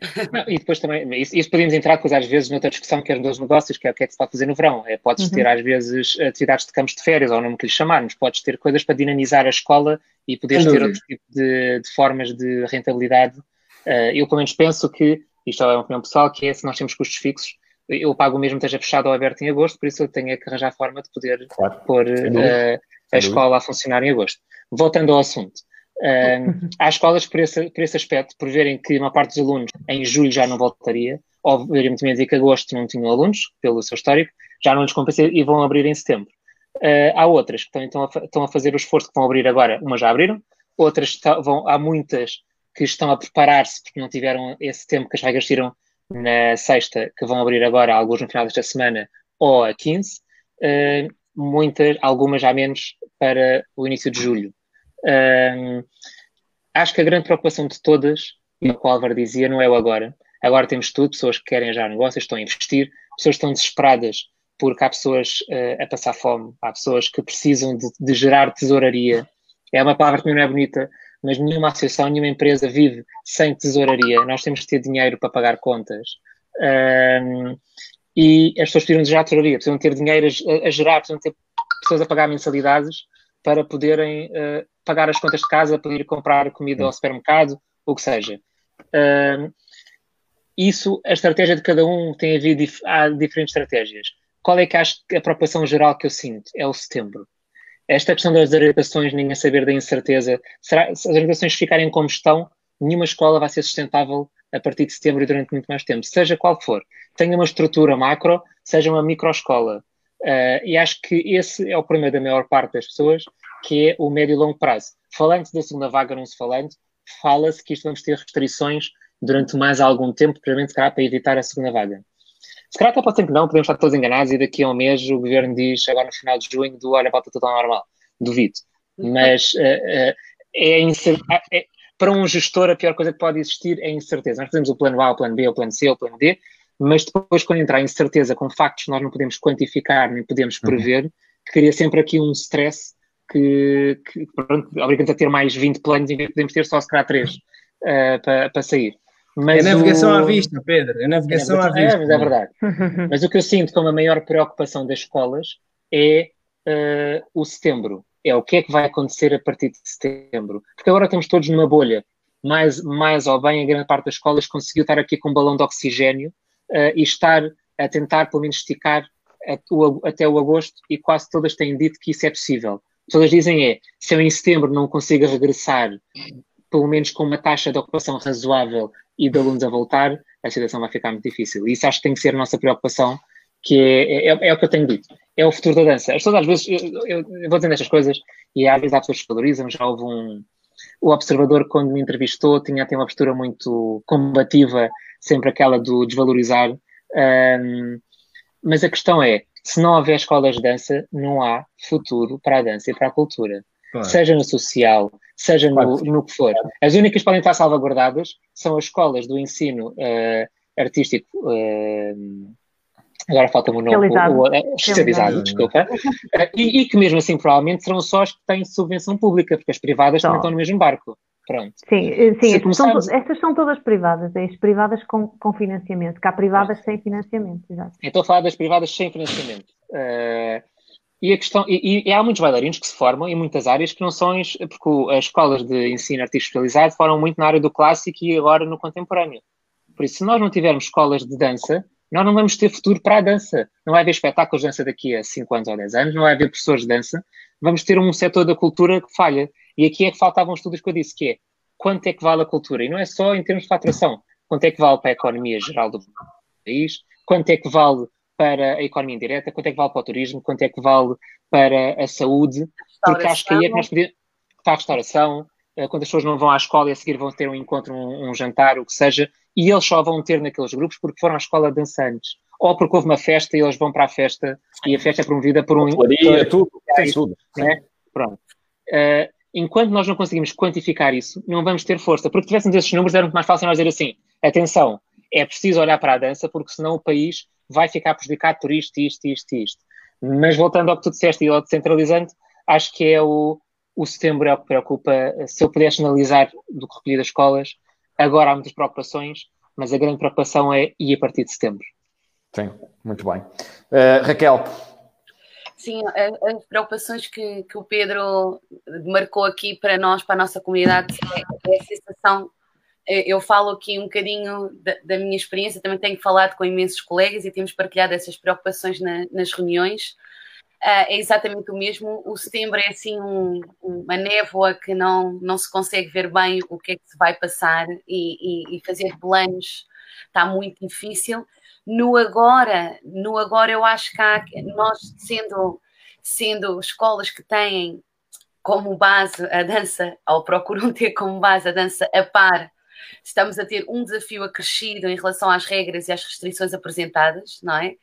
[0.32, 3.18] Não, e depois também, isso, isso, podemos entrar depois às vezes noutra discussão que é
[3.18, 4.84] dos negócios, que é o que é que se pode fazer no verão.
[4.86, 5.30] É, podes uhum.
[5.30, 8.42] ter às vezes atividades de campos de férias, ou o nome que lhe chamarmos, podes
[8.42, 12.64] ter coisas para dinamizar a escola e poderes ter outro tipo de, de formas de
[12.66, 13.38] rentabilidade.
[13.86, 16.76] Uh, eu pelo menos penso que, isto é uma opinião pessoal, que é se nós
[16.76, 17.56] temos custos fixos,
[17.88, 20.72] eu pago mesmo esteja fechado ou aberto em agosto, por isso eu tenho que arranjar
[20.72, 21.80] forma de poder claro.
[21.86, 22.80] pôr uh,
[23.12, 24.40] a escola a funcionar em agosto.
[24.70, 25.60] Voltando ao assunto.
[26.00, 29.70] Uh, há escolas por esse, por esse aspecto, por verem que uma parte dos alunos
[29.88, 33.82] em julho já não voltaria, ou verem também dizer que agosto não tinham alunos, pelo
[33.82, 34.32] seu histórico,
[34.64, 36.30] já não lhes compensa e vão abrir em setembro.
[36.76, 39.78] Uh, há outras que estão, a, estão a fazer o esforço que vão abrir agora,
[39.82, 40.42] umas já abriram,
[40.76, 42.42] outras vão, há muitas
[42.74, 45.74] que estão a preparar-se porque não tiveram esse tempo que as regras tiram
[46.10, 49.08] na sexta, que vão abrir agora, alguns no final desta semana,
[49.38, 50.20] ou a 15,
[50.62, 54.54] uh, ah, muitas, algumas já menos para o início de julho.
[55.04, 55.84] Um,
[56.74, 59.68] acho que a grande preocupação de todas, e o que o Álvaro dizia, não é
[59.68, 60.14] o agora.
[60.42, 64.28] Agora temos tudo, pessoas que querem já negócios, estão a investir, pessoas que estão desesperadas
[64.60, 69.26] porque há pessoas uh, a passar fome, há pessoas que precisam de, de, gerar tesouraria.
[69.72, 70.88] É uma palavra que não é bonita,
[71.22, 74.22] mas nenhuma associação, nenhuma empresa vive sem tesouraria.
[74.26, 76.06] Nós temos que ter dinheiro para pagar contas.
[76.60, 77.56] Um,
[78.14, 81.34] e as pessoas precisam de gerar tesouraria, precisam ter dinheiro a, a gerar, precisam ter
[81.80, 83.06] pessoas a pagar mensalidades
[83.42, 87.94] para poderem uh, pagar as contas de casa, para ir comprar comida ao supermercado, o
[87.94, 88.40] que seja.
[88.86, 89.52] Uh,
[90.56, 94.08] isso, a estratégia de cada um tem havido, há diferentes estratégias.
[94.42, 96.50] Qual é que acho que a preocupação geral que eu sinto?
[96.56, 97.26] É o setembro.
[97.88, 100.40] Esta questão das orientações, ninguém saber da incerteza.
[100.62, 102.48] Será, se as orientações ficarem como estão,
[102.80, 106.36] nenhuma escola vai ser sustentável a partir de setembro e durante muito mais tempo, seja
[106.36, 106.82] qual for.
[107.16, 109.84] Tenha uma estrutura macro, seja uma microescola.
[110.22, 113.24] Uh, e acho que esse é o problema da maior parte das pessoas,
[113.64, 114.92] que é o médio e longo prazo.
[115.16, 116.68] Falando da segunda vaga, não se falando,
[117.20, 118.90] fala-se que isto vamos ter restrições
[119.20, 122.04] durante mais algum tempo, provavelmente para evitar a segunda vaga.
[122.70, 124.74] Se calhar até pode ser que não, podemos estar todos enganados e daqui a um
[124.74, 127.84] mês o governo diz, agora no final de junho, do olha, volta tudo ao normal.
[128.20, 128.54] Duvido.
[128.96, 130.14] Mas uh, uh,
[130.54, 130.82] é,
[131.52, 131.64] é,
[131.98, 134.42] para um gestor a pior coisa que pode existir é incerteza.
[134.42, 136.38] Nós fazemos o plano A, o plano B, o plano C, o plano D,
[136.80, 140.54] mas depois, quando entrar em certeza com factos que nós não podemos quantificar nem podemos
[140.56, 140.70] uhum.
[140.70, 141.10] prever, uhum.
[141.52, 142.94] cria sempre aqui um stress
[143.30, 144.26] que, que
[144.80, 147.30] obriga-nos a ter mais 20 planos em vez de podemos ter só se calhar 3
[147.30, 147.36] uh,
[148.24, 148.94] para, para sair.
[149.36, 150.14] Mas é navegação o...
[150.14, 151.96] à vista, Pedro, é navegação, é navegação à vista.
[151.96, 152.50] É, mas é verdade.
[153.10, 155.58] mas o que eu sinto como a maior preocupação das escolas
[155.92, 156.30] é
[156.66, 158.04] uh, o setembro.
[158.24, 160.62] É o que é que vai acontecer a partir de setembro.
[160.76, 162.04] Porque agora estamos todos numa bolha.
[162.42, 165.56] Mais, mais ou bem, a grande parte das escolas conseguiu estar aqui com um balão
[165.56, 166.32] de oxigênio
[166.70, 167.42] uh, e estar
[167.78, 169.08] a tentar, pelo menos, esticar
[170.04, 172.82] até o agosto e quase todas têm dito que isso é possível.
[173.10, 175.90] Todas dizem é, se eu em setembro não consigo regressar,
[176.70, 180.80] pelo menos com uma taxa de ocupação razoável e de alunos a voltar, a situação
[180.80, 181.66] vai ficar muito difícil.
[181.66, 183.18] E isso acho que tem que ser a nossa preocupação,
[183.62, 185.08] que é, é, é o que eu tenho dito.
[185.36, 186.12] É o futuro da dança.
[186.12, 188.18] As pessoas às vezes, eu, eu, eu vou dizendo estas coisas
[188.54, 190.44] e às vezes há pessoas que valorizam, já houve um...
[191.00, 194.88] O observador, quando me entrevistou, tinha, tinha uma postura muito combativa
[195.20, 196.70] sempre aquela do desvalorizar.
[196.70, 198.00] Um,
[198.62, 202.62] mas a questão é, se não houver escolas de dança, não há futuro para a
[202.62, 203.64] dança e para a cultura.
[203.92, 204.06] Claro.
[204.06, 206.54] Seja no social, seja no, no, que for.
[206.80, 210.48] As únicas que podem estar salvaguardadas são as escolas do ensino uh,
[210.78, 211.26] artístico.
[211.34, 212.54] Uh,
[213.30, 214.08] agora falta-me o nome.
[214.08, 215.86] O, o, especializado, desculpa.
[215.90, 219.70] Uh, e, e, que mesmo assim provavelmente serão só as que têm subvenção pública, porque
[219.70, 220.28] as privadas só.
[220.28, 221.16] também estão no mesmo barco.
[221.46, 221.74] Pronto.
[221.88, 223.06] Sim, eh, sim estas, começarmos...
[223.06, 226.98] são, estas são todas privadas, é as privadas com, com financiamento, que há privadas sem
[226.98, 227.90] financiamento, exato.
[228.00, 229.66] Estou a falar das privadas sem financiamento.
[229.90, 230.62] Uh,
[231.20, 234.00] e, a questão, e, e, há muitos bailarinos que se formam em muitas áreas que
[234.00, 238.18] não são, porque as escolas de ensino artístico especializado formam muito na área do clássico
[238.22, 239.42] e agora no contemporâneo.
[239.96, 243.18] Por isso, se nós não tivermos escolas de dança, nós não vamos ter futuro para
[243.18, 243.68] a dança.
[243.86, 246.34] Não vai haver espetáculos de dança daqui a 5 anos ou 10 anos, não vai
[246.34, 247.24] haver professores de dança.
[247.60, 249.48] Vamos ter um setor da cultura que falha.
[249.76, 251.36] E aqui é que faltavam estudos que eu disse, que é
[251.76, 252.84] quanto é que vale a cultura?
[252.84, 254.22] E não é só em termos de faturação.
[254.48, 255.98] Quanto é que vale para a economia geral do
[256.64, 256.98] país?
[257.24, 258.06] Quanto é que vale
[258.36, 259.52] para a economia indireta?
[259.52, 260.42] Quanto é que vale para o turismo?
[260.42, 261.14] Quanto é que vale
[261.48, 262.66] para a saúde?
[263.02, 264.12] Porque acho que aí é que nós podemos...
[264.62, 267.30] Para a restauração, eh, quando as pessoas não vão à escola e a seguir vão
[267.30, 270.72] ter um encontro, um, um jantar, o que seja, e eles só vão ter naqueles
[270.72, 274.04] grupos porque foram à escola dançantes ou porque houve uma festa e eles vão para
[274.04, 275.88] a festa e a festa é promovida por um.
[275.88, 277.36] Claria, tudo, é tudo.
[277.56, 277.82] Né?
[278.12, 278.38] Pronto.
[278.92, 282.28] uh, enquanto nós não conseguimos quantificar isso, não vamos ter força.
[282.28, 285.00] Porque tivéssemos esses números, era muito mais fácil nós dizer assim: atenção,
[285.32, 288.98] é preciso olhar para a dança, porque senão o país vai ficar prejudicado por isto,
[288.98, 289.82] isto, isto, isto.
[290.20, 292.34] Mas voltando ao que tu disseste e ao descentralizante,
[292.66, 293.58] acho que é o,
[293.96, 295.12] o setembro é o que preocupa.
[295.46, 297.70] Se eu pudesse analisar do que recolhi das escolas,
[298.22, 301.84] agora há muitas preocupações, mas a grande preocupação é ir a partir de setembro.
[302.54, 302.70] Sim,
[303.04, 303.40] muito bem.
[303.40, 304.64] Uh, Raquel,
[305.80, 308.60] Sim, as preocupações que, que o Pedro
[309.06, 312.50] marcou aqui para nós, para a nossa comunidade, é, é a sensação.
[313.06, 317.46] Eu falo aqui um bocadinho da, da, minha experiência, também tenho falado com imensos colegas
[317.46, 320.16] e temos partilhado essas preocupações na, nas reuniões.
[320.82, 322.22] Uh, é exatamente o mesmo.
[322.24, 326.78] O setembro é assim um, uma névoa que não, não se consegue ver bem o
[326.78, 329.86] que é que se vai passar e, e, e fazer planos
[330.26, 331.46] está muito difícil.
[331.86, 334.42] No agora, no agora eu acho que há,
[334.74, 335.80] nós sendo,
[336.22, 338.02] sendo escolas que têm
[338.62, 342.70] como base a dança, ou procuram ter como base a dança a par,
[343.22, 347.76] estamos a ter um desafio acrescido em relação às regras e às restrições apresentadas, não
[347.76, 347.96] é?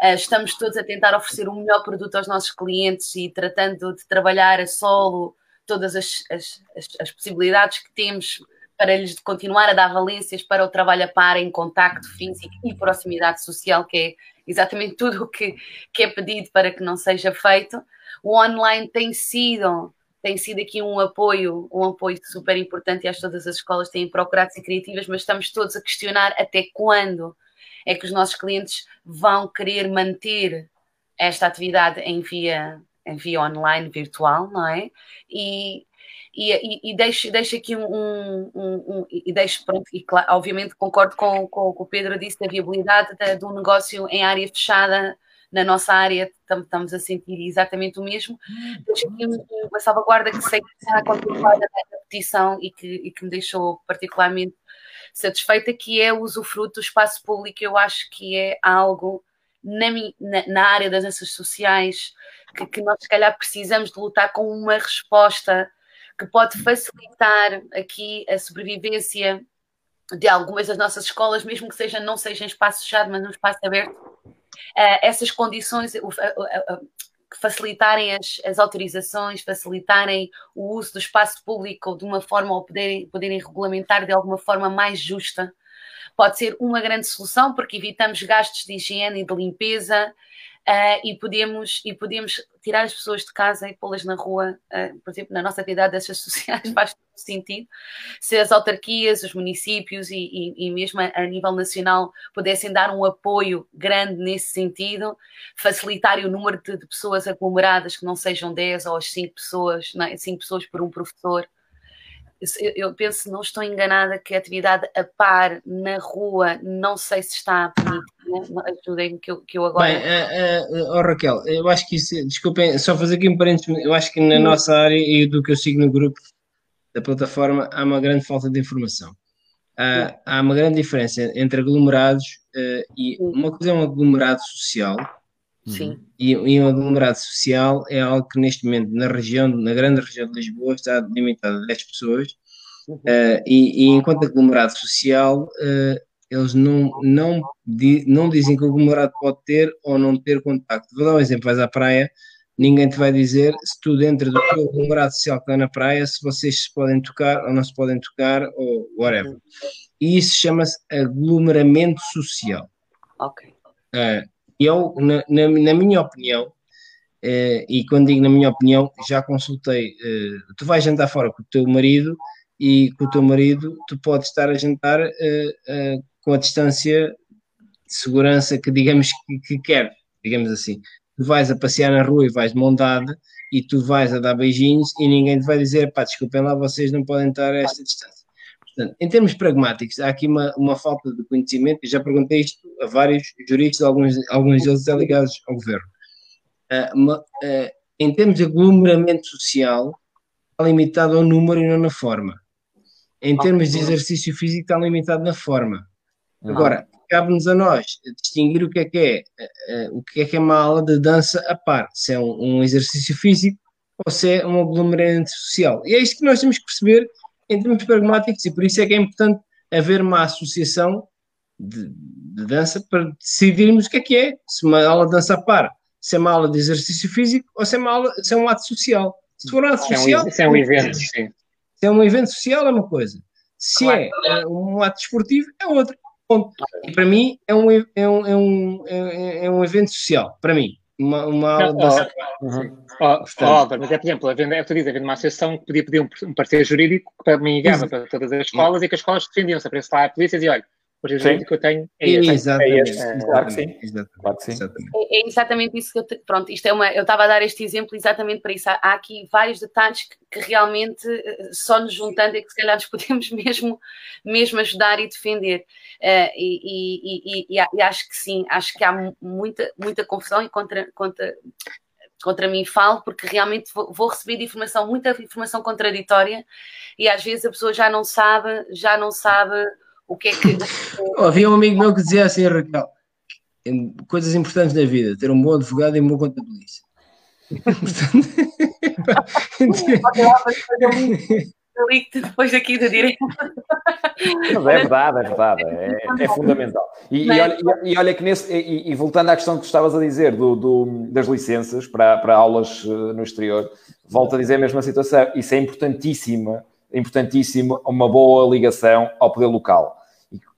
[0.00, 4.06] Ah, estamos todos a tentar oferecer o melhor produto aos nossos clientes e tratando de
[4.06, 5.36] trabalhar a solo
[5.66, 6.62] todas as, as,
[7.00, 8.40] as possibilidades que temos
[8.76, 12.74] para lhes continuar a dar valências para o trabalho a par em contacto físico e
[12.74, 14.14] proximidade social, que é
[14.46, 15.54] exatamente tudo o que,
[15.92, 17.80] que é pedido para que não seja feito.
[18.22, 23.20] O online tem sido tem sido aqui um apoio, um apoio super importante e acho
[23.20, 27.36] que todas as escolas têm procurado ser criativas, mas estamos todos a questionar até quando
[27.84, 30.70] é que os nossos clientes vão querer manter
[31.18, 34.90] esta atividade em via, em via online, virtual, não é?
[35.28, 35.84] E
[36.34, 41.14] e, e, deixo, deixo aqui um, um, um, e deixo, pronto, e claro, obviamente concordo
[41.14, 44.48] com, com o que o Pedro disse da viabilidade de, de um negócio em área
[44.48, 45.14] fechada,
[45.52, 48.38] na nossa área estamos a sentir exatamente o mesmo.
[48.86, 53.24] Deixo aqui uma salvaguarda que sei que está contemplada na petição e que, e que
[53.24, 54.54] me deixou particularmente
[55.12, 57.62] satisfeita, que é o usufruto do espaço público.
[57.62, 59.22] Eu acho que é algo
[59.62, 62.14] na, na, na área das ciências sociais
[62.56, 65.70] que, que, nós, se calhar, precisamos de lutar com uma resposta
[66.18, 69.44] que pode facilitar aqui a sobrevivência
[70.12, 73.30] de algumas das nossas escolas, mesmo que seja, não seja em espaço fechado, mas num
[73.30, 74.11] espaço aberto,
[75.02, 76.88] essas condições, uh, uh,
[77.40, 83.08] facilitarem as, as, autorizações, facilitarem o uso do espaço público de uma forma ou poderem,
[83.08, 85.52] poderem regulamentar de alguma forma mais justa,
[86.16, 90.12] pode ser uma grande solução, porque evitamos gastos de higiene e de limpeza,
[90.68, 94.98] uh, e, podemos, e podemos tirar as pessoas de casa e pô-las na rua, uh,
[95.00, 97.68] por exemplo, na nossa atividade dessas sociais faz sentido.
[98.20, 102.94] Se as autarquias, os municípios e, e, e mesmo a, a, nível nacional pudessem dar
[102.94, 105.16] um apoio grande nesse sentido,
[105.56, 110.36] facilitarem o número de, de pessoas aglomeradas, que não sejam 10 ou 5 pessoas, 5
[110.36, 110.38] é?
[110.38, 111.46] pessoas por um professor,
[112.74, 117.36] eu penso, não estou enganada, que a atividade a par na rua, não sei se
[117.36, 119.88] está permitida, ajudem-me que eu, que eu agora.
[119.88, 123.84] Bem, uh, uh, oh, Raquel, eu acho que isso, desculpem, só fazer aqui um parênteses,
[123.84, 126.20] eu acho que na nossa área e do que eu sigo no grupo
[126.94, 129.14] da plataforma há uma grande falta de informação.
[129.76, 132.24] Há, há uma grande diferença entre aglomerados
[132.56, 134.96] uh, e uma coisa é um aglomerado social.
[135.66, 135.98] Sim.
[136.18, 140.30] E, e um aglomerado social é algo que neste momento na região, na grande região
[140.30, 142.28] de Lisboa, está limitado a 10 pessoas.
[142.88, 142.96] Uhum.
[142.96, 147.42] Uh, e, e, enquanto aglomerado social, uh, eles não, não,
[148.06, 150.94] não dizem que o aglomerado pode ter ou não ter contacto.
[150.96, 152.10] Vou dar um exemplo: vais à praia,
[152.58, 156.06] ninguém te vai dizer se tu, dentro do teu aglomerado social que está na praia,
[156.06, 159.36] se vocês se podem tocar ou não se podem tocar, ou whatever.
[160.00, 162.68] E isso chama-se aglomeramento social.
[163.20, 163.48] Ok.
[163.94, 164.26] Uh,
[164.64, 169.88] eu, na, na, na minha opinião, uh, e quando digo na minha opinião, já consultei,
[169.90, 172.16] uh, tu vais jantar fora com o teu marido
[172.58, 177.94] e com o teu marido tu podes estar a jantar uh, com a distância de
[177.94, 179.92] segurança que digamos que, que quer,
[180.24, 180.80] digamos assim.
[181.16, 183.18] Tu vais a passear na rua e vais de montada
[183.52, 186.90] e tu vais a dar beijinhos e ninguém te vai dizer, pá, desculpem lá, vocês
[186.90, 188.21] não podem estar a esta distância.
[188.74, 192.66] Portanto, em termos pragmáticos, há aqui uma, uma falta de conhecimento, eu já perguntei isto
[192.80, 195.86] a vários juristas, alguns, alguns deles já ligados ao governo.
[196.72, 199.94] Uh, uma, uh, em termos de aglomeramento social,
[200.50, 202.34] está limitado ao número e não na forma.
[203.20, 205.86] Em termos de exercício físico, está limitado na forma.
[206.42, 207.84] Agora, cabe-nos a nós
[208.20, 210.98] distinguir o que é que é, uh, o que é que é uma aula de
[210.98, 213.58] dança a par, se é um, um exercício físico
[214.04, 215.82] ou se é um aglomeramento social.
[215.84, 217.06] E é isto que nós temos que perceber
[217.52, 221.06] em termos pragmáticos, e por isso é que é importante haver uma associação
[221.58, 225.34] de, de, dança para decidirmos o que é que é, se uma aula de dança
[225.34, 225.70] a par,
[226.00, 228.48] se é uma aula de exercício físico ou se é, uma aula, se é um
[228.48, 229.14] ato social.
[229.36, 231.28] Se for um ato Isso é um- social, Isso é um evento, sim.
[231.76, 233.18] se é um evento social, é uma coisa.
[233.58, 235.96] Se é eh, um ato desportivo, é outra.
[236.26, 236.52] Ponto.
[236.84, 240.36] E para mim, é um, é um, é um, é, é um evento social.
[240.40, 240.78] Para mim.
[240.98, 241.78] Uma, uma aula de
[242.42, 242.48] Não.
[242.48, 242.76] Uhum.
[243.00, 245.04] Ó, Portanto- ó, Álvaro, mas é, por exemplo, havendo, é o que tu dizes, havendo
[245.04, 248.30] uma associação que podia pedir um, um parecer jurídico que para mim ligava para todas
[248.32, 249.66] as escolas e que as escolas defendiam-se.
[249.66, 250.64] Aparece lá a polícia e dizia, olha,
[251.02, 251.24] o parecer Sim.
[251.30, 252.30] jurídico que eu tenho é este.
[252.30, 252.72] Exatamente.
[252.72, 253.78] É este, claro que sim.
[253.82, 254.12] Exatamente.
[254.20, 254.52] Claro que sim.
[254.52, 254.90] Exatamente.
[254.94, 257.42] É, é exatamente isso que eu te, pronto, isto é uma, eu estava a dar
[257.42, 258.70] este exemplo exatamente para isso.
[258.70, 262.54] Há, há aqui vários detalhes que, que realmente eh, só nos juntando é que se
[262.56, 263.80] calhar nos podemos mesmo,
[264.24, 265.64] mesmo ajudar e defender.
[266.00, 270.04] Eh, e, e- e- e- e acho que sim, acho que há mu- muita, muita
[270.04, 271.34] confusão e contra, contra,
[272.22, 276.46] contra mim falo, porque realmente vou, vou receber de informação, muita informação contraditória,
[276.96, 279.52] e às vezes a pessoa já não sabe, já não sabe
[280.08, 280.58] o que é que.
[281.18, 282.88] Havia um amigo meu que dizia assim, Raquel,
[284.08, 286.82] coisas importantes na vida, ter um bom advogado e um bom contabilista.
[292.14, 293.18] Depois aqui da direita.
[294.54, 296.84] Mas é verdade, é verdade, é, é fundamental.
[297.10, 299.66] E, e olha, e- e olha que nesse, e, e voltando à questão que tu
[299.66, 303.70] estavas a dizer do, do- das licenças para, para aulas eh, no exterior,
[304.08, 305.28] volto a dizer a mesma situação.
[305.34, 309.96] Isso é importantíssima, importantíssimo uma boa ligação ao poder local.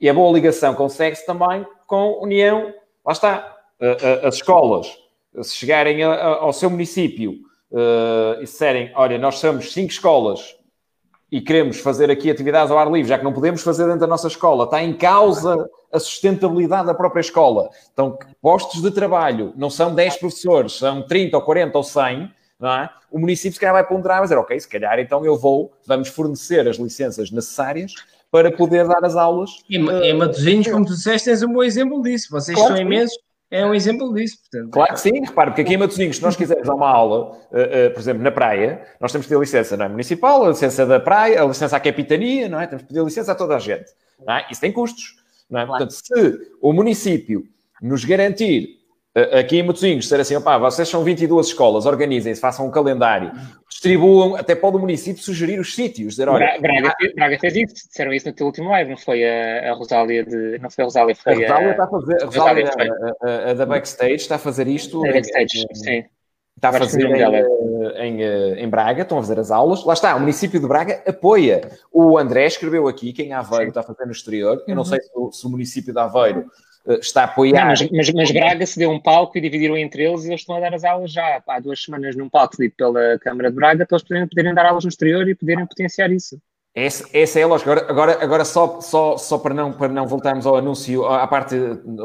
[0.01, 2.73] E, a boa ligação consegue-se também com união,
[3.05, 4.87] lá está, a- a- as escolas,
[5.43, 7.35] se chegarem ao seu município
[7.73, 10.55] eh, e disserem, olha, nós somos cinco escolas
[11.33, 14.07] e queremos fazer aqui atividades ao ar livre, já que não podemos fazer dentro da
[14.07, 17.69] nossa escola, está em causa a sustentabilidade da própria escola.
[17.93, 22.71] Então, postos de trabalho não são 10 professores, são 30 ou 40 ou 100, não
[22.71, 22.91] é?
[23.11, 26.09] O município se calhar vai ponderar, mas dizer, ok, se calhar então eu vou, vamos
[26.09, 27.95] fornecer as licenças necessárias
[28.31, 29.51] para poder dar as aulas.
[29.71, 32.29] E em Matosinhos, como tu disseste, tens um bom exemplo disso.
[32.31, 33.17] Vocês Claro são imensos,
[33.51, 34.39] é um exemplo disso.
[34.41, 37.39] Portanto, Claro que sim, repare, porque aqui em Matosinhos, se nós quisermos dar uma aula,
[37.53, 39.89] eh, eh, por exemplo, na praia, nós temos que ter licença não é?
[39.89, 42.67] municipal, a licença da praia, a licença à capitania, não é?
[42.67, 43.85] Temos que pedir licença a toda a gente.
[44.27, 44.47] Não é?
[44.51, 45.15] Isso tem custos.
[45.49, 45.67] Não é?
[45.67, 45.87] Claro.
[45.87, 47.47] Portanto, se o município
[47.81, 48.84] nos garantir, eh,
[49.39, 53.31] aqui em Matosinhos, ser assim, opá, vocês são 22 escolas, organizem-se, façam um calendário,
[53.69, 57.75] distribuam, até pode o município sugerir os sítios, dizer, olha, Bra- Braga, Braga fez isso,
[57.89, 60.59] disseram isso no teu último live, não foi a, a Rosália de.
[60.59, 61.71] Não foi a Rosália, a foi Rosália a.
[61.71, 62.93] está a fazer, a, Rosália Rosália,
[63.23, 66.05] a- a- a da Backstage está a fazer isto a em- backstage, em- sim.
[66.57, 69.85] Está a fazer em, em, eh, em Braga, estão a fazer as aulas.
[69.85, 71.61] Lá está, o município de Braga apoia.
[71.93, 74.63] O André escreveu aqui, quem em Aveiro está a fazer no exterior.
[74.67, 76.47] Eu não sei se o, se o município de Aveiro
[77.01, 77.67] está a Não, apoiar.
[77.67, 80.57] mas, mas, mas Braga se deu um palco e dividiram entre eles e eles estão
[80.57, 83.87] a dar as aulas já há duas semanas num palco cedido pela Câmara de Braga
[83.87, 86.39] para eles poderem, poderem dar aulas no exterior e poderem potenciar isso.
[86.75, 87.71] Essa, essa é a lógica.
[87.71, 91.55] Agora, agora, agora só, só, só para, não, para não voltarmos ao anúncio, à parte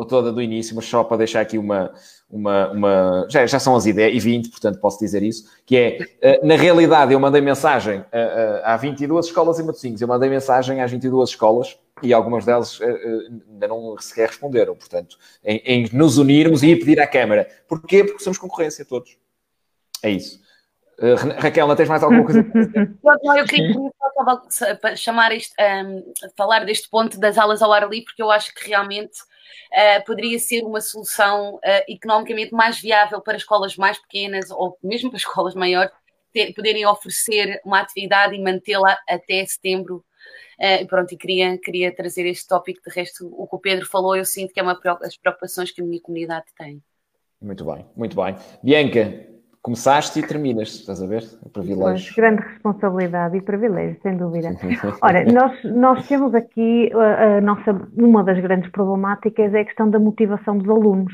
[0.08, 1.92] toda do início, mas só para deixar aqui uma.
[2.30, 5.98] uma, uma já, já são as 10 e 20, portanto posso dizer isso, que é,
[6.22, 10.30] eh, na realidade, eu mandei mensagem eh, eh, há 22 escolas em Matosinhos, eu mandei
[10.30, 15.58] mensagem às 22 escolas e algumas delas eh, eh, ainda não sequer responderam, portanto, em,
[15.66, 17.48] em nos unirmos e ir pedir à Câmara.
[17.68, 18.04] Porquê?
[18.04, 19.18] Porque somos concorrência todos.
[20.04, 20.40] É isso.
[21.02, 22.46] Ra- Raquel, não tens mais alguma coisa?
[23.24, 23.74] Não, eu queria
[24.98, 28.68] chamar este, um, falar deste ponto das aulas ao ar livre, porque eu acho que
[28.68, 29.22] realmente
[29.72, 35.10] uh, poderia ser uma solução uh, economicamente mais viável para escolas mais pequenas ou mesmo
[35.10, 35.92] para escolas maiores
[36.34, 40.04] ter, poderem oferecer uma atividade e mantê-la até setembro.
[40.60, 42.82] Uh, pronto, e queria, queria trazer este tópico.
[42.86, 45.82] De resto, o que o Pedro falou, eu sinto que é uma das preocupações que
[45.82, 46.82] a minha comunidade tem.
[47.42, 48.36] Muito bem, muito bem.
[48.62, 49.26] Bianca,
[49.62, 51.24] começaste e terminas, estás a ver?
[51.42, 52.16] O Pois, privilégio.
[52.16, 54.50] grande responsabilidade e privilégio, sem dúvida.
[55.02, 59.90] Ora, nós, nós temos aqui a, a nossa, uma das grandes problemáticas é a questão
[59.90, 61.14] da motivação dos alunos,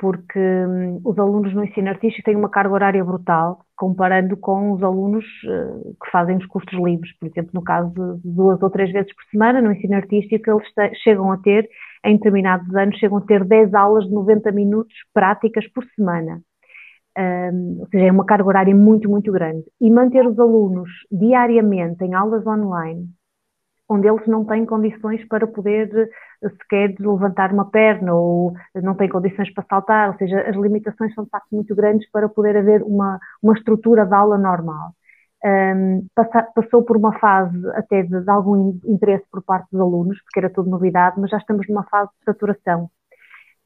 [0.00, 4.82] porque hum, os alunos no ensino artístico têm uma carga horária brutal, comparando com os
[4.82, 8.90] alunos uh, que fazem os cursos livres, por exemplo, no caso de duas ou três
[8.90, 11.68] vezes por semana no ensino artístico, eles chegam a ter,
[12.02, 16.40] em determinados anos, chegam a ter 10 aulas de 90 minutos práticas por semana.
[17.18, 19.64] Um, ou seja, é uma carga horária muito, muito grande.
[19.78, 23.06] E manter os alunos diariamente em aulas online,
[23.86, 26.10] onde eles não têm condições para poder
[26.48, 31.24] sequer levantar uma perna ou não têm condições para saltar, ou seja, as limitações são
[31.24, 34.92] de facto muito grandes para poder haver uma, uma estrutura de aula normal.
[35.42, 40.20] Um, passa, passou por uma fase até de, de algum interesse por parte dos alunos,
[40.22, 42.90] porque era tudo novidade, mas já estamos numa fase de saturação.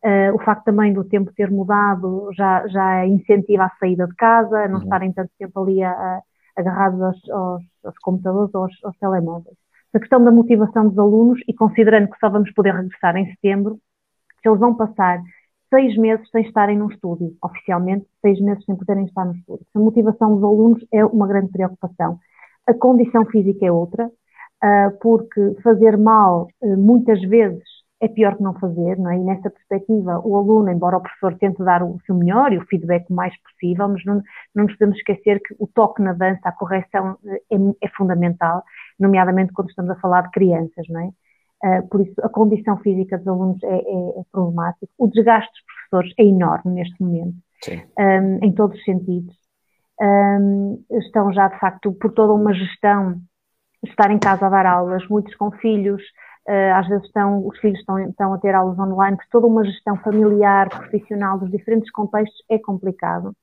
[0.05, 4.59] Uh, o facto também do tempo ter mudado já, já incentiva a saída de casa,
[4.59, 4.83] a não uhum.
[4.83, 6.21] estarem tanto tempo ali a, a,
[6.57, 9.57] agarrados aos, aos, aos computadores ou aos, aos, telemóveis.
[9.95, 13.79] A questão da motivação dos alunos, e considerando que só vamos poder regressar em setembro,
[14.43, 15.23] se eles vão passar
[15.71, 19.65] seis meses sem estarem num estúdio, oficialmente seis meses sem poderem estar no estúdio.
[19.73, 22.19] A motivação dos alunos é uma grande preocupação.
[22.66, 27.62] A condição física é outra, uh, porque fazer mal uh, muitas vezes
[28.01, 29.16] é pior que não fazer, não é?
[29.16, 32.66] E nessa perspectiva, o aluno, embora o professor tente dar o seu melhor e o
[32.66, 34.23] feedback o mais possível, mas não,
[34.55, 38.62] não nos podemos esquecer que o toque na dança, a correção é, é fundamental,
[38.99, 41.11] nomeadamente quando estamos a falar de crianças, não é?
[41.65, 44.87] Uh, por isso, a condição física dos alunos é, é, é problemática.
[44.99, 47.37] O desgaste dos professores é enorme neste momento,
[47.99, 49.35] um, em todos os sentidos.
[49.99, 53.19] Um, estão já, de facto, por toda uma gestão,
[53.83, 56.03] estar em casa a dar aulas, muitos com filhos,
[56.75, 59.97] às vezes estão, os filhos estão, estão a ter aulas online, por toda uma gestão
[59.99, 63.35] familiar, profissional, dos diferentes contextos, é complicado.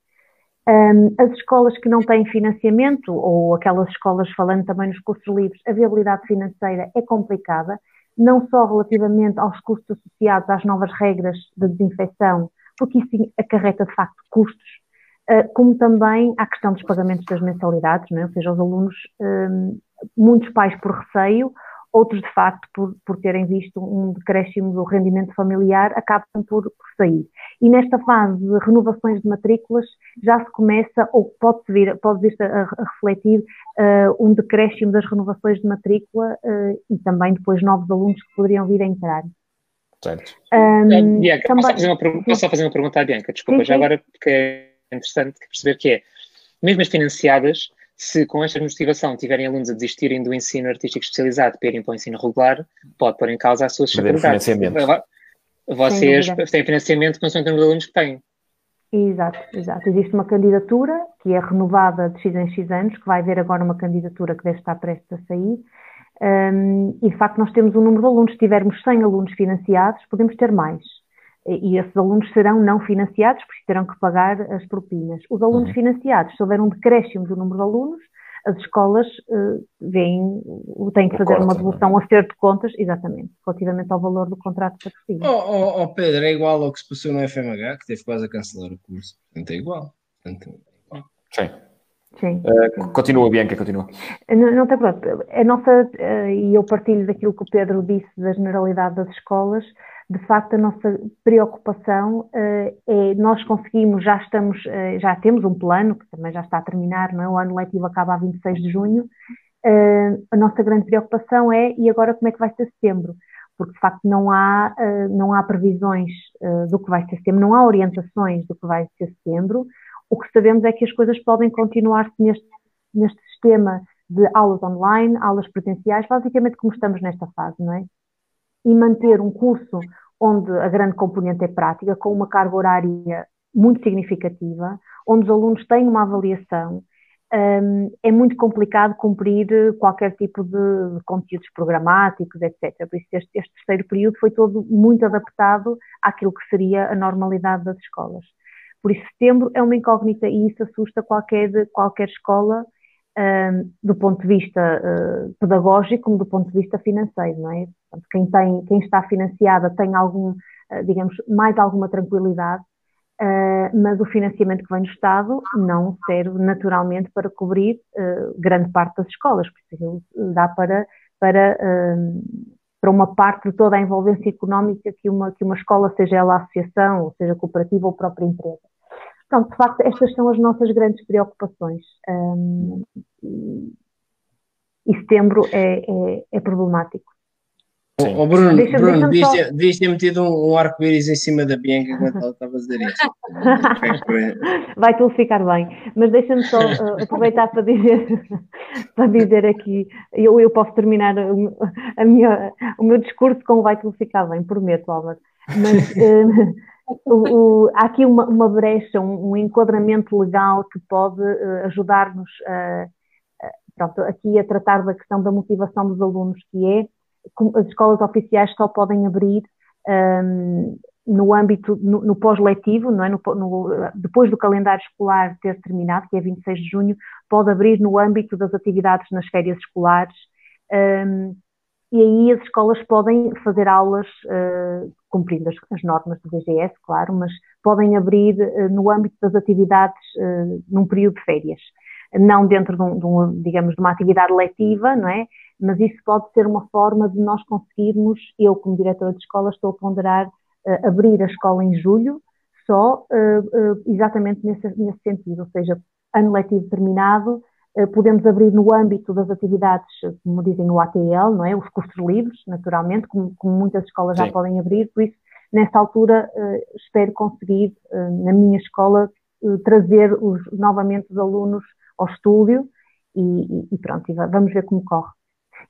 [1.18, 5.74] As escolas que não têm financiamento, ou aquelas escolas falando também nos cursos livres, a
[5.74, 7.80] viabilidade financeira é complicada
[8.18, 13.96] não só relativamente aos custos associados às novas regras de desinfecção, porque isso acarreta de
[13.96, 14.70] facto custos,
[15.30, 18.26] eh, como também à questão dos pagamentos das mensalidades, não é?
[18.26, 18.96] ou seja, os alunos,
[20.18, 21.52] muitos pais por receio
[21.94, 26.88] outros de facto por, por terem visto um decréscimo do rendimento familiar acabam por, por
[26.98, 27.26] sair.
[27.62, 29.86] E nesta fase de renovações de matrículas
[30.24, 35.06] já se começa, ou pode-se vir, pode vir a, a refletir uh, um decréscimo das
[35.10, 39.24] renovações de matrícula uh, e também depois novos alunos que poderiam vir a entrar.
[40.04, 40.36] Certo.
[40.52, 41.62] Um, Bianca, também...
[41.62, 43.32] posso, fazer uma, posso fazer uma pergunta à Bianca?
[43.32, 43.68] Desculpa, sim, sim.
[43.68, 46.02] já agora porque é interessante perceber que é,
[46.62, 47.72] mesmo as financiadas,
[48.04, 51.92] se com esta motivação tiverem alunos a desistirem do ensino artístico especializado para irem para
[51.92, 52.66] o ensino regular,
[52.98, 55.04] pode pôr em causa a sua sustentabilidade.
[55.68, 58.20] Vocês têm financiamento com o número de alunos que têm.
[58.92, 59.88] Exato, exato.
[59.88, 63.64] Existe uma candidatura que é renovada de X em X anos, que vai haver agora
[63.64, 65.60] uma candidatura que deve estar prestes a sair.
[66.20, 70.04] Um, e de facto nós temos um número de alunos, se tivermos 100 alunos financiados,
[70.10, 70.82] podemos ter mais
[71.48, 75.22] e esses alunos serão não financiados, porque terão que pagar as propinas.
[75.30, 75.74] Os alunos uhum.
[75.74, 78.02] financiados, se houver um decréscimo do número de alunos,
[78.46, 80.42] as escolas uh, veem,
[80.94, 84.78] têm que fazer uma devolução, um acerto de contas, exatamente, relativamente ao valor do contrato
[84.78, 85.22] de patrocínio.
[85.24, 88.26] Oh, oh, oh, Pedro, é igual ao que se passou no FMH, que teve quase
[88.26, 89.16] a cancelar o curso.
[89.32, 89.94] Portanto, é igual.
[90.24, 91.10] Portanto, é igual.
[91.32, 91.50] Sim.
[92.20, 92.44] Sim.
[92.46, 93.88] Uh, continua, Bianca, continua.
[94.30, 95.24] Não, não tem problema.
[95.30, 99.64] A nossa, uh, e eu partilho daquilo que o Pedro disse da generalidade das escolas,
[100.12, 105.54] de facto a nossa preocupação uh, é nós conseguimos, já estamos, uh, já temos um
[105.54, 107.30] plano, que também já está a terminar, não é?
[107.30, 109.04] o ano letivo acaba a 26 de junho,
[109.66, 113.16] uh, a nossa grande preocupação é e agora como é que vai ser setembro?
[113.58, 114.74] Porque de facto não há,
[115.12, 116.10] não há previsões
[116.72, 119.68] do que vai ser setembro, não há orientações do que vai ser setembro,
[120.10, 122.48] o que sabemos é que as coisas podem continuar-se neste,
[122.92, 127.84] neste sistema de aulas online, aulas presenciais, basicamente como estamos nesta fase, não é?
[128.66, 129.80] E manter um curso
[130.20, 135.66] onde a grande componente é prática, com uma carga horária muito significativa, onde os alunos
[135.68, 136.84] têm uma avaliação,
[137.34, 139.48] um, é muito complicado cumprir
[139.80, 142.76] qualquer tipo de, conteúdos programáticos, etc.
[142.90, 147.64] Por isso, este, este, terceiro período foi todo muito adaptado àquilo que seria a normalidade
[147.64, 148.26] das escolas.
[148.82, 152.66] Por isso, setembro é uma incógnita e isso assusta qualquer, qualquer escola
[153.84, 157.68] do ponto de vista uh, pedagógico como do ponto de vista financeiro, não é?
[157.90, 162.64] Portanto, quem, tem, quem está financiada tem algum, uh, digamos, mais alguma tranquilidade,
[163.22, 167.80] uh, mas o financiamento que vem do Estado não serve naturalmente para cobrir
[168.38, 169.78] grande parte das escolas, porque
[170.34, 170.88] dá para,
[171.20, 171.58] para,
[172.80, 176.38] para uma parte de toda a envolvência económica que uma, que uma escola, seja ela
[176.38, 178.71] associação, ou seja cooperativa ou própria empresa.
[179.32, 181.86] Pronto, de facto, estas são as nossas grandes preocupações.
[182.10, 182.84] Um,
[184.86, 187.10] e setembro é, é, é problemático.
[188.02, 191.92] Oh, Bruno, deixa, Bruno deixa devias, ter metido um, um arco-íris em cima da Bianca
[191.92, 193.16] enquanto ela estava a dizer isto.
[194.76, 195.70] Vai tudo ficar bem.
[195.96, 198.08] Mas deixa-me só uh, aproveitar para dizer,
[198.98, 201.16] para dizer aqui, eu, eu posso terminar
[201.96, 205.20] a minha, o meu discurso com vai tudo ficar bem, prometo, Álvaro.
[205.56, 206.56] Mas uh,
[207.06, 212.30] o, o, há aqui uma, uma brecha, um, um, enquadramento legal que pode uh, ajudar-nos
[212.42, 216.88] uh, aqui a tratar da questão da motivação dos alunos, que é
[217.56, 219.44] as escolas oficiais só podem abrir
[219.88, 223.12] um, ehm, no âmbito, no, no pós-letivo, não é?
[223.96, 226.96] Depois do calendário escolar ter terminado, que é 26 de junho,
[227.30, 230.16] pode abrir no âmbito das atividades nas férias escolares.
[230.72, 231.36] Um, ehm,
[231.92, 237.14] e aí as escolas podem fazer aulas uh, cumprindo as, as, normas do DGS, claro,
[237.14, 237.32] mas
[237.62, 241.60] podem abrir uh, no âmbito das atividades uh, num período de férias.
[242.14, 245.28] Não dentro de, um, de, um, digamos, de uma atividade letiva, não é?
[245.60, 249.72] Mas isso pode ser uma forma de nós conseguirmos, eu como diretora de escola estou
[249.72, 250.30] a ponderar
[250.84, 252.22] abrir a escola em julho,
[252.68, 253.06] só
[253.88, 255.80] exatamente nesse, nesse sentido, ou seja,
[256.14, 257.42] ano letivo terminado,
[257.94, 259.88] podemos abrir no âmbito das atividades,
[260.24, 261.56] como dizem no ATL, não é?
[261.56, 264.26] Os cursos livres, naturalmente, como, como muitas escolas Sim.
[264.26, 265.16] já podem abrir, por isso,
[265.52, 266.30] nessa altura,
[266.76, 267.74] espero conseguir,
[268.24, 269.10] na minha escola,
[269.64, 271.64] trazer os, novamente os alunos
[271.98, 272.68] ao estúdio
[273.16, 275.12] e, e, pronto, e vamos ver como corre.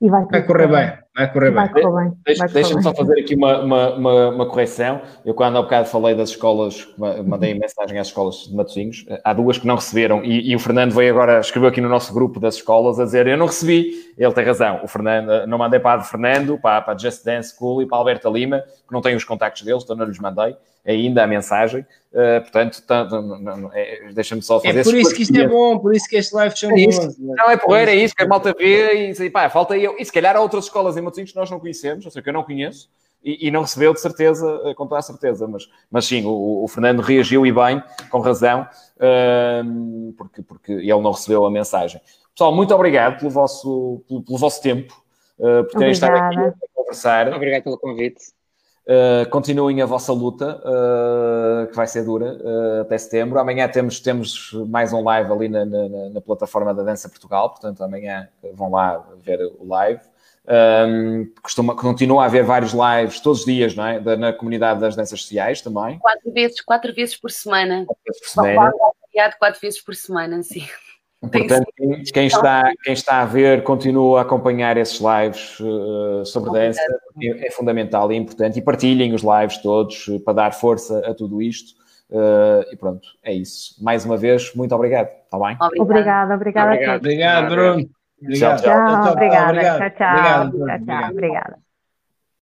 [0.00, 1.72] E vai, vai correr bem, vai correr bem.
[1.72, 2.12] Bem.
[2.24, 5.02] Deixa-me deixa só fazer aqui uma, uma, uma, uma, correção.
[5.24, 6.88] Eu, quando há bocado falei das escolas,
[7.24, 10.92] mandei mensagem às escolas de Matosinhos, há duas que não receberam, e, e, o Fernando
[10.92, 14.12] veio agora, escreveu aqui no nosso grupo das escolas a dizer: Eu não recebi.
[14.16, 14.80] Ele tem razão.
[14.82, 17.86] O Fernando, não mandei para a de Fernando, para, para a Just Dance School e
[17.86, 20.56] para a Alberta Lima, que não tenho os contactos deles, então não lhes mandei
[20.86, 21.86] ainda a mensagem.
[22.12, 23.08] Uh, portanto, tá,
[23.72, 24.80] é, deixa-me só fazer.
[24.80, 27.18] É por isso que isto é bom, por isso que este live são é bons.
[27.18, 29.96] Não é porreiro, é isso que a malta vê e, e pá, falta eu.
[29.98, 32.28] E se calhar há outras escolas em Matosinhos que nós não conhecemos, ou seja, que
[32.28, 32.90] eu não conheço.
[33.24, 36.64] E, e, não recebeu de certeza, eh, com toda a certeza, mas, mas sim, o,
[36.64, 37.80] o Fernando reagiu e bem,
[38.10, 38.66] com razão,
[38.96, 42.00] uh, porque, porque ele não recebeu a mensagem.
[42.34, 44.92] Pessoal, muito obrigado pelo vosso, pelo, pelo vosso tempo,
[45.38, 47.32] uh, por terem estado aqui a conversar.
[47.32, 48.22] Obrigado pelo convite.
[48.84, 53.38] Uh, continuem a vossa luta, uh, que vai ser dura uh, até setembro.
[53.38, 57.80] Amanhã temos, temos mais um live ali na, na, na, plataforma da Dança Portugal, portanto,
[57.84, 60.00] amanhã vão lá ver o live.
[60.48, 64.00] Um, costuma, continua a haver vários lives todos os dias, não é?
[64.00, 65.98] Da, na comunidade das danças sociais também.
[65.98, 67.84] Quatro vezes, quatro vezes por semana.
[67.86, 68.72] Quatro vezes por semana.
[69.38, 70.66] Quatro vezes por semana, sim.
[71.20, 71.66] Portanto,
[72.12, 76.80] quem está, quem está a ver, continua a acompanhar esses lives uh, sobre dança,
[77.22, 78.58] é, é, fundamental e importante.
[78.58, 81.80] E partilhem os lives todos uh, para dar força a tudo isto.
[82.10, 83.76] Uh, e pronto, é isso.
[83.82, 85.10] Mais uma vez, muito obrigado.
[85.24, 85.56] Está bem?
[85.78, 86.72] Obrigada, obrigada.
[86.72, 88.01] Obrigado, obrigado Bruno.
[88.22, 88.62] Obrigado.
[88.62, 89.62] Tchau, tchau, obrigada.
[89.76, 90.08] Tchau, tchau.
[90.08, 91.10] Obrigado, tchau, tchau.
[91.10, 91.71] Obrigada.